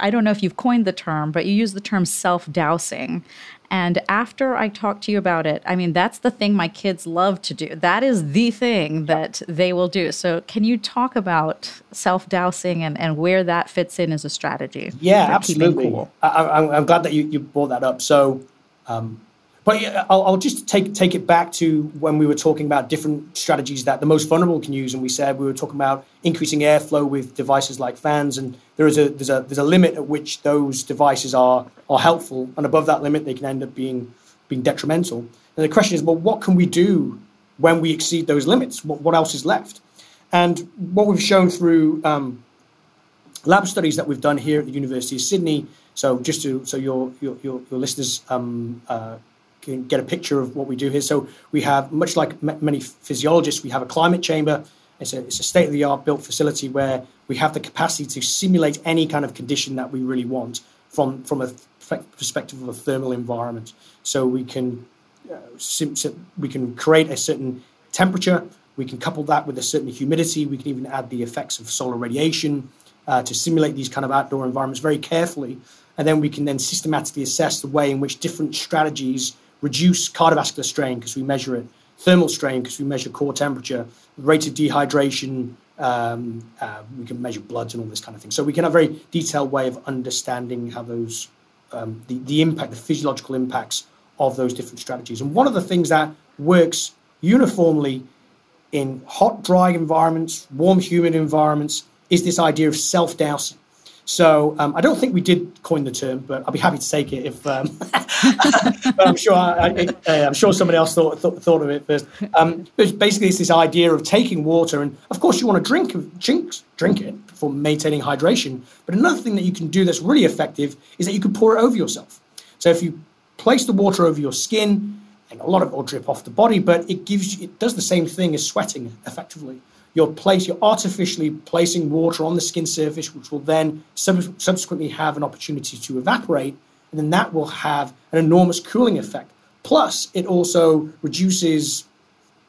I 0.00 0.10
don't 0.10 0.24
know 0.24 0.30
if 0.30 0.42
you've 0.42 0.56
coined 0.56 0.84
the 0.84 0.92
term, 0.92 1.32
but 1.32 1.46
you 1.46 1.54
use 1.54 1.72
the 1.72 1.80
term 1.80 2.04
self 2.04 2.50
dousing. 2.50 3.24
And 3.72 4.02
after 4.06 4.54
I 4.54 4.68
talked 4.68 5.04
to 5.04 5.12
you 5.12 5.16
about 5.16 5.46
it, 5.46 5.62
I 5.64 5.76
mean, 5.76 5.94
that's 5.94 6.18
the 6.18 6.30
thing 6.30 6.52
my 6.52 6.68
kids 6.68 7.06
love 7.06 7.40
to 7.42 7.54
do. 7.54 7.74
That 7.74 8.02
is 8.02 8.32
the 8.32 8.50
thing 8.50 9.06
that 9.06 9.40
they 9.48 9.72
will 9.72 9.88
do. 9.88 10.12
So, 10.12 10.42
can 10.42 10.62
you 10.62 10.76
talk 10.76 11.16
about 11.16 11.80
self 11.90 12.28
dousing 12.28 12.84
and, 12.84 13.00
and 13.00 13.16
where 13.16 13.42
that 13.42 13.70
fits 13.70 13.98
in 13.98 14.12
as 14.12 14.26
a 14.26 14.28
strategy? 14.28 14.92
Yeah, 15.00 15.26
absolutely. 15.30 15.84
Cool? 15.84 16.12
I, 16.22 16.76
am 16.76 16.84
glad 16.84 17.02
that 17.04 17.14
you, 17.14 17.22
you 17.22 17.40
brought 17.40 17.68
that 17.68 17.82
up. 17.82 18.02
So, 18.02 18.42
um, 18.88 19.22
but 19.64 19.84
I'll, 20.10 20.22
I'll, 20.24 20.36
just 20.36 20.66
take 20.66 20.92
take 20.92 21.14
it 21.14 21.26
back 21.26 21.52
to 21.52 21.84
when 22.00 22.18
we 22.18 22.26
were 22.26 22.34
talking 22.34 22.66
about 22.66 22.88
different 22.88 23.36
strategies 23.36 23.84
that 23.84 24.00
the 24.00 24.06
most 24.06 24.24
vulnerable 24.24 24.60
can 24.60 24.72
use, 24.72 24.92
and 24.92 25.02
we 25.02 25.08
said 25.08 25.38
we 25.38 25.46
were 25.46 25.52
talking 25.52 25.76
about 25.76 26.04
increasing 26.24 26.60
airflow 26.60 27.08
with 27.08 27.36
devices 27.36 27.78
like 27.78 27.96
fans, 27.96 28.38
and 28.38 28.56
there 28.76 28.86
is 28.86 28.98
a 28.98 29.08
there's 29.08 29.30
a 29.30 29.40
there's 29.42 29.58
a 29.58 29.64
limit 29.64 29.94
at 29.94 30.06
which 30.08 30.42
those 30.42 30.82
devices 30.82 31.32
are 31.34 31.66
are 31.88 32.00
helpful, 32.00 32.50
and 32.56 32.66
above 32.66 32.86
that 32.86 33.02
limit 33.02 33.24
they 33.24 33.34
can 33.34 33.44
end 33.44 33.62
up 33.62 33.74
being 33.74 34.12
being 34.48 34.62
detrimental. 34.62 35.20
And 35.56 35.64
the 35.64 35.68
question 35.68 35.94
is, 35.94 36.02
well, 36.02 36.16
what 36.16 36.40
can 36.40 36.56
we 36.56 36.66
do 36.66 37.20
when 37.58 37.80
we 37.80 37.92
exceed 37.92 38.26
those 38.26 38.46
limits? 38.46 38.84
What, 38.84 39.00
what 39.02 39.14
else 39.14 39.34
is 39.34 39.44
left? 39.44 39.80
And 40.32 40.70
what 40.94 41.06
we've 41.06 41.22
shown 41.22 41.50
through 41.50 42.00
um, 42.04 42.42
lab 43.44 43.68
studies 43.68 43.96
that 43.96 44.08
we've 44.08 44.20
done 44.20 44.38
here 44.38 44.60
at 44.60 44.66
the 44.66 44.72
University 44.72 45.16
of 45.16 45.22
Sydney. 45.22 45.66
So 45.94 46.18
just 46.18 46.42
to 46.42 46.64
so 46.64 46.76
your 46.76 47.12
your 47.20 47.36
your, 47.42 47.60
your 47.70 47.78
listeners 47.78 48.22
um, 48.28 48.82
uh, 48.88 49.18
can 49.62 49.86
get 49.86 50.00
a 50.00 50.02
picture 50.02 50.40
of 50.40 50.54
what 50.56 50.66
we 50.66 50.76
do 50.76 50.90
here. 50.90 51.00
So 51.00 51.28
we 51.52 51.62
have, 51.62 51.92
much 51.92 52.16
like 52.16 52.32
m- 52.42 52.58
many 52.60 52.80
physiologists, 52.80 53.62
we 53.62 53.70
have 53.70 53.82
a 53.82 53.86
climate 53.86 54.22
chamber. 54.22 54.64
It's 55.00 55.12
a, 55.12 55.20
it's 55.20 55.40
a 55.40 55.44
state 55.44 55.66
of 55.66 55.72
the 55.72 55.84
art 55.84 56.04
built 56.04 56.22
facility 56.22 56.68
where 56.68 57.06
we 57.28 57.36
have 57.36 57.54
the 57.54 57.60
capacity 57.60 58.06
to 58.06 58.20
simulate 58.20 58.78
any 58.84 59.06
kind 59.06 59.24
of 59.24 59.34
condition 59.34 59.76
that 59.76 59.90
we 59.90 60.00
really 60.00 60.24
want 60.24 60.60
from, 60.88 61.22
from 61.24 61.40
a 61.40 61.50
perspective 62.18 62.60
of 62.62 62.68
a 62.68 62.74
thermal 62.74 63.12
environment. 63.12 63.72
So 64.02 64.26
we 64.26 64.44
can 64.44 64.86
uh, 65.32 65.36
sim- 65.56 65.94
we 66.38 66.48
can 66.48 66.74
create 66.74 67.08
a 67.08 67.16
certain 67.16 67.62
temperature. 67.92 68.44
We 68.76 68.84
can 68.84 68.98
couple 68.98 69.22
that 69.24 69.46
with 69.46 69.58
a 69.58 69.62
certain 69.62 69.88
humidity. 69.88 70.46
We 70.46 70.56
can 70.56 70.68
even 70.68 70.86
add 70.86 71.10
the 71.10 71.22
effects 71.22 71.60
of 71.60 71.70
solar 71.70 71.96
radiation 71.96 72.68
uh, 73.06 73.22
to 73.22 73.34
simulate 73.34 73.74
these 73.76 73.88
kind 73.88 74.04
of 74.04 74.10
outdoor 74.10 74.44
environments 74.44 74.80
very 74.80 74.98
carefully. 74.98 75.58
And 75.96 76.08
then 76.08 76.20
we 76.20 76.28
can 76.28 76.44
then 76.44 76.58
systematically 76.58 77.22
assess 77.22 77.60
the 77.60 77.68
way 77.68 77.90
in 77.90 78.00
which 78.00 78.18
different 78.18 78.54
strategies 78.54 79.36
reduce 79.62 80.10
cardiovascular 80.10 80.64
strain 80.64 80.98
because 80.98 81.16
we 81.16 81.22
measure 81.22 81.56
it, 81.56 81.66
thermal 81.98 82.28
strain 82.28 82.62
because 82.62 82.78
we 82.78 82.84
measure 82.84 83.08
core 83.08 83.32
temperature, 83.32 83.86
rate 84.18 84.46
of 84.46 84.54
dehydration, 84.54 85.54
um, 85.78 86.44
uh, 86.60 86.82
we 86.98 87.06
can 87.06 87.20
measure 87.22 87.40
bloods 87.40 87.74
and 87.74 87.82
all 87.82 87.88
this 87.88 88.00
kind 88.00 88.14
of 88.14 88.20
thing. 88.20 88.30
So 88.30 88.42
we 88.44 88.52
can 88.52 88.64
have 88.64 88.72
a 88.72 88.78
very 88.78 89.00
detailed 89.10 89.50
way 89.50 89.68
of 89.68 89.82
understanding 89.86 90.70
how 90.70 90.82
those, 90.82 91.28
um, 91.72 92.02
the, 92.08 92.18
the 92.18 92.42
impact, 92.42 92.70
the 92.70 92.76
physiological 92.76 93.34
impacts 93.34 93.86
of 94.18 94.36
those 94.36 94.52
different 94.52 94.80
strategies. 94.80 95.20
And 95.20 95.34
one 95.34 95.46
of 95.46 95.54
the 95.54 95.62
things 95.62 95.88
that 95.88 96.10
works 96.38 96.92
uniformly 97.20 98.02
in 98.72 99.02
hot, 99.06 99.42
dry 99.42 99.70
environments, 99.70 100.46
warm, 100.50 100.80
humid 100.80 101.14
environments, 101.14 101.84
is 102.10 102.24
this 102.24 102.38
idea 102.38 102.68
of 102.68 102.76
self 102.76 103.16
dousing. 103.16 103.58
So 104.04 104.56
um, 104.58 104.74
I 104.74 104.80
don't 104.80 104.98
think 104.98 105.14
we 105.14 105.20
did 105.20 105.62
coin 105.62 105.84
the 105.84 105.90
term, 105.90 106.18
but 106.20 106.42
I'll 106.44 106.52
be 106.52 106.58
happy 106.58 106.78
to 106.78 106.90
take 106.90 107.12
it 107.12 107.24
if. 107.24 107.46
Um, 107.46 107.78
I'm 109.00 109.16
sure 109.16 109.34
I, 109.34 109.68
am 109.68 109.96
uh, 110.06 110.32
sure 110.32 110.52
somebody 110.52 110.76
else 110.76 110.94
thought 110.94 111.18
thought, 111.18 111.42
thought 111.42 111.62
of 111.62 111.70
it 111.70 111.86
first. 111.86 112.06
Um, 112.34 112.66
but 112.76 112.98
basically, 112.98 113.28
it's 113.28 113.38
this 113.38 113.50
idea 113.50 113.92
of 113.92 114.02
taking 114.02 114.44
water, 114.44 114.82
and 114.82 114.96
of 115.10 115.20
course, 115.20 115.40
you 115.40 115.46
want 115.46 115.64
to 115.64 115.68
drink 115.68 116.18
drink 116.18 116.54
drink 116.76 117.00
it 117.00 117.14
for 117.34 117.50
maintaining 117.50 118.00
hydration. 118.00 118.62
But 118.86 118.96
another 118.96 119.20
thing 119.20 119.36
that 119.36 119.42
you 119.42 119.52
can 119.52 119.68
do 119.68 119.84
that's 119.84 120.00
really 120.00 120.24
effective 120.24 120.76
is 120.98 121.06
that 121.06 121.12
you 121.12 121.20
can 121.20 121.32
pour 121.32 121.56
it 121.56 121.60
over 121.60 121.76
yourself. 121.76 122.20
So 122.58 122.70
if 122.70 122.82
you 122.82 123.00
place 123.36 123.64
the 123.64 123.72
water 123.72 124.04
over 124.04 124.20
your 124.20 124.32
skin, 124.32 125.00
and 125.30 125.40
a 125.40 125.46
lot 125.46 125.62
of 125.62 125.68
it 125.68 125.74
will 125.74 125.82
drip 125.82 126.08
off 126.08 126.24
the 126.24 126.30
body, 126.30 126.58
but 126.58 126.88
it 126.90 127.04
gives 127.04 127.36
you, 127.36 127.44
it 127.44 127.58
does 127.58 127.74
the 127.74 127.82
same 127.82 128.06
thing 128.06 128.34
as 128.34 128.46
sweating 128.46 128.96
effectively. 129.06 129.60
You're 129.94 130.12
place 130.12 130.46
you're 130.46 130.58
artificially 130.62 131.30
placing 131.30 131.90
water 131.90 132.24
on 132.24 132.34
the 132.34 132.40
skin 132.40 132.66
surface, 132.66 133.14
which 133.14 133.30
will 133.30 133.40
then 133.40 133.84
sub- 133.94 134.40
subsequently 134.40 134.88
have 134.88 135.16
an 135.16 135.22
opportunity 135.22 135.76
to 135.76 135.98
evaporate, 135.98 136.56
and 136.90 136.98
then 136.98 137.10
that 137.10 137.34
will 137.34 137.46
have 137.46 137.92
an 138.10 138.18
enormous 138.18 138.58
cooling 138.60 138.98
effect. 138.98 139.30
Plus, 139.62 140.08
it 140.14 140.26
also 140.26 140.88
reduces 141.02 141.84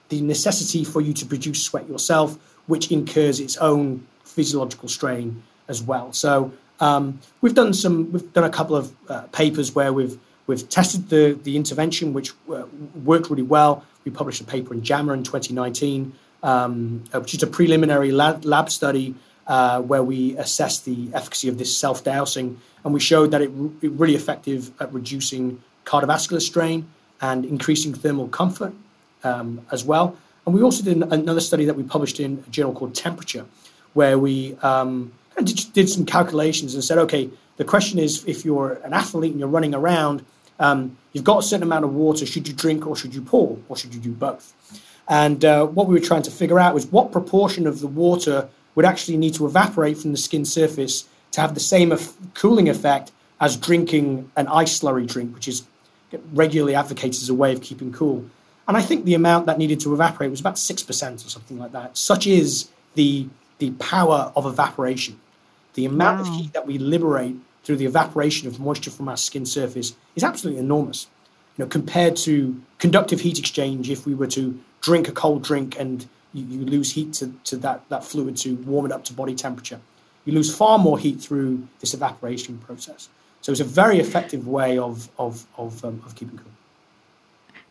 the 0.09 0.21
necessity 0.21 0.83
for 0.83 1.01
you 1.01 1.13
to 1.13 1.25
produce 1.25 1.63
sweat 1.63 1.87
yourself, 1.87 2.37
which 2.67 2.91
incurs 2.91 3.39
its 3.39 3.57
own 3.57 4.05
physiological 4.23 4.89
strain 4.89 5.43
as 5.67 5.81
well. 5.81 6.11
So 6.13 6.51
um, 6.79 7.19
we've 7.41 7.53
done 7.53 7.73
some, 7.73 8.11
we've 8.11 8.33
done 8.33 8.43
a 8.43 8.49
couple 8.49 8.75
of 8.75 8.93
uh, 9.09 9.21
papers 9.31 9.73
where 9.75 9.93
we've 9.93 10.17
we've 10.47 10.67
tested 10.69 11.09
the 11.09 11.39
the 11.43 11.55
intervention, 11.55 12.13
which 12.13 12.31
uh, 12.51 12.63
worked 13.03 13.29
really 13.29 13.43
well. 13.43 13.83
We 14.03 14.11
published 14.11 14.41
a 14.41 14.43
paper 14.43 14.73
in 14.73 14.83
JAMA 14.83 15.13
in 15.13 15.23
2019, 15.23 16.13
um, 16.43 17.03
uh, 17.13 17.19
which 17.19 17.33
is 17.33 17.41
a 17.41 17.47
preliminary 17.47 18.11
lab, 18.11 18.45
lab 18.45 18.69
study 18.69 19.15
uh, 19.47 19.81
where 19.81 20.03
we 20.03 20.37
assessed 20.37 20.85
the 20.85 21.09
efficacy 21.13 21.47
of 21.49 21.57
this 21.57 21.75
self 21.75 22.03
dousing, 22.03 22.59
and 22.83 22.93
we 22.93 22.99
showed 22.99 23.31
that 23.31 23.41
it, 23.41 23.51
it 23.81 23.91
really 23.91 24.15
effective 24.15 24.71
at 24.79 24.93
reducing 24.93 25.61
cardiovascular 25.85 26.41
strain 26.41 26.87
and 27.21 27.45
increasing 27.45 27.93
thermal 27.93 28.27
comfort 28.27 28.73
um, 29.23 29.65
as 29.71 29.83
well. 29.83 30.17
And 30.45 30.53
we 30.53 30.61
also 30.61 30.83
did 30.83 31.01
another 31.01 31.39
study 31.39 31.65
that 31.65 31.75
we 31.75 31.83
published 31.83 32.19
in 32.19 32.43
a 32.45 32.49
journal 32.49 32.73
called 32.73 32.93
Temperature, 32.93 33.45
where 33.93 34.19
we 34.19 34.55
um, 34.61 35.13
did, 35.37 35.73
did, 35.73 35.89
some 35.89 36.05
calculations 36.05 36.73
and 36.73 36.83
said, 36.83 36.97
okay, 36.97 37.29
the 37.57 37.63
question 37.63 37.99
is 37.99 38.25
if 38.25 38.43
you're 38.43 38.73
an 38.83 38.93
athlete 38.93 39.31
and 39.31 39.39
you're 39.39 39.49
running 39.49 39.73
around, 39.73 40.25
um, 40.59 40.97
you've 41.13 41.23
got 41.23 41.39
a 41.39 41.43
certain 41.43 41.63
amount 41.63 41.85
of 41.85 41.93
water, 41.93 42.25
should 42.25 42.47
you 42.47 42.53
drink 42.53 42.85
or 42.85 42.95
should 42.95 43.15
you 43.15 43.21
pour, 43.21 43.57
or 43.69 43.77
should 43.77 43.93
you 43.93 44.01
do 44.01 44.11
both? 44.11 44.53
And 45.07 45.43
uh, 45.43 45.65
what 45.65 45.87
we 45.87 45.93
were 45.93 46.05
trying 46.05 46.23
to 46.23 46.31
figure 46.31 46.59
out 46.59 46.73
was 46.73 46.85
what 46.87 47.11
proportion 47.11 47.67
of 47.67 47.79
the 47.79 47.87
water 47.87 48.47
would 48.75 48.85
actually 48.85 49.17
need 49.17 49.33
to 49.35 49.45
evaporate 49.45 49.97
from 49.97 50.11
the 50.11 50.17
skin 50.17 50.45
surface 50.45 51.05
to 51.31 51.41
have 51.41 51.53
the 51.53 51.59
same 51.59 51.93
cooling 52.33 52.69
effect 52.69 53.11
as 53.39 53.57
drinking 53.57 54.31
an 54.35 54.47
ice 54.47 54.79
slurry 54.79 55.05
drink, 55.05 55.33
which 55.35 55.47
is 55.47 55.63
regularly 56.33 56.75
advocated 56.75 57.21
as 57.21 57.29
a 57.29 57.33
way 57.33 57.51
of 57.51 57.61
keeping 57.61 57.91
cool. 57.91 58.25
And 58.67 58.77
I 58.77 58.81
think 58.81 59.03
the 59.03 59.13
amount 59.13 59.45
that 59.47 59.57
needed 59.57 59.79
to 59.81 59.93
evaporate 59.93 60.31
was 60.31 60.39
about 60.39 60.55
6% 60.55 61.25
or 61.25 61.29
something 61.29 61.59
like 61.59 61.73
that. 61.73 61.97
Such 61.97 62.27
is 62.27 62.69
the, 62.95 63.27
the 63.57 63.71
power 63.71 64.31
of 64.35 64.45
evaporation. 64.45 65.19
The 65.73 65.85
amount 65.85 66.21
wow. 66.21 66.27
of 66.27 66.39
heat 66.39 66.53
that 66.53 66.65
we 66.65 66.77
liberate 66.77 67.35
through 67.63 67.77
the 67.77 67.85
evaporation 67.85 68.47
of 68.47 68.59
moisture 68.59 68.91
from 68.91 69.09
our 69.09 69.17
skin 69.17 69.45
surface 69.45 69.95
is 70.15 70.23
absolutely 70.23 70.61
enormous. 70.61 71.07
You 71.57 71.65
know, 71.65 71.69
compared 71.69 72.15
to 72.17 72.61
conductive 72.77 73.21
heat 73.21 73.39
exchange, 73.39 73.89
if 73.89 74.05
we 74.05 74.15
were 74.15 74.27
to 74.27 74.59
drink 74.83 75.07
a 75.07 75.11
cold 75.11 75.43
drink 75.43 75.79
and 75.79 76.05
you, 76.33 76.45
you 76.45 76.65
lose 76.65 76.91
heat 76.91 77.13
to, 77.13 77.33
to 77.45 77.57
that, 77.57 77.81
that 77.89 78.03
fluid 78.03 78.37
to 78.37 78.55
warm 78.57 78.85
it 78.85 78.91
up 78.91 79.03
to 79.05 79.13
body 79.13 79.33
temperature, 79.33 79.79
you 80.25 80.33
lose 80.33 80.53
far 80.55 80.77
more 80.77 80.99
heat 80.99 81.19
through 81.19 81.67
this 81.79 81.95
evaporation 81.95 82.59
process. 82.59 83.09
So 83.41 83.51
it's 83.51 83.61
a 83.61 83.65
very 83.65 83.99
effective 83.99 84.47
way 84.47 84.77
of, 84.77 85.09
of, 85.17 85.45
of, 85.57 85.83
um, 85.83 86.01
of 86.05 86.15
keeping 86.15 86.37
cool. 86.37 86.51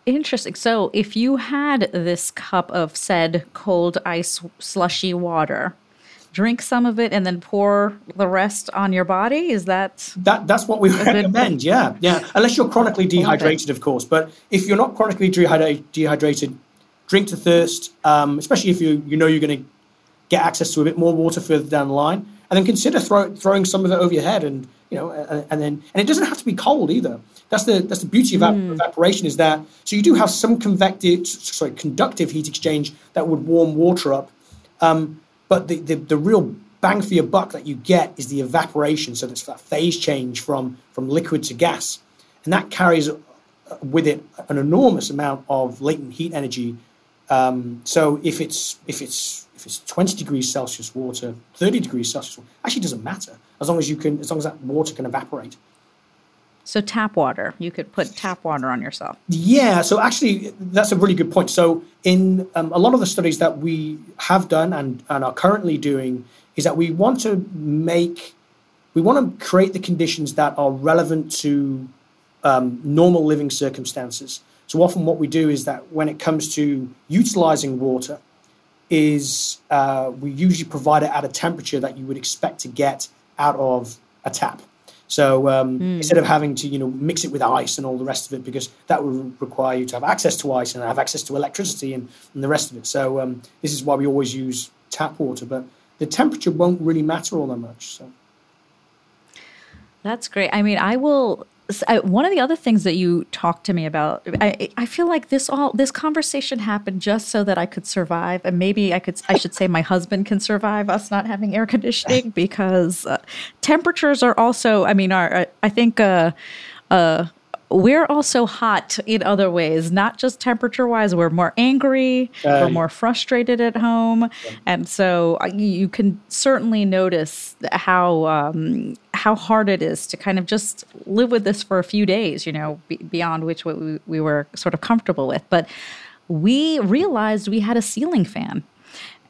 Interesting. 0.05 0.55
So 0.57 0.91
if 0.93 1.15
you 1.15 1.37
had 1.37 1.83
this 1.93 2.33
cup 2.33 2.71
of 2.73 2.97
said 2.97 3.45
cold 3.53 3.99
ice 4.05 4.41
slushy 4.59 5.15
water, 5.15 5.75
drink 6.33 6.63
some 6.63 6.87
of 6.87 6.99
it 6.99 7.13
and 7.13 7.25
then 7.25 7.41
pour 7.41 7.97
the 8.17 8.27
rest 8.27 8.71
on 8.73 8.93
your 8.93 9.05
body 9.05 9.51
is 9.51 9.67
that 9.67 10.13
that 10.17 10.47
that's 10.47 10.67
what 10.67 10.81
we 10.81 10.89
recommend 10.89 11.63
yeah 11.63 11.95
yeah 12.01 12.27
unless 12.35 12.57
you're 12.57 12.69
chronically 12.69 13.07
dehydrated 13.07 13.69
of 13.69 13.81
course 13.81 14.05
but 14.05 14.31
if 14.51 14.67
you're 14.67 14.77
not 14.77 14.95
chronically 14.95 15.29
dehydrated 15.29 16.57
drink 17.13 17.29
to 17.29 17.37
thirst 17.37 17.93
um, 18.05 18.39
especially 18.39 18.71
if 18.71 18.81
you 18.81 18.91
you 19.07 19.17
know 19.17 19.27
you're 19.27 19.47
going 19.49 19.59
to 19.59 19.65
get 20.29 20.43
access 20.43 20.73
to 20.73 20.81
a 20.81 20.85
bit 20.85 20.97
more 20.97 21.15
water 21.15 21.41
further 21.41 21.69
down 21.69 21.89
the 21.89 21.95
line 21.95 22.21
and 22.49 22.57
then 22.57 22.65
consider 22.65 22.99
throw, 22.99 23.35
throwing 23.43 23.65
some 23.73 23.85
of 23.85 23.91
it 23.91 23.99
over 24.05 24.15
your 24.15 24.23
head 24.23 24.43
and 24.45 24.67
you 24.91 24.97
know 24.99 25.11
and, 25.11 25.47
and, 25.51 25.61
then 25.61 25.83
and 25.93 26.01
it 26.03 26.07
doesn't 26.07 26.27
have 26.27 26.39
to 26.39 26.45
be 26.53 26.55
cold 26.55 26.91
either 26.91 27.21
that's 27.51 27.65
the 27.65 27.81
that's 27.89 28.01
the 28.01 28.13
beauty 28.17 28.35
of 28.37 28.41
mm. 28.41 28.73
evaporation 28.73 29.27
is 29.27 29.37
that 29.37 29.61
so 29.85 29.95
you 29.95 30.03
do 30.03 30.15
have 30.15 30.31
some 30.31 30.59
convective 30.59 31.27
sorry 31.27 31.71
conductive 31.73 32.31
heat 32.31 32.49
exchange 32.49 32.93
that 33.13 33.29
would 33.29 33.47
warm 33.47 33.75
water 33.77 34.15
up 34.15 34.31
um, 34.81 35.21
but 35.49 35.69
the, 35.69 35.79
the, 35.81 35.95
the 35.97 36.17
real 36.17 36.55
bang 36.83 37.01
for 37.01 37.15
your 37.15 37.25
buck 37.25 37.53
that 37.53 37.67
you 37.67 37.77
get 37.77 38.13
is 38.19 38.29
the 38.29 38.41
evaporation. 38.41 39.15
So 39.15 39.27
that's 39.27 39.45
that 39.45 39.61
phase 39.61 39.97
change 39.97 40.41
from, 40.41 40.77
from 40.93 41.09
liquid 41.09 41.45
to 41.45 41.55
gas. 41.55 42.01
And 42.45 42.53
that 42.53 42.71
carries 42.71 43.09
uh, 43.09 43.17
with 43.81 44.07
it 44.07 44.23
an 44.49 44.59
enormous 44.59 45.09
amount 45.09 45.47
of 45.49 45.81
latent 45.81 46.15
heat 46.15 46.35
energy. 46.35 46.77
Um, 47.31 47.81
so 47.85 48.21
if 48.23 48.41
it's 48.41 48.79
if 48.87 49.01
it's 49.01 49.47
if 49.55 49.67
it's 49.67 49.79
20 49.85 50.17
degrees 50.17 50.51
Celsius 50.51 50.95
water, 50.95 51.35
30 51.55 51.81
degrees 51.81 52.11
Celsius, 52.13 52.39
water, 52.39 52.51
actually 52.65 52.83
doesn't 52.83 53.05
matter 53.05 53.37
as 53.61 53.69
long 53.69 53.79
as 53.79 53.89
you 53.89 53.97
can 53.97 54.19
as 54.21 54.31
long 54.31 54.39
as 54.39 54.45
that 54.45 54.61
water 54.63 54.95
can 54.95 55.07
evaporate. 55.07 55.57
So 56.65 56.81
tap 56.81 57.17
water, 57.17 57.55
you 57.59 57.71
could 57.73 57.91
put 57.93 58.15
tap 58.15 58.45
water 58.45 58.69
on 58.69 58.81
yourself. 58.81 59.17
Yeah, 59.29 59.83
so 59.83 60.01
actually 60.01 60.55
that's 60.61 60.93
a 60.93 60.97
really 60.97 61.15
good 61.15 61.33
point. 61.33 61.51
So 61.51 61.83
in 62.05 62.49
um, 62.55 62.73
a 62.73 62.79
lot 62.79 62.95
of 62.95 63.01
the 63.01 63.07
studies 63.07 63.39
that 63.39 63.59
we 63.59 63.99
have 64.19 64.49
done 64.49 64.73
and, 64.73 65.03
and 65.09 65.25
are 65.25 65.33
currently 65.33 65.77
doing 65.77 66.25
is 66.55 66.65
that 66.65 66.77
we 66.77 66.91
want 66.91 67.21
to 67.21 67.45
make 67.53 68.35
we 68.95 69.01
want 69.01 69.41
to 69.41 69.45
create 69.45 69.73
the 69.73 69.79
conditions 69.79 70.35
that 70.35 70.55
are 70.59 70.71
relevant 70.71 71.33
to 71.33 71.89
um, 72.45 72.81
normal 72.85 73.25
living 73.25 73.51
circumstances. 73.51 74.41
So 74.73 74.83
often 74.83 75.05
what 75.05 75.19
we 75.19 75.27
do 75.27 75.51
is 75.51 75.67
that 75.67 75.93
when 75.93 76.09
it 76.09 76.19
comes 76.19 76.55
to 76.55 76.89
utilizing 77.07 77.79
water, 77.79 78.19
is 78.89 79.59
uh, 79.71 80.11
we 80.19 80.31
usually 80.31 80.67
provide 80.67 81.03
it 81.03 81.11
at 81.11 81.27
a 81.27 81.29
temperature 81.29 81.79
that 81.79 81.99
you 81.99 82.07
would 82.07 82.17
expect 82.17 82.61
to 82.61 82.69
get 82.69 83.09
out 83.39 83.55
of 83.57 83.99
a 84.25 84.31
tap. 84.31 84.63
So 85.09 85.51
um, 85.51 85.79
mm. 85.79 85.97
instead 85.99 86.17
of 86.17 86.25
having 86.25 86.55
to, 86.55 86.69
you 86.69 86.79
know, 86.79 86.89
mix 86.89 87.23
it 87.23 87.31
with 87.31 87.43
ice 87.43 87.77
and 87.77 87.87
all 87.87 87.99
the 87.99 88.05
rest 88.13 88.33
of 88.33 88.33
it, 88.33 88.45
because 88.47 88.71
that 88.87 89.05
would 89.05 89.39
require 89.43 89.77
you 89.77 89.85
to 89.85 89.97
have 89.97 90.05
access 90.05 90.39
to 90.39 90.51
ice 90.55 90.75
and 90.75 90.83
have 90.83 90.99
access 90.99 91.23
to 91.25 91.37
electricity 91.37 91.93
and, 91.93 92.09
and 92.33 92.43
the 92.43 92.49
rest 92.49 92.71
of 92.71 92.79
it. 92.79 92.87
So 92.87 93.21
um, 93.21 93.43
this 93.61 93.75
is 93.75 93.85
why 93.85 93.97
we 93.97 94.07
always 94.07 94.35
use 94.35 94.71
tap 94.89 95.19
water, 95.19 95.45
but 95.45 95.67
the 95.99 96.07
temperature 96.07 96.51
won't 96.51 96.81
really 96.81 97.03
matter 97.03 97.37
all 97.37 97.49
that 97.49 97.59
much. 97.59 97.89
So. 97.89 98.11
That's 100.03 100.29
great. 100.29 100.49
I 100.51 100.63
mean, 100.63 100.79
I 100.79 100.97
will 100.97 101.47
one 102.03 102.25
of 102.25 102.31
the 102.31 102.41
other 102.41 102.57
things 102.57 102.85
that 102.85 102.95
you 102.95 103.25
talked 103.31 103.65
to 103.65 103.73
me 103.73 103.87
about 103.87 104.27
I, 104.41 104.69
I 104.77 104.87
feel 104.87 105.09
like 105.09 105.29
this 105.29 105.49
all 105.49 105.73
this 105.73 105.91
conversation 105.91 106.59
happened 106.59 107.01
just 107.01 107.29
so 107.29 107.45
that 107.45 107.57
i 107.57 107.67
could 107.67 107.87
survive 107.87 108.41
and 108.45 108.59
maybe 108.59 108.93
i 108.93 108.99
could 108.99 109.21
i 109.29 109.39
should 109.39 109.55
say 109.55 109.69
my 109.69 109.81
husband 109.81 110.27
can 110.27 110.41
survive 110.41 110.91
us 110.91 111.11
not 111.11 111.27
having 111.27 111.55
air 111.55 111.67
conditioning 111.67 112.31
because 112.35 113.07
uh, 113.07 113.19
temperatures 113.61 114.23
are 114.23 114.39
also 114.39 114.85
i 114.85 114.93
mean 114.93 115.13
are 115.13 115.47
i 115.63 115.69
think 115.69 116.01
uh, 116.01 116.33
uh, 116.91 117.27
we're 117.73 118.07
also 118.07 118.47
hot 118.47 118.99
in 119.07 119.23
other 119.23 119.51
ways, 119.51 119.91
not 119.91 120.19
just 120.19 120.41
temperature 120.41 120.87
wise. 120.87 121.15
We're 121.15 121.31
more 121.31 121.53
angry, 121.57 122.31
uh, 122.45 122.63
we're 122.63 122.71
more 122.71 122.89
frustrated 122.89 123.61
at 123.61 123.77
home. 123.77 124.31
Yeah. 124.45 124.51
And 124.67 124.89
so 124.89 125.39
uh, 125.41 125.47
you 125.47 125.89
can 125.89 126.21
certainly 126.29 126.85
notice 126.85 127.57
how, 127.73 128.27
um, 128.27 128.95
how 129.15 129.35
hard 129.35 129.69
it 129.69 129.83
is 129.83 130.07
to 130.09 130.17
kind 130.17 130.39
of 130.39 130.47
just 130.47 130.85
live 131.07 131.31
with 131.31 131.45
this 131.45 131.63
for 131.63 131.79
a 131.79 131.85
few 131.85 132.07
days, 132.07 132.47
you 132.47 132.53
know, 132.53 132.81
b- 132.89 132.97
beyond 132.97 133.45
which 133.45 133.65
we, 133.65 133.99
we 134.07 134.21
were 134.21 134.47
sort 134.55 134.75
of 134.75 134.81
comfortable 134.81 135.27
with. 135.27 135.43
But 135.51 135.69
we 136.29 136.79
realized 136.81 137.49
we 137.49 137.61
had 137.61 137.77
a 137.77 137.83
ceiling 137.83 138.25
fan 138.25 138.65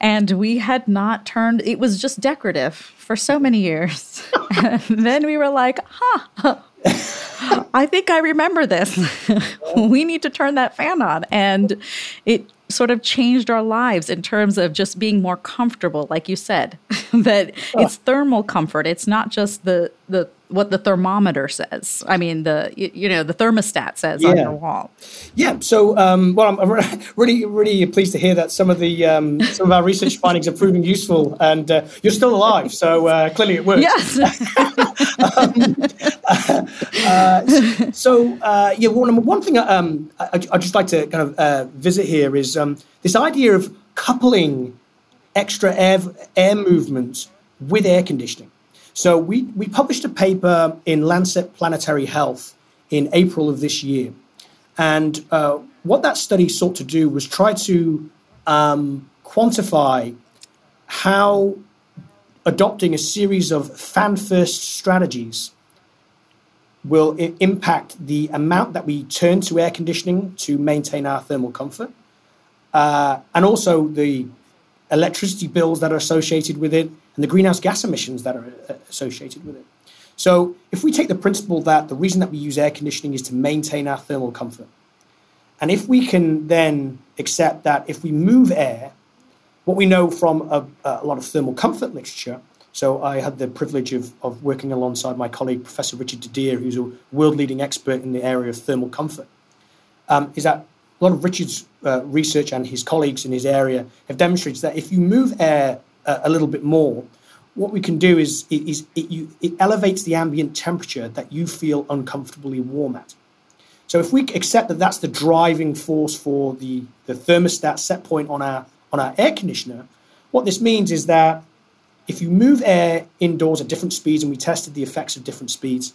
and 0.00 0.32
we 0.32 0.58
had 0.58 0.86
not 0.88 1.24
turned 1.24 1.62
it 1.62 1.78
was 1.78 2.00
just 2.00 2.20
decorative 2.20 2.74
for 2.74 3.16
so 3.16 3.38
many 3.38 3.58
years 3.58 4.28
then 4.90 5.24
we 5.24 5.36
were 5.36 5.48
like 5.48 5.78
huh 5.86 6.56
I 7.74 7.86
think 7.86 8.10
I 8.10 8.18
remember 8.18 8.66
this. 8.66 8.98
we 9.76 10.04
need 10.04 10.22
to 10.22 10.30
turn 10.30 10.54
that 10.56 10.76
fan 10.76 11.02
on. 11.02 11.24
And 11.30 11.82
it 12.26 12.50
sort 12.68 12.90
of 12.90 13.02
changed 13.02 13.50
our 13.50 13.62
lives 13.62 14.08
in 14.08 14.22
terms 14.22 14.58
of 14.58 14.72
just 14.72 14.98
being 14.98 15.20
more 15.20 15.36
comfortable, 15.36 16.06
like 16.10 16.28
you 16.28 16.36
said, 16.36 16.78
that 17.12 17.52
it's 17.74 17.96
thermal 17.96 18.42
comfort. 18.42 18.86
It's 18.86 19.06
not 19.06 19.30
just 19.30 19.64
the, 19.64 19.92
the 20.08 20.28
what 20.52 20.70
the 20.70 20.78
thermometer 20.78 21.48
says. 21.48 22.04
I 22.06 22.16
mean, 22.16 22.44
the 22.44 22.72
you, 22.76 23.08
know 23.08 23.22
the 23.22 23.34
thermostat 23.34 23.98
says 23.98 24.22
yeah. 24.22 24.30
on 24.30 24.36
your 24.36 24.52
wall. 24.52 24.90
Yeah. 25.34 25.58
So, 25.60 25.96
um, 25.96 26.34
well, 26.34 26.60
I'm 26.60 26.70
really 27.16 27.44
really 27.44 27.86
pleased 27.86 28.12
to 28.12 28.18
hear 28.18 28.34
that 28.34 28.50
some 28.52 28.70
of 28.70 28.78
the 28.78 29.06
um, 29.06 29.40
some 29.40 29.66
of 29.66 29.72
our 29.72 29.82
research 29.82 30.16
findings 30.22 30.46
are 30.46 30.52
proving 30.52 30.84
useful, 30.84 31.36
and 31.40 31.70
uh, 31.70 31.84
you're 32.02 32.12
still 32.12 32.34
alive. 32.34 32.72
So 32.72 33.06
uh, 33.08 33.30
clearly 33.30 33.56
it 33.56 33.64
works. 33.64 33.82
Yes. 33.82 34.18
um, 35.36 35.76
uh, 36.28 36.62
uh, 37.06 37.92
so 37.92 38.38
uh, 38.42 38.74
yeah, 38.78 38.88
one 38.88 39.24
one 39.24 39.42
thing 39.42 39.58
um, 39.58 40.10
I, 40.18 40.28
would 40.32 40.62
just 40.62 40.74
like 40.74 40.86
to 40.88 41.06
kind 41.06 41.22
of 41.22 41.34
uh, 41.34 41.64
visit 41.74 42.06
here 42.06 42.36
is 42.36 42.56
um, 42.56 42.78
this 43.02 43.16
idea 43.16 43.54
of 43.54 43.74
coupling 43.94 44.78
extra 45.34 45.74
air 45.74 46.00
air 46.36 46.54
movement 46.54 47.28
with 47.60 47.86
air 47.86 48.02
conditioning. 48.02 48.51
So 48.94 49.16
we, 49.16 49.44
we 49.56 49.68
published 49.68 50.04
a 50.04 50.08
paper 50.08 50.76
in 50.84 51.02
Lancet 51.02 51.54
Planetary 51.54 52.06
Health 52.06 52.54
in 52.90 53.08
April 53.12 53.48
of 53.48 53.60
this 53.60 53.82
year. 53.82 54.12
And 54.76 55.24
uh, 55.30 55.58
what 55.82 56.02
that 56.02 56.16
study 56.16 56.48
sought 56.48 56.76
to 56.76 56.84
do 56.84 57.08
was 57.08 57.26
try 57.26 57.54
to 57.54 58.10
um, 58.46 59.08
quantify 59.24 60.14
how 60.86 61.56
adopting 62.44 62.92
a 62.92 62.98
series 62.98 63.50
of 63.50 63.78
fan 63.78 64.16
first 64.16 64.62
strategies 64.62 65.52
will 66.84 67.16
I- 67.18 67.34
impact 67.40 68.04
the 68.04 68.28
amount 68.32 68.72
that 68.74 68.84
we 68.84 69.04
turn 69.04 69.40
to 69.42 69.58
air 69.58 69.70
conditioning 69.70 70.34
to 70.36 70.58
maintain 70.58 71.06
our 71.06 71.20
thermal 71.20 71.52
comfort, 71.52 71.90
uh, 72.74 73.20
and 73.34 73.44
also 73.44 73.86
the 73.88 74.26
electricity 74.90 75.46
bills 75.46 75.80
that 75.80 75.92
are 75.92 75.96
associated 75.96 76.58
with 76.58 76.74
it 76.74 76.90
and 77.14 77.22
the 77.22 77.28
greenhouse 77.28 77.60
gas 77.60 77.84
emissions 77.84 78.22
that 78.22 78.36
are 78.36 78.52
uh, 78.68 78.74
associated 78.88 79.44
with 79.46 79.56
it. 79.56 79.64
So, 80.16 80.56
if 80.70 80.84
we 80.84 80.92
take 80.92 81.08
the 81.08 81.14
principle 81.14 81.60
that 81.62 81.88
the 81.88 81.94
reason 81.94 82.20
that 82.20 82.30
we 82.30 82.38
use 82.38 82.58
air 82.58 82.70
conditioning 82.70 83.14
is 83.14 83.22
to 83.22 83.34
maintain 83.34 83.88
our 83.88 83.98
thermal 83.98 84.30
comfort, 84.30 84.68
and 85.60 85.70
if 85.70 85.88
we 85.88 86.06
can 86.06 86.48
then 86.48 86.98
accept 87.18 87.64
that 87.64 87.84
if 87.88 88.02
we 88.02 88.12
move 88.12 88.52
air, 88.52 88.92
what 89.64 89.76
we 89.76 89.86
know 89.86 90.10
from 90.10 90.42
a, 90.50 90.66
a 90.84 91.04
lot 91.04 91.18
of 91.18 91.24
thermal 91.24 91.54
comfort 91.54 91.94
literature, 91.94 92.40
so 92.72 93.02
I 93.02 93.20
had 93.20 93.38
the 93.38 93.48
privilege 93.48 93.92
of, 93.92 94.12
of 94.22 94.42
working 94.42 94.72
alongside 94.72 95.16
my 95.18 95.28
colleague, 95.28 95.62
Professor 95.62 95.96
Richard 95.96 96.20
de 96.20 96.28
Dear, 96.28 96.58
who's 96.58 96.76
a 96.76 96.90
world 97.12 97.36
leading 97.36 97.60
expert 97.60 98.02
in 98.02 98.12
the 98.12 98.24
area 98.24 98.48
of 98.48 98.56
thermal 98.56 98.88
comfort, 98.88 99.28
um, 100.08 100.32
is 100.34 100.44
that 100.44 100.66
a 101.00 101.04
lot 101.04 101.12
of 101.12 101.22
Richard's 101.22 101.66
uh, 101.84 102.02
research 102.04 102.52
and 102.52 102.66
his 102.66 102.82
colleagues 102.82 103.24
in 103.24 103.32
his 103.32 103.44
area 103.44 103.86
have 104.08 104.16
demonstrated 104.16 104.62
that 104.62 104.76
if 104.76 104.90
you 104.90 104.98
move 104.98 105.34
air 105.40 105.80
a 106.06 106.28
little 106.28 106.48
bit 106.48 106.62
more, 106.62 107.04
what 107.54 107.70
we 107.70 107.80
can 107.80 107.98
do 107.98 108.18
is, 108.18 108.46
is 108.50 108.86
it, 108.94 109.10
you, 109.10 109.30
it 109.40 109.52
elevates 109.60 110.02
the 110.04 110.14
ambient 110.14 110.56
temperature 110.56 111.08
that 111.08 111.30
you 111.32 111.46
feel 111.46 111.84
uncomfortably 111.90 112.60
warm 112.60 112.96
at. 112.96 113.14
So 113.86 113.98
if 113.98 114.12
we 114.12 114.22
accept 114.34 114.68
that 114.68 114.78
that's 114.78 114.98
the 114.98 115.08
driving 115.08 115.74
force 115.74 116.16
for 116.16 116.54
the, 116.54 116.84
the 117.04 117.12
thermostat 117.14 117.78
set 117.78 118.04
point 118.04 118.30
on 118.30 118.40
our, 118.40 118.64
on 118.90 119.00
our 119.00 119.14
air 119.18 119.32
conditioner, 119.32 119.86
what 120.30 120.46
this 120.46 120.60
means 120.62 120.90
is 120.90 121.06
that 121.06 121.42
if 122.08 122.22
you 122.22 122.30
move 122.30 122.62
air 122.64 123.06
indoors 123.20 123.60
at 123.60 123.68
different 123.68 123.92
speeds, 123.92 124.22
and 124.22 124.30
we 124.30 124.36
tested 124.36 124.74
the 124.74 124.82
effects 124.82 125.16
of 125.16 125.24
different 125.24 125.50
speeds, 125.50 125.92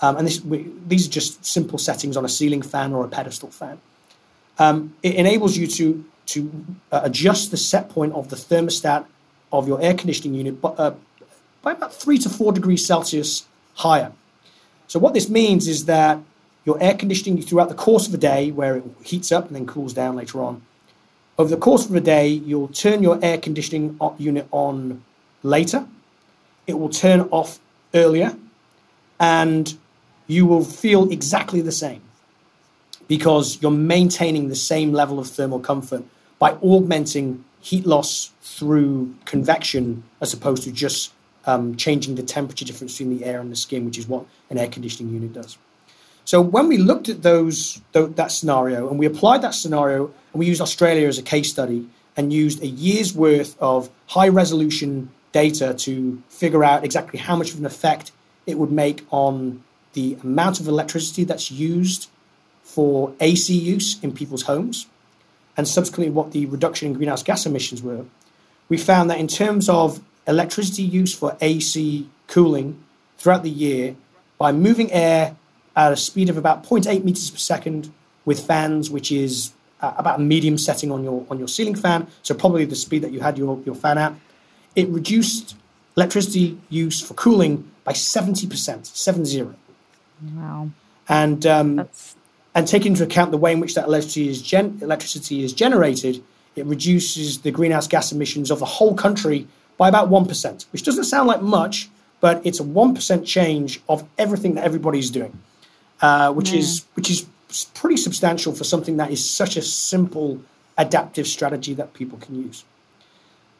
um, 0.00 0.16
and 0.16 0.26
this, 0.26 0.44
we, 0.44 0.68
these 0.88 1.06
are 1.06 1.10
just 1.10 1.44
simple 1.44 1.78
settings 1.78 2.16
on 2.16 2.24
a 2.24 2.28
ceiling 2.28 2.60
fan 2.60 2.92
or 2.92 3.04
a 3.04 3.08
pedestal 3.08 3.50
fan, 3.50 3.80
um, 4.58 4.94
it 5.02 5.14
enables 5.14 5.56
you 5.56 5.68
to, 5.68 6.04
to 6.26 6.66
uh, 6.90 7.02
adjust 7.04 7.52
the 7.52 7.56
set 7.56 7.88
point 7.88 8.12
of 8.14 8.30
the 8.30 8.36
thermostat 8.36 9.06
of 9.52 9.68
your 9.68 9.80
air 9.80 9.94
conditioning 9.94 10.34
unit 10.34 10.60
by, 10.60 10.70
uh, 10.70 10.94
by 11.62 11.72
about 11.72 11.94
three 11.94 12.18
to 12.18 12.28
four 12.28 12.52
degrees 12.52 12.86
Celsius 12.86 13.46
higher. 13.74 14.12
So 14.88 14.98
what 14.98 15.14
this 15.14 15.28
means 15.28 15.68
is 15.68 15.84
that 15.86 16.18
your 16.64 16.82
air 16.82 16.94
conditioning 16.94 17.40
throughout 17.42 17.68
the 17.68 17.74
course 17.74 18.08
of 18.08 18.14
a 18.14 18.18
day, 18.18 18.50
where 18.50 18.76
it 18.76 18.84
heats 19.04 19.32
up 19.32 19.46
and 19.46 19.56
then 19.56 19.66
cools 19.66 19.92
down 19.94 20.16
later 20.16 20.42
on, 20.42 20.62
over 21.38 21.50
the 21.50 21.60
course 21.60 21.86
of 21.86 21.94
a 21.94 22.00
day, 22.00 22.28
you'll 22.28 22.68
turn 22.68 23.02
your 23.02 23.18
air 23.22 23.38
conditioning 23.38 23.98
unit 24.18 24.46
on 24.50 25.02
later, 25.42 25.86
it 26.66 26.78
will 26.78 26.88
turn 26.88 27.22
off 27.30 27.58
earlier, 27.94 28.36
and 29.18 29.76
you 30.26 30.46
will 30.46 30.64
feel 30.64 31.10
exactly 31.10 31.60
the 31.60 31.72
same 31.72 32.02
because 33.08 33.60
you're 33.60 33.70
maintaining 33.70 34.48
the 34.48 34.56
same 34.56 34.92
level 34.92 35.18
of 35.18 35.26
thermal 35.26 35.58
comfort 35.58 36.04
by 36.38 36.52
augmenting 36.62 37.44
heat 37.62 37.86
loss 37.86 38.32
through 38.42 39.14
convection 39.24 40.02
as 40.20 40.34
opposed 40.34 40.64
to 40.64 40.72
just 40.72 41.12
um, 41.46 41.76
changing 41.76 42.16
the 42.16 42.22
temperature 42.22 42.64
difference 42.64 42.98
between 42.98 43.16
the 43.16 43.24
air 43.24 43.40
and 43.40 43.50
the 43.50 43.56
skin, 43.56 43.86
which 43.86 43.98
is 43.98 44.06
what 44.06 44.26
an 44.50 44.58
air 44.58 44.68
conditioning 44.68 45.12
unit 45.14 45.32
does. 45.32 45.56
So 46.24 46.40
when 46.40 46.68
we 46.68 46.76
looked 46.76 47.08
at 47.08 47.22
those 47.22 47.80
that 47.92 48.30
scenario 48.30 48.88
and 48.88 48.98
we 48.98 49.06
applied 49.06 49.42
that 49.42 49.54
scenario 49.54 50.06
and 50.06 50.40
we 50.40 50.46
used 50.46 50.60
Australia 50.60 51.08
as 51.08 51.18
a 51.18 51.22
case 51.22 51.50
study 51.50 51.88
and 52.16 52.32
used 52.32 52.62
a 52.62 52.66
year's 52.66 53.14
worth 53.14 53.60
of 53.60 53.90
high 54.06 54.28
resolution 54.28 55.10
data 55.32 55.74
to 55.74 56.22
figure 56.28 56.62
out 56.62 56.84
exactly 56.84 57.18
how 57.18 57.34
much 57.34 57.52
of 57.52 57.58
an 57.58 57.66
effect 57.66 58.12
it 58.46 58.58
would 58.58 58.70
make 58.70 59.04
on 59.10 59.62
the 59.94 60.16
amount 60.22 60.60
of 60.60 60.68
electricity 60.68 61.24
that's 61.24 61.50
used 61.50 62.08
for 62.62 63.12
AC 63.20 63.56
use 63.56 64.02
in 64.02 64.12
people's 64.12 64.42
homes 64.42 64.86
and 65.56 65.68
subsequently 65.68 66.10
what 66.10 66.32
the 66.32 66.46
reduction 66.46 66.88
in 66.88 66.94
greenhouse 66.94 67.22
gas 67.22 67.46
emissions 67.46 67.82
were, 67.82 68.04
we 68.68 68.78
found 68.78 69.10
that 69.10 69.18
in 69.18 69.28
terms 69.28 69.68
of 69.68 70.00
electricity 70.26 70.82
use 70.82 71.14
for 71.14 71.36
AC 71.40 72.08
cooling 72.26 72.82
throughout 73.18 73.42
the 73.42 73.50
year, 73.50 73.96
by 74.38 74.50
moving 74.50 74.90
air 74.92 75.36
at 75.76 75.92
a 75.92 75.96
speed 75.96 76.28
of 76.28 76.36
about 76.36 76.64
0.8 76.64 77.04
meters 77.04 77.30
per 77.30 77.36
second 77.36 77.92
with 78.24 78.44
fans, 78.44 78.90
which 78.90 79.12
is 79.12 79.52
uh, 79.80 79.94
about 79.96 80.18
a 80.18 80.22
medium 80.22 80.58
setting 80.58 80.90
on 80.90 81.02
your 81.04 81.26
on 81.30 81.38
your 81.38 81.48
ceiling 81.48 81.74
fan, 81.74 82.06
so 82.22 82.34
probably 82.34 82.64
the 82.64 82.76
speed 82.76 83.02
that 83.02 83.12
you 83.12 83.20
had 83.20 83.36
your, 83.36 83.60
your 83.64 83.74
fan 83.74 83.98
at, 83.98 84.12
it 84.74 84.88
reduced 84.88 85.56
electricity 85.96 86.58
use 86.68 87.00
for 87.00 87.14
cooling 87.14 87.70
by 87.84 87.92
70%, 87.92 88.86
seven 88.86 89.24
zero. 89.24 89.54
Wow. 90.34 90.70
And 91.08 91.44
um, 91.46 91.88
and 92.54 92.66
take 92.66 92.84
into 92.84 93.02
account 93.02 93.30
the 93.30 93.38
way 93.38 93.52
in 93.52 93.60
which 93.60 93.74
that 93.74 93.86
electricity 93.86 94.28
is, 94.28 94.42
gen- 94.42 94.78
electricity 94.82 95.42
is 95.42 95.52
generated, 95.52 96.22
it 96.54 96.66
reduces 96.66 97.40
the 97.40 97.50
greenhouse 97.50 97.86
gas 97.86 98.12
emissions 98.12 98.50
of 98.50 98.58
the 98.58 98.66
whole 98.66 98.94
country 98.94 99.46
by 99.78 99.88
about 99.88 100.10
1%, 100.10 100.66
which 100.72 100.82
doesn't 100.82 101.04
sound 101.04 101.28
like 101.28 101.40
much, 101.40 101.88
but 102.20 102.44
it's 102.44 102.60
a 102.60 102.64
1% 102.64 103.26
change 103.26 103.80
of 103.88 104.06
everything 104.18 104.54
that 104.54 104.64
everybody's 104.64 105.10
doing, 105.10 105.38
uh, 106.02 106.32
which, 106.32 106.52
is, 106.52 106.84
which 106.94 107.10
is 107.10 107.26
pretty 107.74 107.96
substantial 107.96 108.52
for 108.52 108.64
something 108.64 108.98
that 108.98 109.10
is 109.10 109.28
such 109.28 109.56
a 109.56 109.62
simple 109.62 110.40
adaptive 110.78 111.26
strategy 111.26 111.74
that 111.74 111.94
people 111.94 112.18
can 112.18 112.34
use. 112.42 112.64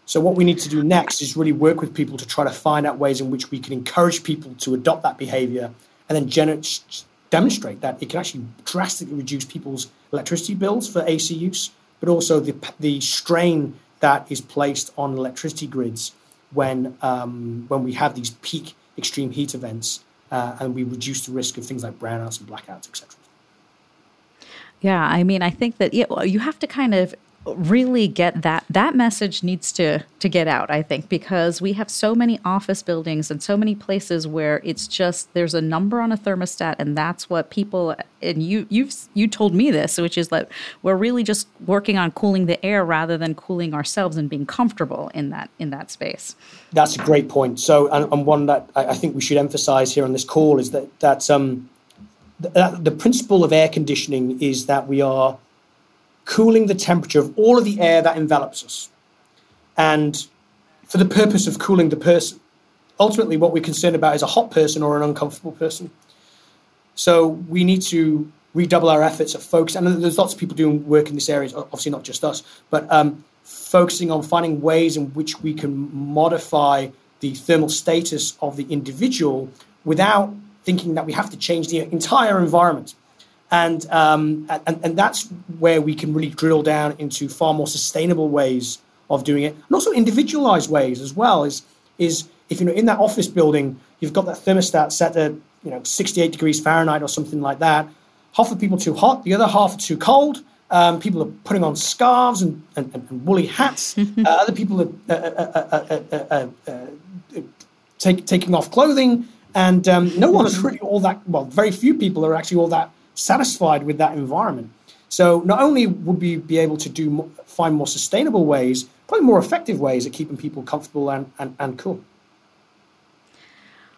So, 0.04 0.20
what 0.20 0.34
we 0.34 0.44
need 0.44 0.58
to 0.58 0.68
do 0.68 0.82
next 0.82 1.22
is 1.22 1.36
really 1.36 1.52
work 1.52 1.80
with 1.80 1.94
people 1.94 2.18
to 2.18 2.26
try 2.26 2.44
to 2.44 2.50
find 2.50 2.86
out 2.86 2.98
ways 2.98 3.20
in 3.20 3.30
which 3.30 3.50
we 3.50 3.60
can 3.60 3.72
encourage 3.72 4.24
people 4.24 4.54
to 4.58 4.74
adopt 4.74 5.04
that 5.04 5.16
behavior 5.16 5.72
and 6.08 6.16
then 6.16 6.28
generate 6.28 7.04
demonstrate 7.32 7.80
that 7.80 8.00
it 8.02 8.10
can 8.10 8.20
actually 8.20 8.44
drastically 8.66 9.14
reduce 9.14 9.46
people's 9.46 9.88
electricity 10.12 10.54
bills 10.54 10.86
for 10.86 11.02
AC 11.06 11.34
use, 11.34 11.70
but 11.98 12.08
also 12.10 12.38
the, 12.38 12.54
the 12.78 13.00
strain 13.00 13.74
that 14.00 14.30
is 14.30 14.42
placed 14.42 14.92
on 14.98 15.16
electricity 15.16 15.66
grids 15.66 16.12
when, 16.52 16.94
um, 17.00 17.64
when 17.68 17.82
we 17.82 17.94
have 17.94 18.14
these 18.14 18.30
peak 18.42 18.74
extreme 18.98 19.30
heat 19.30 19.54
events 19.54 20.04
uh, 20.30 20.58
and 20.60 20.74
we 20.74 20.84
reduce 20.84 21.24
the 21.24 21.32
risk 21.32 21.56
of 21.56 21.64
things 21.64 21.82
like 21.82 21.98
brownouts 21.98 22.38
and 22.38 22.46
blackouts, 22.46 22.86
etc. 22.86 23.08
Yeah, 24.82 25.02
I 25.02 25.22
mean, 25.22 25.40
I 25.40 25.48
think 25.48 25.78
that 25.78 25.94
yeah, 25.94 26.22
you 26.24 26.40
have 26.40 26.58
to 26.58 26.66
kind 26.66 26.94
of 26.94 27.14
really 27.44 28.06
get 28.06 28.42
that 28.42 28.64
that 28.70 28.94
message 28.94 29.42
needs 29.42 29.72
to 29.72 29.98
to 30.20 30.28
get 30.28 30.46
out 30.46 30.70
i 30.70 30.80
think 30.80 31.08
because 31.08 31.60
we 31.60 31.72
have 31.72 31.90
so 31.90 32.14
many 32.14 32.38
office 32.44 32.82
buildings 32.82 33.30
and 33.32 33.42
so 33.42 33.56
many 33.56 33.74
places 33.74 34.28
where 34.28 34.60
it's 34.62 34.86
just 34.86 35.32
there's 35.34 35.52
a 35.52 35.60
number 35.60 36.00
on 36.00 36.12
a 36.12 36.16
thermostat 36.16 36.76
and 36.78 36.96
that's 36.96 37.28
what 37.28 37.50
people 37.50 37.96
and 38.22 38.42
you 38.44 38.64
you've 38.68 38.94
you 39.14 39.26
told 39.26 39.54
me 39.54 39.72
this 39.72 39.98
which 39.98 40.16
is 40.16 40.28
that 40.28 40.48
we're 40.82 40.96
really 40.96 41.22
just 41.22 41.48
working 41.66 41.98
on 41.98 42.10
cooling 42.12 42.46
the 42.46 42.64
air 42.64 42.84
rather 42.84 43.18
than 43.18 43.34
cooling 43.34 43.74
ourselves 43.74 44.16
and 44.16 44.30
being 44.30 44.46
comfortable 44.46 45.10
in 45.14 45.30
that 45.30 45.50
in 45.58 45.70
that 45.70 45.90
space. 45.90 46.36
That's 46.72 46.96
a 46.96 46.98
great 46.98 47.28
point. 47.28 47.60
So 47.60 47.88
and, 47.88 48.10
and 48.12 48.26
one 48.26 48.46
that 48.46 48.68
I, 48.76 48.94
think 48.94 49.14
we 49.14 49.20
should 49.20 49.36
emphasize 49.36 49.94
here 49.94 50.04
on 50.04 50.12
this 50.12 50.24
call 50.24 50.58
is 50.58 50.70
that 50.70 51.00
that 51.00 51.28
um 51.30 51.68
the, 52.40 52.76
the 52.80 52.90
principle 52.90 53.44
of 53.44 53.52
air 53.52 53.68
conditioning 53.68 54.40
is 54.40 54.66
that 54.66 54.88
we 54.88 55.00
are 55.00 55.38
cooling 56.24 56.66
the 56.66 56.74
temperature 56.74 57.18
of 57.18 57.36
all 57.38 57.58
of 57.58 57.64
the 57.64 57.80
air 57.80 58.02
that 58.02 58.16
envelops 58.16 58.64
us. 58.64 58.90
And 59.76 60.26
for 60.92 60.98
the 60.98 61.06
purpose 61.06 61.46
of 61.46 61.58
cooling 61.58 61.88
the 61.88 61.96
person. 61.96 62.38
Ultimately, 63.00 63.38
what 63.38 63.54
we're 63.54 63.62
concerned 63.62 63.96
about 63.96 64.14
is 64.14 64.20
a 64.20 64.26
hot 64.26 64.50
person 64.50 64.82
or 64.82 64.94
an 64.94 65.02
uncomfortable 65.02 65.52
person. 65.52 65.90
So 66.94 67.26
we 67.26 67.64
need 67.64 67.80
to 67.82 68.30
redouble 68.52 68.90
our 68.90 69.02
efforts 69.02 69.34
at 69.34 69.40
focus. 69.40 69.74
And 69.74 69.86
there's 69.86 70.18
lots 70.18 70.34
of 70.34 70.38
people 70.38 70.54
doing 70.54 70.86
work 70.86 71.08
in 71.08 71.14
this 71.14 71.30
area, 71.30 71.50
obviously 71.56 71.90
not 71.90 72.04
just 72.04 72.22
us, 72.24 72.42
but 72.68 72.86
um, 72.92 73.24
focusing 73.42 74.10
on 74.10 74.22
finding 74.22 74.60
ways 74.60 74.98
in 74.98 75.06
which 75.14 75.40
we 75.40 75.54
can 75.54 75.90
modify 75.96 76.88
the 77.20 77.34
thermal 77.34 77.70
status 77.70 78.36
of 78.42 78.56
the 78.58 78.64
individual 78.64 79.48
without 79.86 80.34
thinking 80.64 80.92
that 80.94 81.06
we 81.06 81.12
have 81.12 81.30
to 81.30 81.38
change 81.38 81.68
the 81.68 81.80
entire 81.80 82.38
environment. 82.38 82.94
And, 83.52 83.88
um, 83.90 84.46
and, 84.66 84.80
and 84.82 84.98
that's 84.98 85.28
where 85.58 85.80
we 85.80 85.94
can 85.94 86.12
really 86.14 86.30
drill 86.30 86.62
down 86.62 86.96
into 86.98 87.28
far 87.28 87.54
more 87.54 87.68
sustainable 87.68 88.28
ways 88.30 88.78
of 89.10 89.24
doing 89.24 89.44
it, 89.44 89.54
and 89.54 89.72
also 89.72 89.92
individualized 89.92 90.70
ways 90.70 91.00
as 91.00 91.14
well. 91.14 91.44
Is 91.44 91.62
is 91.98 92.28
if 92.48 92.60
you 92.60 92.66
know 92.66 92.72
in 92.72 92.86
that 92.86 92.98
office 92.98 93.28
building 93.28 93.78
you've 94.00 94.14
got 94.14 94.24
that 94.24 94.38
thermostat 94.38 94.90
set 94.90 95.16
at 95.16 95.32
you 95.62 95.70
know 95.70 95.82
68 95.82 96.32
degrees 96.32 96.60
Fahrenheit 96.60 97.02
or 97.02 97.08
something 97.08 97.40
like 97.40 97.58
that. 97.58 97.88
Half 98.32 98.48
the 98.48 98.56
people 98.56 98.78
too 98.78 98.94
hot, 98.94 99.24
the 99.24 99.34
other 99.34 99.46
half 99.46 99.74
are 99.74 99.78
too 99.78 99.98
cold. 99.98 100.42
Um, 100.70 100.98
people 100.98 101.22
are 101.22 101.30
putting 101.44 101.62
on 101.62 101.76
scarves 101.76 102.40
and, 102.40 102.62
and, 102.76 102.90
and 102.94 103.26
woolly 103.26 103.44
hats. 103.44 103.98
uh, 103.98 104.04
other 104.26 104.52
people 104.52 104.80
are 104.80 104.88
uh, 105.10 105.12
uh, 105.12 106.00
uh, 106.10 106.48
uh 106.66 106.86
take, 107.98 108.24
taking 108.24 108.54
off 108.54 108.70
clothing 108.70 109.28
And 109.54 109.86
um, 109.86 110.18
no 110.18 110.44
is 110.46 110.58
really 110.60 110.78
all 110.80 111.00
that, 111.00 111.20
well, 111.28 111.44
very 111.44 111.70
few 111.70 111.94
people 111.94 112.24
are 112.24 112.34
actually 112.34 112.56
all 112.56 112.68
that 112.68 112.90
satisfied 113.14 113.84
with 113.84 113.98
that 113.98 114.16
environment. 114.16 114.70
So 115.08 115.40
not 115.44 115.60
only 115.60 115.86
would 115.86 116.20
we 116.20 116.36
be 116.36 116.58
able 116.58 116.78
to 116.78 116.88
do 116.88 117.30
find 117.44 117.74
more 117.74 117.86
sustainable 117.86 118.46
ways, 118.46 118.84
probably 119.06 119.26
more 119.26 119.38
effective 119.38 119.78
ways 119.78 120.06
at 120.06 120.12
keeping 120.12 120.36
people 120.36 120.62
comfortable 120.62 121.10
and, 121.10 121.30
and, 121.38 121.54
and 121.58 121.78
cool. 121.78 122.02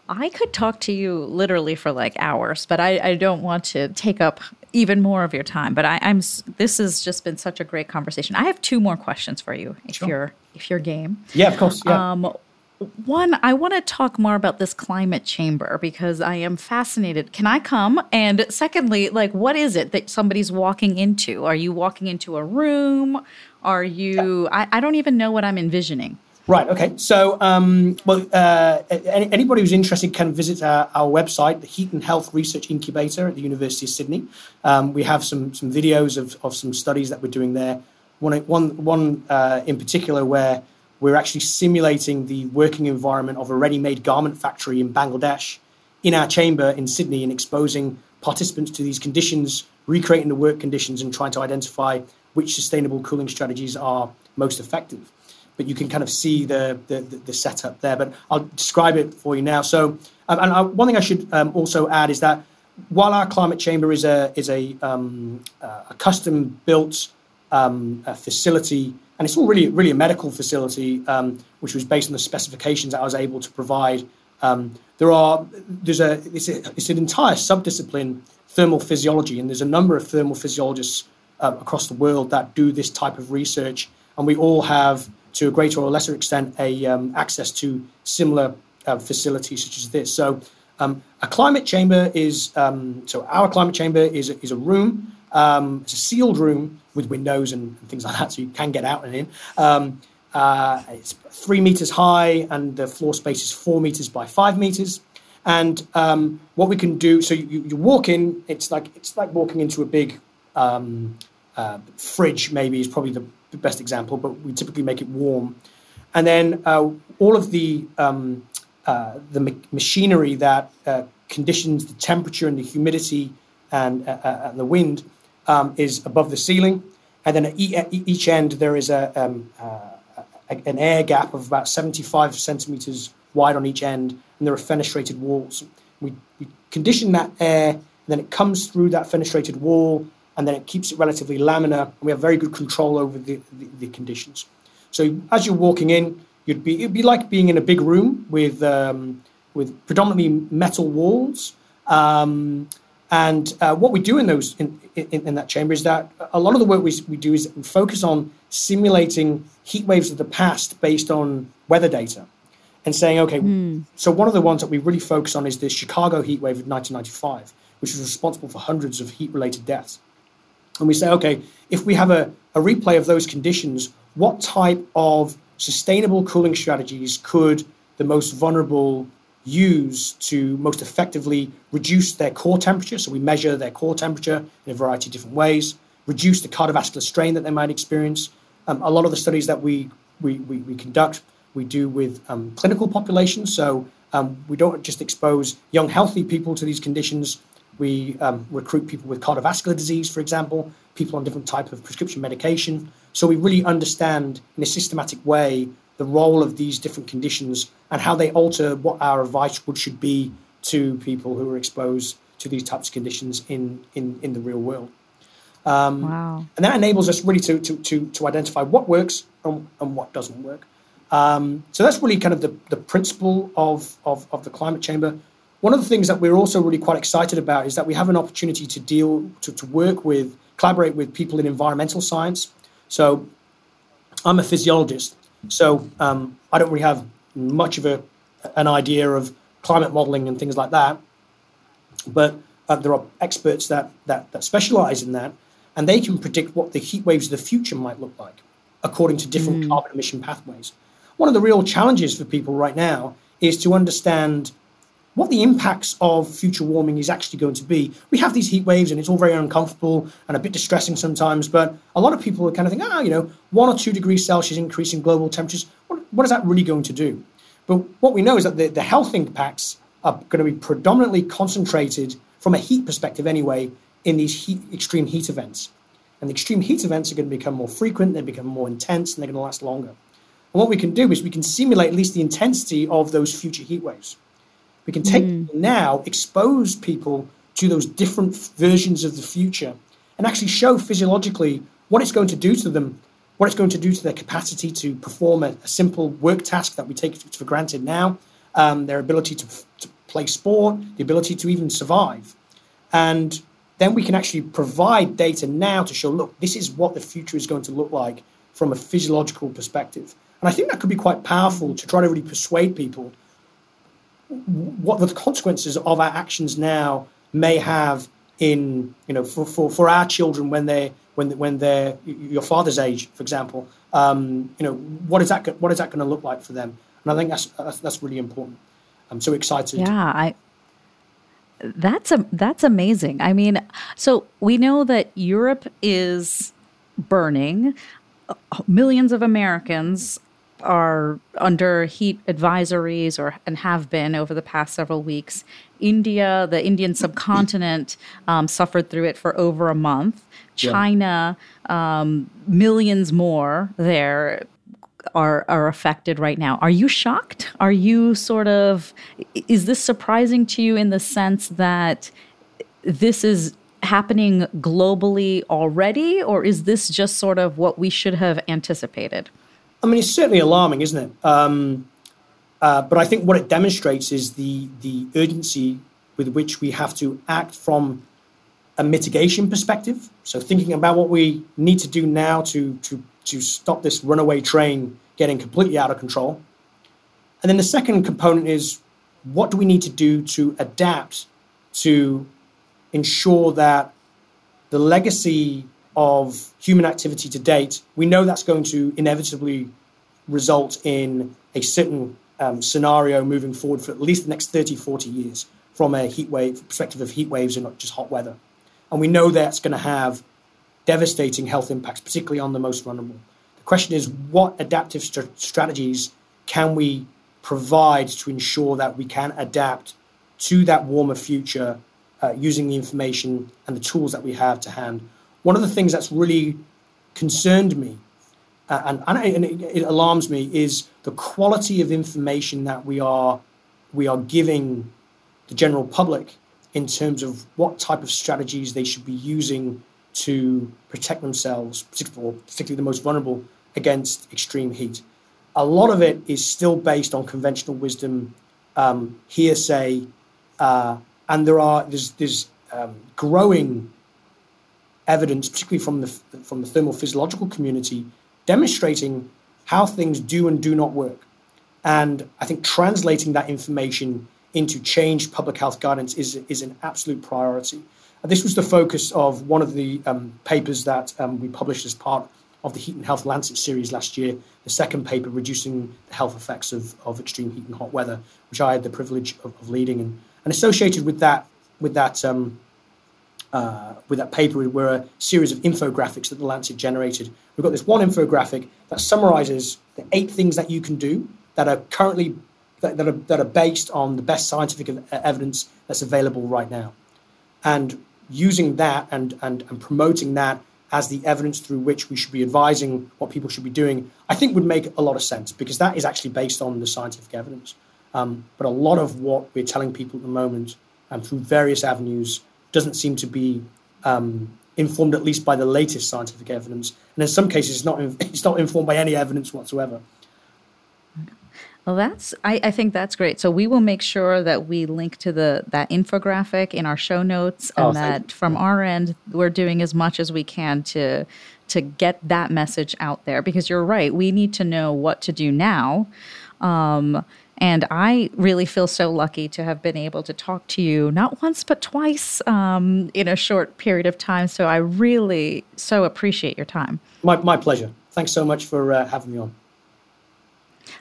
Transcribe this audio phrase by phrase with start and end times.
[0.09, 3.89] I could talk to you literally for like hours, but I, I don't want to
[3.89, 4.41] take up
[4.73, 5.73] even more of your time.
[5.73, 6.21] But I, am
[6.57, 8.37] this has just been such a great conversation.
[8.37, 10.09] I have two more questions for you, if sure.
[10.09, 11.25] you're if you're game.
[11.33, 11.83] Yeah, of course.
[11.87, 12.13] Yeah.
[12.13, 12.37] Um,
[12.79, 17.33] one, I want to talk more about this climate chamber because I am fascinated.
[17.33, 18.03] Can I come?
[18.13, 21.45] And secondly, like, what is it that somebody's walking into?
[21.45, 23.25] Are you walking into a room?
[23.63, 24.49] Are you?
[24.51, 26.19] I, I don't even know what I'm envisioning.
[26.47, 26.69] Right.
[26.69, 26.93] Okay.
[26.97, 32.05] So, um, well, uh, anybody who's interested can visit our, our, website, the Heat and
[32.05, 34.27] Health Research Incubator at the University of Sydney.
[34.63, 37.81] Um, we have some some videos of, of some studies that we're doing there.
[38.21, 40.63] One one one uh, in particular where
[41.05, 45.59] we're actually simulating the working environment of a ready-made garment factory in Bangladesh
[46.03, 51.03] in our chamber in Sydney and exposing participants to these conditions, recreating the work conditions,
[51.03, 52.01] and trying to identify
[52.33, 55.13] which sustainable cooling strategies are most effective
[55.59, 57.95] but you can kind of see the, the, the setup there.
[57.95, 59.63] But I'll describe it for you now.
[59.63, 59.97] So,
[60.29, 62.43] um, and I, one thing I should um, also add is that
[62.89, 67.07] while our climate chamber is a is a, um, uh, a custom built
[67.53, 72.13] um, facility, and it's all really really a medical facility, um, which was based on
[72.13, 74.07] the specifications that I was able to provide.
[74.43, 79.63] Um, there are there's a it's, a it's, an entire subdiscipline thermal physiology, and there's
[79.63, 81.09] a number of thermal physiologists
[81.41, 83.89] uh, across the world that do this type of research,
[84.19, 88.55] and we all have to a greater or lesser extent, a um, access to similar
[88.87, 90.13] uh, facilities such as this.
[90.13, 90.41] So,
[90.79, 95.14] um, a climate chamber is so our climate chamber is is a room.
[95.35, 98.85] Um, it's a sealed room with windows and, things like that, so you can get
[98.85, 99.29] out and in.
[99.59, 100.01] Um,
[100.33, 105.01] uh, it's three meters high, and the floor space is four meters by five meters.
[105.47, 109.33] And um, what we can do, so you, you walk in, it's like it's like
[109.35, 110.19] walking into a big
[110.57, 111.19] um,
[111.57, 112.51] uh, fridge.
[112.51, 115.55] Maybe is probably the the best example, but we typically make it warm.
[116.15, 118.47] And then uh, all of the um,
[118.87, 123.33] uh, the ma- machinery that uh, conditions the temperature and the humidity
[123.73, 125.03] and, uh, uh, and the wind
[125.47, 126.83] um, is above the ceiling.
[127.25, 129.91] And then at each end there is a, um, uh,
[130.51, 135.19] an air gap of about 75 centimeters wide on each end, and there are fenestrated
[135.19, 135.65] walls.
[136.01, 140.55] We, we condition that air, and then it comes through that fenestrated wall and then
[140.55, 143.89] it keeps it relatively laminar, and we have very good control over the, the, the
[143.89, 144.47] conditions.
[144.91, 148.27] So as you're walking in, you'd be it'd be like being in a big room
[148.31, 149.23] with um,
[149.55, 151.55] with predominantly metal walls.
[151.87, 152.69] Um,
[153.11, 156.39] and uh, what we do in those in, in, in, that chamber is that a
[156.39, 160.19] lot of the work we, we do is we focus on simulating heat waves of
[160.19, 162.27] the past based on weather data
[162.85, 163.83] and saying, okay, mm.
[163.97, 166.59] so one of the ones that we really focus on is the Chicago heat wave
[166.61, 169.99] of 1995, which was responsible for hundreds of heat related deaths
[170.79, 171.41] and we say, okay,
[171.71, 177.19] if we have a, a replay of those conditions, what type of sustainable cooling strategies
[177.23, 177.65] could
[177.97, 179.07] the most vulnerable
[179.45, 182.99] use to most effectively reduce their core temperature?
[182.99, 185.77] So we measure their core temperature in a variety of different ways,
[186.07, 188.31] reduce the cardiovascular strain that they might experience.
[188.67, 189.91] Um, a lot of the studies that we,
[190.21, 191.23] we, we, we conduct,
[191.55, 193.55] we do with um, clinical populations.
[193.55, 197.41] So um, we don't just expose young, healthy people to these conditions.
[197.79, 202.23] We um, recruit people with cardiovascular disease, for example, people on different type of prescription
[202.23, 202.93] medication.
[203.13, 208.01] So we really understand in a systematic way the role of these different conditions and
[208.01, 210.33] how they alter what our advice would should be
[210.63, 214.61] to people who are exposed to these types of conditions in in, in the real
[214.61, 214.91] world.
[215.67, 216.47] Um, wow.
[216.57, 220.13] And that enables us really to, to, to, to identify what works and, and what
[220.13, 220.67] doesn't work.
[221.11, 225.17] Um, so that's really kind of the, the principle of, of, of the climate chamber.
[225.61, 228.11] One of the things that we're also really quite excited about is that we have
[228.11, 232.53] an opportunity to deal, to, to work with, collaborate with people in environmental science.
[232.89, 233.27] So
[234.25, 235.17] I'm a physiologist,
[235.49, 238.03] so um, I don't really have much of a,
[238.57, 240.99] an idea of climate modeling and things like that.
[242.07, 242.37] But
[242.69, 245.33] uh, there are experts that, that, that specialize in that,
[245.77, 248.43] and they can predict what the heat waves of the future might look like
[248.83, 249.69] according to different mm.
[249.69, 250.73] carbon emission pathways.
[251.17, 254.53] One of the real challenges for people right now is to understand
[255.15, 257.93] what the impacts of future warming is actually going to be.
[258.11, 261.49] We have these heat waves and it's all very uncomfortable and a bit distressing sometimes,
[261.49, 263.93] but a lot of people are kind of think, ah, you know, one or two
[263.93, 267.23] degrees Celsius increase in global temperatures, what, what is that really going to do?
[267.67, 271.23] But what we know is that the, the health impacts are going to be predominantly
[271.23, 273.71] concentrated from a heat perspective anyway
[274.05, 275.71] in these heat, extreme heat events.
[276.21, 279.15] And the extreme heat events are going to become more frequent, they become more intense,
[279.15, 279.89] and they're going to last longer.
[279.89, 283.39] And what we can do is we can simulate at least the intensity of those
[283.39, 284.17] future heat waves.
[284.87, 285.53] We can take mm.
[285.55, 289.75] now, expose people to those different versions of the future,
[290.19, 293.01] and actually show physiologically what it's going to do to them,
[293.37, 296.77] what it's going to do to their capacity to perform a, a simple work task
[296.77, 298.19] that we take for granted now,
[298.55, 299.47] um, their ability to,
[299.79, 302.35] to play sport, the ability to even survive.
[302.93, 303.41] And
[303.79, 307.37] then we can actually provide data now to show look, this is what the future
[307.37, 308.23] is going to look like
[308.53, 310.15] from a physiological perspective.
[310.41, 313.13] And I think that could be quite powerful to try to really persuade people
[314.29, 318.09] what the consequences of our actions now may have
[318.39, 322.79] in you know for, for, for our children when they when when they're your father's
[322.79, 323.69] age, for example.
[323.93, 326.77] Um, you know what is that what is that going to look like for them?
[327.05, 328.59] And I think that's that's, that's really important.
[329.11, 329.81] I'm so excited.
[329.81, 330.35] Yeah, I
[331.61, 333.21] that's a that's amazing.
[333.21, 333.61] I mean,
[333.97, 336.53] so we know that Europe is
[336.99, 337.75] burning.
[338.67, 340.19] Millions of Americans
[340.65, 345.45] are under heat advisories or and have been over the past several weeks.
[345.81, 347.97] India, the Indian subcontinent,
[348.27, 350.23] um, suffered through it for over a month.
[350.57, 351.37] China,
[351.69, 352.01] yeah.
[352.01, 354.47] um, millions more there
[355.15, 356.59] are are affected right now.
[356.63, 357.51] Are you shocked?
[357.61, 358.95] Are you sort of
[359.49, 362.11] is this surprising to you in the sense that
[362.83, 368.43] this is happening globally already or is this just sort of what we should have
[368.49, 369.29] anticipated?
[369.85, 371.27] I mean, it's certainly alarming, isn't it?
[371.27, 371.87] Um,
[372.63, 375.79] uh, but I think what it demonstrates is the the urgency
[376.17, 378.03] with which we have to act from
[378.79, 380.09] a mitigation perspective.
[380.23, 384.41] So thinking about what we need to do now to to to stop this runaway
[384.41, 386.41] train getting completely out of control.
[387.43, 388.81] And then the second component is
[389.35, 391.27] what do we need to do to adapt
[391.85, 392.27] to
[392.95, 393.93] ensure that
[394.71, 395.67] the legacy
[395.97, 399.69] of human activity to date, we know that's going to inevitably
[400.29, 405.09] result in a certain um, scenario moving forward for at least the next 30, 40
[405.11, 408.37] years from a heat wave perspective of heat waves and not just hot weather.
[408.91, 410.23] And we know that's going to have
[410.85, 413.17] devastating health impacts, particularly on the most vulnerable.
[413.57, 416.13] The question is what adaptive st- strategies
[416.47, 417.07] can we
[417.43, 419.95] provide to ensure that we can adapt
[420.39, 421.79] to that warmer future
[422.23, 425.09] uh, using the information and the tools that we have to hand
[425.45, 426.57] one of the things that's really
[427.15, 427.97] concerned me
[428.69, 433.39] uh, and, and, it, it, alarms me is the quality of information that we are
[433.93, 434.91] we are giving
[435.49, 436.37] the general public
[436.73, 439.83] in terms of what type of strategies they should be using
[440.15, 443.45] to protect themselves, particularly, particularly the most vulnerable,
[443.77, 445.03] against extreme heat.
[445.55, 448.35] A lot of it is still based on conventional wisdom,
[448.77, 450.07] um, hearsay,
[450.59, 450.97] uh,
[451.29, 453.93] and there are there's, there's um, growing
[455.07, 456.09] evidence, particularly from the
[456.45, 458.07] from the thermal physiological community,
[458.47, 459.31] demonstrating
[459.67, 461.21] how things do and do not work.
[461.83, 467.23] And I think translating that information into changed public health guidance is is an absolute
[467.23, 467.83] priority.
[468.23, 471.95] This was the focus of one of the um, papers that um, we published as
[471.95, 472.27] part
[472.63, 474.35] of the Heat and Health Lancet series last year.
[474.65, 478.63] The second paper, reducing the health effects of, of extreme heat and hot weather, which
[478.63, 481.47] I had the privilege of, of leading, and, and associated with that
[481.81, 482.59] with that um,
[483.55, 487.33] uh, with that paper were a series of infographics that the Lancet generated.
[487.57, 491.69] We've got this one infographic that summarizes the eight things that you can do that
[491.69, 492.37] are currently
[492.81, 496.93] that, that, are, that are based on the best scientific evidence that's available right now.
[497.63, 502.33] And using that and, and, and promoting that as the evidence through which we should
[502.33, 505.53] be advising what people should be doing, I think would make a lot of sense
[505.53, 507.77] because that is actually based on the scientific evidence.
[508.13, 510.77] Um, but a lot of what we're telling people at the moment,
[511.11, 512.41] and through various avenues,
[512.75, 513.63] doesn't seem to be
[514.05, 518.01] um, informed at least by the latest scientific evidence, and in some cases, it's not
[518.21, 520.01] it's not informed by any evidence whatsoever.
[521.87, 523.39] Well, that's I, I, think that's great.
[523.39, 527.23] So we will make sure that we link to the that infographic in our show
[527.23, 531.27] notes, and oh, that from our end, we're doing as much as we can to
[531.69, 533.43] to get that message out there.
[533.43, 536.07] Because you're right, we need to know what to do now.
[536.63, 537.23] Um,
[537.59, 541.41] and I really feel so lucky to have been able to talk to you not
[541.41, 544.49] once, but twice um, in a short period of time.
[544.49, 547.01] So I really so appreciate your time.
[547.23, 547.91] My, my pleasure.
[548.11, 549.55] Thanks so much for uh, having me on.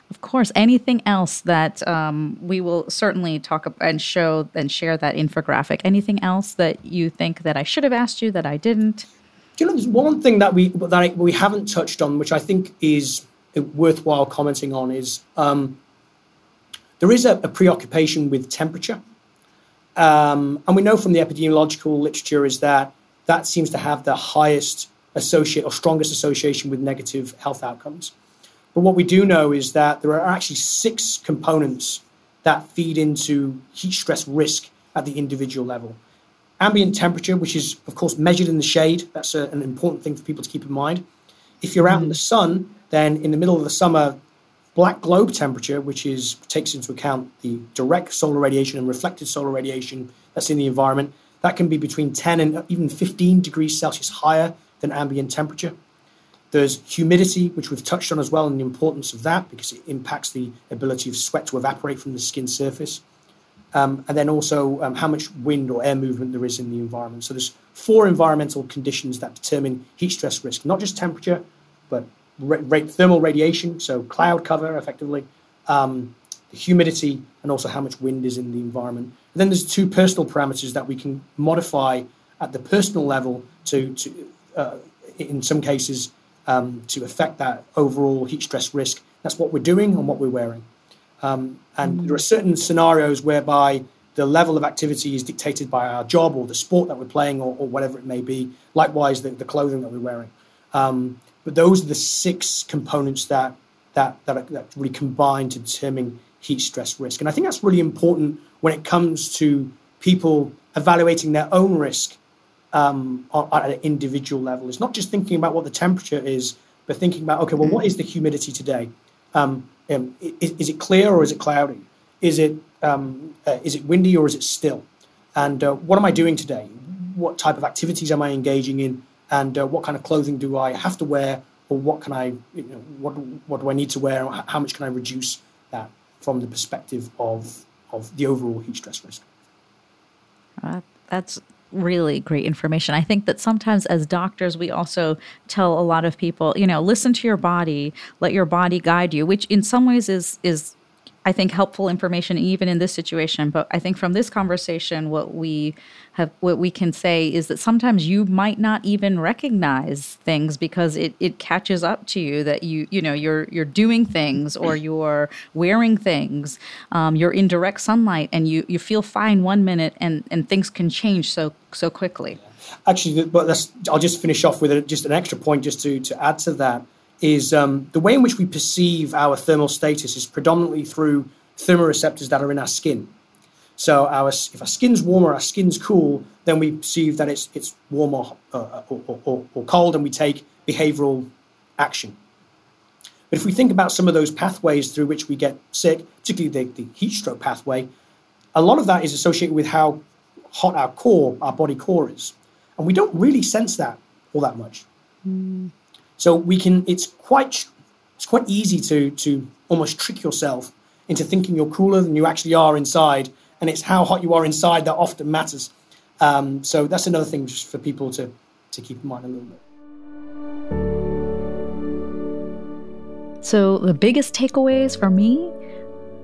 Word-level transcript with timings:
Of 0.10 0.22
course. 0.22 0.51
Anything 0.56 1.01
else 1.06 1.41
that 1.41 1.86
um, 1.88 2.38
we 2.41 2.62
will 2.62 2.89
certainly 2.89 3.39
talk 3.39 3.66
about 3.66 3.88
and 3.88 4.01
show 4.01 4.47
and 4.54 4.72
share 4.72 4.95
that 4.97 5.16
infographic? 5.16 5.82
Anything 5.84 6.22
else 6.24 6.54
that 6.54 6.84
you 6.86 7.10
think 7.10 7.41
that 7.43 7.58
I 7.58 7.64
should 7.64 7.84
have 7.84 7.93
asked 7.93 8.22
you 8.22 8.32
that 8.32 8.45
I 8.45 8.58
didn't? 8.58 9.06
Do 9.58 9.64
you 9.64 9.68
know, 9.68 9.74
there's 9.74 9.88
one 9.88 10.22
thing 10.22 10.39
that 10.39 10.54
we 10.54 10.70
that 10.70 11.18
we 11.18 11.32
haven't 11.32 11.66
touched 11.66 12.01
on, 12.01 12.20
which 12.20 12.32
I 12.32 12.39
think 12.39 12.74
is 12.82 13.26
worthwhile 13.56 14.26
commenting 14.26 14.74
on, 14.74 14.91
is 14.91 15.22
um, 15.38 15.78
there 17.04 17.12
is 17.12 17.26
a, 17.26 17.34
a 17.43 17.49
preoccupation 17.49 18.30
with 18.30 18.49
temperature. 18.49 19.01
Um, 19.97 20.64
and 20.66 20.74
we 20.74 20.82
know 20.82 20.95
from 20.95 21.12
the 21.12 21.20
epidemiological 21.20 21.99
literature 21.99 22.45
is 22.45 22.62
that 22.62 22.93
that 23.26 23.45
seems 23.45 23.70
to 23.72 23.78
have 23.78 24.06
the 24.06 24.16
highest 24.16 24.89
associate 25.14 25.66
or 25.66 25.72
strongest 25.74 26.14
association 26.14 26.72
with 26.72 26.80
negative 26.80 27.36
health 27.39 27.62
outcomes. 27.62 28.14
But 28.74 28.82
what 28.86 28.95
we 28.95 29.04
do 29.04 29.26
know 29.26 29.51
is 29.51 29.74
that 29.74 30.01
there 30.01 30.14
are 30.14 30.26
actually 30.26 30.56
six 30.56 31.18
components 31.18 31.99
that 32.43 32.70
feed 32.70 32.97
into 32.97 33.62
heat 33.74 33.91
stress 33.91 34.26
risk 34.26 34.70
at 34.95 35.04
the 35.04 35.18
individual 35.18 35.66
level. 35.66 35.97
Ambient 36.62 36.95
temperature, 36.95 37.36
which 37.36 37.54
is, 37.54 37.76
of 37.86 37.95
course, 37.95 38.18
measured 38.18 38.47
in 38.47 38.56
the 38.56 38.64
shade, 38.64 39.10
that's 39.12 39.36
a, 39.36 39.49
an 39.49 39.62
important 39.62 40.04
thing 40.04 40.16
for 40.16 40.24
people 40.24 40.41
to 40.41 40.49
keep 40.49 40.64
in 40.64 40.72
mind. 40.72 41.06
If 41.62 41.76
you're 41.76 41.89
out 41.89 41.95
mm-hmm. 41.95 42.04
in 42.04 42.10
the 42.16 42.16
sun, 42.32 42.74
then 42.91 43.18
in 43.18 43.32
the 43.32 43.38
middle 43.38 43.58
of 43.58 43.66
the 43.66 43.70
summer, 43.70 44.18
black 44.76 45.01
globe 45.01 45.32
temperature, 45.34 45.80
which 45.80 46.05
is 46.05 46.36
takes 46.47 46.74
into 46.74 46.91
account 46.91 47.32
the 47.41 47.59
direct 47.74 48.13
solar 48.13 48.39
radiation 48.39 48.80
and 48.80 48.88
reflected 48.88 49.28
solar 49.28 49.49
radiation 49.49 50.11
that's 50.34 50.49
in 50.49 50.57
the 50.57 50.65
environment, 50.65 51.13
that 51.41 51.55
can 51.55 51.67
be 51.67 51.78
between 51.78 52.13
10 52.13 52.39
and 52.39 52.63
even 52.69 52.89
15 52.89 53.41
degrees 53.41 53.80
Celsius 53.80 54.09
higher 54.09 54.53
than 54.80 54.91
ambient 54.91 55.32
temperature. 55.32 55.74
There's 56.51 56.82
humidity, 56.86 57.49
which 57.49 57.71
we've 57.71 57.84
touched 57.84 58.11
on 58.11 58.19
as 58.19 58.32
well, 58.32 58.45
and 58.47 58.59
the 58.59 58.63
importance 58.63 59.13
of 59.13 59.24
that 59.24 59.49
because 59.49 59.74
it 59.74 59.82
impacts 59.88 60.30
the 60.30 60.51
ability 60.69 61.09
of 61.09 61.15
sweat 61.15 61.47
to 61.47 61.57
evaporate 61.57 61.99
from 61.99 62.13
the 62.13 62.19
skin 62.19 62.47
surface. 62.47 63.01
Um, 63.74 64.05
and 64.07 64.15
then 64.15 64.30
also 64.30 64.82
um, 64.84 64.93
how 64.93 65.07
much 65.07 65.32
wind 65.32 65.71
or 65.71 65.84
air 65.84 65.95
movement 65.95 66.32
there 66.32 66.45
is 66.45 66.59
in 66.59 66.69
the 66.69 66.78
environment. 66.78 67.24
So 67.24 67.34
there's 67.34 67.55
four 67.74 68.07
environmental 68.07 68.63
conditions 68.63 69.19
that 69.19 69.34
determine 69.34 69.86
heat 69.95 70.09
stress 70.09 70.45
risk, 70.45 70.63
not 70.63 70.80
just 70.80 70.95
temperature, 70.95 71.43
but 71.89 72.05
ra- 72.39 72.79
thermal 72.81 73.21
radiation, 73.21 73.79
so 73.79 74.03
cloud 74.03 74.43
cover 74.45 74.77
effectively, 74.77 75.25
um, 75.67 76.15
the 76.51 76.57
humidity, 76.57 77.21
and 77.41 77.51
also 77.51 77.67
how 77.69 77.81
much 77.81 77.99
wind 78.01 78.25
is 78.25 78.38
in 78.38 78.51
the 78.51 78.59
environment. 78.59 79.07
And 79.34 79.41
then 79.41 79.49
there's 79.49 79.65
two 79.65 79.88
personal 79.88 80.25
parameters 80.29 80.73
that 80.73 80.88
we 80.88 80.95
can 80.95 81.21
modify 81.38 82.03
at 82.39 82.53
the 82.53 82.59
personal 82.59 83.05
level 83.05 83.43
to, 83.65 83.93
to 83.95 84.31
uh, 84.55 84.75
in 85.17 85.41
some 85.41 85.61
cases, 85.61 86.11
um, 86.47 86.84
to 86.88 87.03
affect 87.03 87.38
that 87.38 87.63
overall 87.75 88.25
heat 88.25 88.43
stress 88.43 88.73
risk. 88.73 89.01
That's 89.21 89.39
what 89.39 89.53
we're 89.53 89.63
doing 89.63 89.93
and 89.93 90.07
what 90.07 90.19
we're 90.19 90.29
wearing. 90.29 90.63
Um, 91.21 91.59
and 91.77 91.93
mm-hmm. 91.93 92.07
there 92.07 92.15
are 92.15 92.19
certain 92.19 92.57
scenarios 92.57 93.21
whereby 93.21 93.86
the 94.15 94.25
level 94.25 94.57
of 94.57 94.63
activity 94.63 95.15
is 95.15 95.23
dictated 95.23 95.71
by 95.71 95.88
our 95.88 96.03
job 96.03 96.36
or 96.36 96.45
the 96.45 96.55
sport 96.55 96.89
that 96.89 96.97
we're 96.97 97.05
playing 97.05 97.41
or, 97.41 97.55
or 97.57 97.67
whatever 97.67 97.97
it 97.97 98.05
may 98.05 98.21
be. 98.21 98.51
Likewise, 98.73 99.21
the, 99.21 99.29
the 99.29 99.45
clothing 99.45 99.81
that 99.81 99.91
we're 99.91 99.99
wearing. 99.99 100.29
Um, 100.73 101.19
but 101.43 101.55
those 101.55 101.83
are 101.83 101.87
the 101.87 101.95
six 101.95 102.63
components 102.63 103.25
that 103.25 103.55
that 103.93 104.17
that, 104.25 104.47
that 104.47 104.65
really 104.75 104.93
combine 104.93 105.49
to 105.49 105.59
determine 105.59 106.19
heat 106.39 106.61
stress 106.61 106.99
risk. 106.99 107.21
And 107.21 107.29
I 107.29 107.31
think 107.31 107.47
that's 107.47 107.63
really 107.63 107.79
important 107.79 108.39
when 108.61 108.73
it 108.73 108.83
comes 108.83 109.33
to 109.37 109.71
people 109.99 110.51
evaluating 110.75 111.31
their 111.31 111.47
own 111.53 111.77
risk 111.77 112.17
um, 112.73 113.27
at 113.33 113.71
an 113.71 113.79
individual 113.83 114.41
level. 114.41 114.67
It's 114.67 114.79
not 114.79 114.93
just 114.93 115.09
thinking 115.09 115.37
about 115.37 115.53
what 115.53 115.63
the 115.63 115.69
temperature 115.69 116.19
is, 116.19 116.55
but 116.85 116.97
thinking 116.97 117.23
about 117.23 117.41
okay, 117.41 117.55
well, 117.55 117.69
what 117.69 117.85
is 117.85 117.97
the 117.97 118.03
humidity 118.03 118.51
today? 118.51 118.89
Um, 119.33 119.69
um, 119.89 120.15
is, 120.21 120.51
is, 120.51 120.69
it 120.69 120.79
clear 120.79 121.09
or 121.09 121.23
is 121.23 121.31
it 121.31 121.39
cloudy? 121.39 121.79
Is 122.21 122.39
it 122.39 122.55
um, 122.81 123.35
uh, 123.45 123.59
is 123.63 123.75
it 123.75 123.85
windy 123.85 124.15
or 124.17 124.25
is 124.25 124.35
it 124.35 124.43
still? 124.43 124.83
And 125.35 125.63
uh, 125.63 125.73
what 125.73 125.97
am 125.97 126.05
I 126.05 126.11
doing 126.11 126.35
today? 126.35 126.65
What 127.15 127.37
type 127.37 127.57
of 127.57 127.63
activities 127.63 128.11
am 128.11 128.21
I 128.21 128.31
engaging 128.31 128.79
in? 128.79 129.03
And 129.34 129.57
uh, 129.57 129.65
what 129.65 129.84
kind 129.84 129.95
of 129.97 130.03
clothing 130.03 130.38
do 130.38 130.57
I 130.57 130.73
have 130.73 130.95
to 130.99 131.05
wear? 131.05 131.41
Or 131.69 131.77
what 131.79 132.01
can 132.01 132.13
I, 132.13 132.25
you 132.53 132.63
know, 132.69 132.81
what 133.03 133.13
what 133.49 133.61
do 133.61 133.69
I 133.71 133.73
need 133.73 133.89
to 133.91 133.99
wear? 133.99 134.19
How 134.53 134.59
much 134.59 134.75
can 134.75 134.86
I 134.86 134.89
reduce 134.89 135.41
that 135.71 135.89
from 136.21 136.39
the 136.39 136.45
perspective 136.45 137.09
of 137.19 137.65
of 137.91 138.15
the 138.15 138.27
overall 138.27 138.59
heat 138.59 138.75
stress 138.75 139.03
risk? 139.03 139.23
Uh, 140.61 140.81
that's 141.09 141.41
really 141.71 142.19
great 142.19 142.45
information. 142.45 142.93
I 142.93 143.01
think 143.01 143.25
that 143.25 143.39
sometimes 143.39 143.88
as 143.88 144.05
doctors, 144.05 144.55
we 144.55 144.69
also 144.69 145.17
tell 145.47 145.79
a 145.79 145.86
lot 145.93 146.05
of 146.05 146.15
people, 146.15 146.53
you 146.55 146.67
know, 146.67 146.79
listen 146.79 147.11
to 147.13 147.27
your 147.27 147.38
body, 147.38 147.91
let 148.19 148.34
your 148.34 148.45
body 148.45 148.79
guide 148.79 149.15
you, 149.15 149.25
which 149.25 149.45
in 149.45 149.63
some 149.63 149.88
ways 149.88 150.09
is 150.09 150.38
is 150.43 150.75
I 151.26 151.32
think 151.32 151.51
helpful 151.51 151.88
information 151.88 152.38
even 152.38 152.67
in 152.67 152.80
this 152.80 152.93
situation. 152.93 153.49
But 153.49 153.67
I 153.71 153.80
think 153.80 153.97
from 153.97 154.13
this 154.13 154.30
conversation, 154.30 155.09
what 155.09 155.34
we 155.34 155.74
have, 156.13 156.30
what 156.41 156.57
we 156.57 156.69
can 156.69 156.91
say 156.91 157.28
is 157.28 157.47
that 157.47 157.59
sometimes 157.59 158.07
you 158.07 158.26
might 158.26 158.59
not 158.59 158.84
even 158.84 159.19
recognize 159.19 160.17
things 160.24 160.57
because 160.57 160.95
it, 160.95 161.15
it 161.19 161.39
catches 161.39 161.84
up 161.84 162.05
to 162.07 162.19
you 162.19 162.43
that 162.43 162.63
you 162.63 162.88
you 162.91 163.01
know 163.01 163.13
you're 163.13 163.45
you're 163.45 163.65
doing 163.65 164.05
things 164.05 164.57
or 164.57 164.76
you're 164.88 165.30
wearing 165.53 165.97
things, 165.97 166.59
um, 166.91 167.15
you're 167.15 167.32
in 167.32 167.47
direct 167.47 167.82
sunlight 167.82 168.30
and 168.32 168.47
you 168.47 168.65
you 168.67 168.80
feel 168.80 169.01
fine 169.01 169.43
one 169.43 169.63
minute 169.63 169.93
and 169.97 170.24
and 170.30 170.49
things 170.49 170.69
can 170.69 170.89
change 170.89 171.32
so 171.32 171.53
so 171.71 171.89
quickly. 171.89 172.38
Actually, 172.88 173.26
but 173.26 173.69
I'll 173.89 173.99
just 173.99 174.21
finish 174.21 174.43
off 174.43 174.61
with 174.61 174.88
just 174.88 175.05
an 175.05 175.11
extra 175.11 175.38
point 175.38 175.63
just 175.63 175.82
to 175.82 175.99
to 176.01 176.24
add 176.24 176.38
to 176.39 176.53
that 176.53 176.86
is 177.24 177.53
um, 177.53 177.89
the 177.93 178.01
way 178.01 178.13
in 178.13 178.21
which 178.21 178.38
we 178.38 178.45
perceive 178.45 179.13
our 179.13 179.38
thermal 179.38 179.69
status 179.69 180.17
is 180.17 180.26
predominantly 180.28 180.84
through 180.84 181.30
thermoreceptors 181.57 182.28
that 182.28 182.41
are 182.41 182.51
in 182.51 182.59
our 182.59 182.67
skin. 182.67 183.07
So 183.78 184.07
our, 184.07 184.28
if 184.28 184.59
our 184.59 184.67
skin's 184.67 185.01
warm 185.01 185.24
or 185.24 185.34
our 185.34 185.39
skin's 185.39 185.78
cool, 185.78 186.26
then 186.43 186.59
we 186.59 186.74
perceive 186.74 187.15
that 187.17 187.30
it's, 187.30 187.49
it's 187.53 187.76
warm 187.89 188.13
or, 188.13 188.36
uh, 188.51 188.82
or, 188.89 189.21
or, 189.24 189.45
or 189.53 189.63
cold 189.63 189.95
and 189.95 190.03
we 190.03 190.09
take 190.09 190.45
behavioral 190.67 191.30
action. 191.80 192.17
But 193.30 193.39
if 193.39 193.45
we 193.45 193.53
think 193.53 193.71
about 193.71 193.93
some 193.93 194.09
of 194.09 194.13
those 194.13 194.30
pathways 194.30 194.91
through 194.91 195.05
which 195.05 195.30
we 195.30 195.38
get 195.38 195.57
sick, 195.71 196.05
particularly 196.17 196.65
the, 196.65 196.84
the 196.84 196.89
heat 196.93 197.13
stroke 197.13 197.39
pathway, 197.39 197.88
a 198.53 198.61
lot 198.61 198.80
of 198.80 198.86
that 198.88 199.05
is 199.05 199.13
associated 199.13 199.55
with 199.55 199.67
how 199.67 200.01
hot 200.51 200.76
our 200.76 200.91
core, 200.91 201.38
our 201.41 201.53
body 201.53 201.74
core 201.74 202.09
is. 202.09 202.34
And 202.78 202.86
we 202.86 202.91
don't 202.91 203.15
really 203.15 203.41
sense 203.41 203.78
that 203.78 203.97
all 204.34 204.41
that 204.41 204.57
much. 204.57 204.84
Mm. 205.26 205.71
So 206.18 206.36
we 206.36 206.57
can. 206.57 206.84
It's 206.88 207.07
quite. 207.07 207.66
It's 208.16 208.26
quite 208.26 208.47
easy 208.47 208.80
to 208.80 209.11
to 209.11 209.47
almost 209.70 209.99
trick 209.99 210.24
yourself 210.24 210.72
into 211.07 211.24
thinking 211.24 211.55
you're 211.55 211.66
cooler 211.70 212.01
than 212.01 212.16
you 212.16 212.26
actually 212.26 212.53
are 212.53 212.78
inside, 212.78 213.30
and 213.59 213.70
it's 213.70 213.82
how 213.82 214.05
hot 214.05 214.24
you 214.24 214.34
are 214.34 214.45
inside 214.45 214.86
that 214.86 214.95
often 214.95 215.30
matters. 215.30 215.72
Um, 216.22 216.64
so 216.64 216.88
that's 216.88 217.07
another 217.07 217.26
thing 217.26 217.47
just 217.47 217.68
for 217.68 217.78
people 217.78 218.11
to 218.11 218.32
to 218.72 218.82
keep 218.82 219.03
in 219.03 219.09
mind 219.09 219.26
a 219.26 219.28
little 219.28 219.43
bit. 219.43 219.59
So 223.45 223.78
the 223.78 223.93
biggest 223.93 224.34
takeaways 224.34 224.97
for 224.97 225.09
me, 225.09 225.51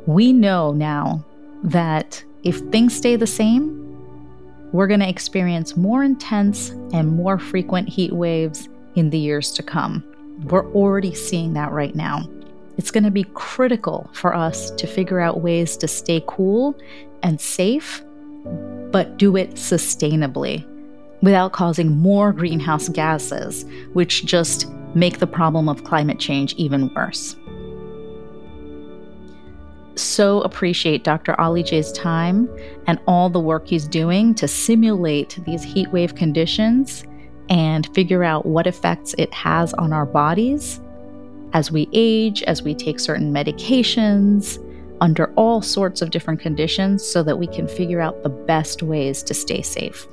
we 0.06 0.32
know 0.32 0.72
now 0.72 1.26
that 1.64 2.24
if 2.44 2.60
things 2.72 2.96
stay 2.96 3.18
the 3.18 3.28
same, 3.28 3.76
we're 4.72 4.88
going 4.88 5.02
to 5.02 5.10
experience 5.10 5.76
more 5.76 6.04
intense 6.04 6.70
and 6.94 7.10
more 7.10 7.38
frequent 7.38 7.90
heat 7.90 8.14
waves 8.14 8.70
in 8.96 9.10
the 9.10 9.18
years 9.18 9.52
to 9.52 9.64
come. 9.64 10.04
We're 10.46 10.72
already 10.74 11.14
seeing 11.14 11.54
that 11.54 11.72
right 11.72 11.96
now. 11.96 12.28
It's 12.78 12.92
going 12.92 13.04
to 13.04 13.12
be 13.12 13.26
critical 13.34 14.10
for 14.14 14.34
us 14.34 14.72
to 14.72 14.88
figure 14.88 15.20
out 15.20 15.42
ways 15.42 15.76
to 15.78 15.88
stay 15.88 16.24
cool 16.28 16.76
and 17.24 17.42
safe, 17.42 18.02
but 18.92 19.18
do 19.18 19.36
it 19.36 19.56
sustainably 19.56 20.66
without 21.22 21.52
causing 21.52 21.98
more 21.98 22.32
greenhouse 22.32 22.88
gases, 22.88 23.66
which 23.94 24.26
just 24.26 24.70
make 24.96 25.20
the 25.20 25.28
problem 25.28 25.68
of 25.68 25.84
climate 25.84 26.20
change 26.20 26.54
even 26.56 26.94
worse. 26.94 27.36
So 29.96 30.40
appreciate 30.42 31.04
Dr. 31.04 31.40
Ollie 31.40 31.64
Jay's 31.64 31.92
time 31.92 32.50
and 32.88 33.00
all 33.06 33.30
the 33.30 33.40
work 33.40 33.68
he's 33.68 33.86
doing 33.86 34.34
to 34.36 34.48
simulate 34.48 35.38
these 35.46 35.64
heat 35.64 35.92
wave 35.92 36.16
conditions 36.16 37.04
and 37.50 37.94
figure 37.94 38.24
out 38.24 38.46
what 38.46 38.68
effects 38.68 39.16
it 39.18 39.34
has 39.34 39.74
on 39.74 39.92
our 39.92 40.06
bodies 40.06 40.80
as 41.54 41.72
we 41.72 41.90
age, 41.94 42.44
as 42.44 42.62
we 42.62 42.76
take 42.76 43.00
certain 43.00 43.34
medications, 43.34 44.64
under 45.02 45.34
all 45.34 45.62
sorts 45.62 46.02
of 46.02 46.12
different 46.12 46.40
conditions, 46.40 47.04
so 47.04 47.24
that 47.24 47.40
we 47.40 47.48
can 47.48 47.68
figure 47.68 48.02
out 48.02 48.22
the 48.22 48.30
best 48.30 48.84
ways 48.84 49.24
to 49.24 49.34
stay 49.34 49.62
safe. 49.62 50.08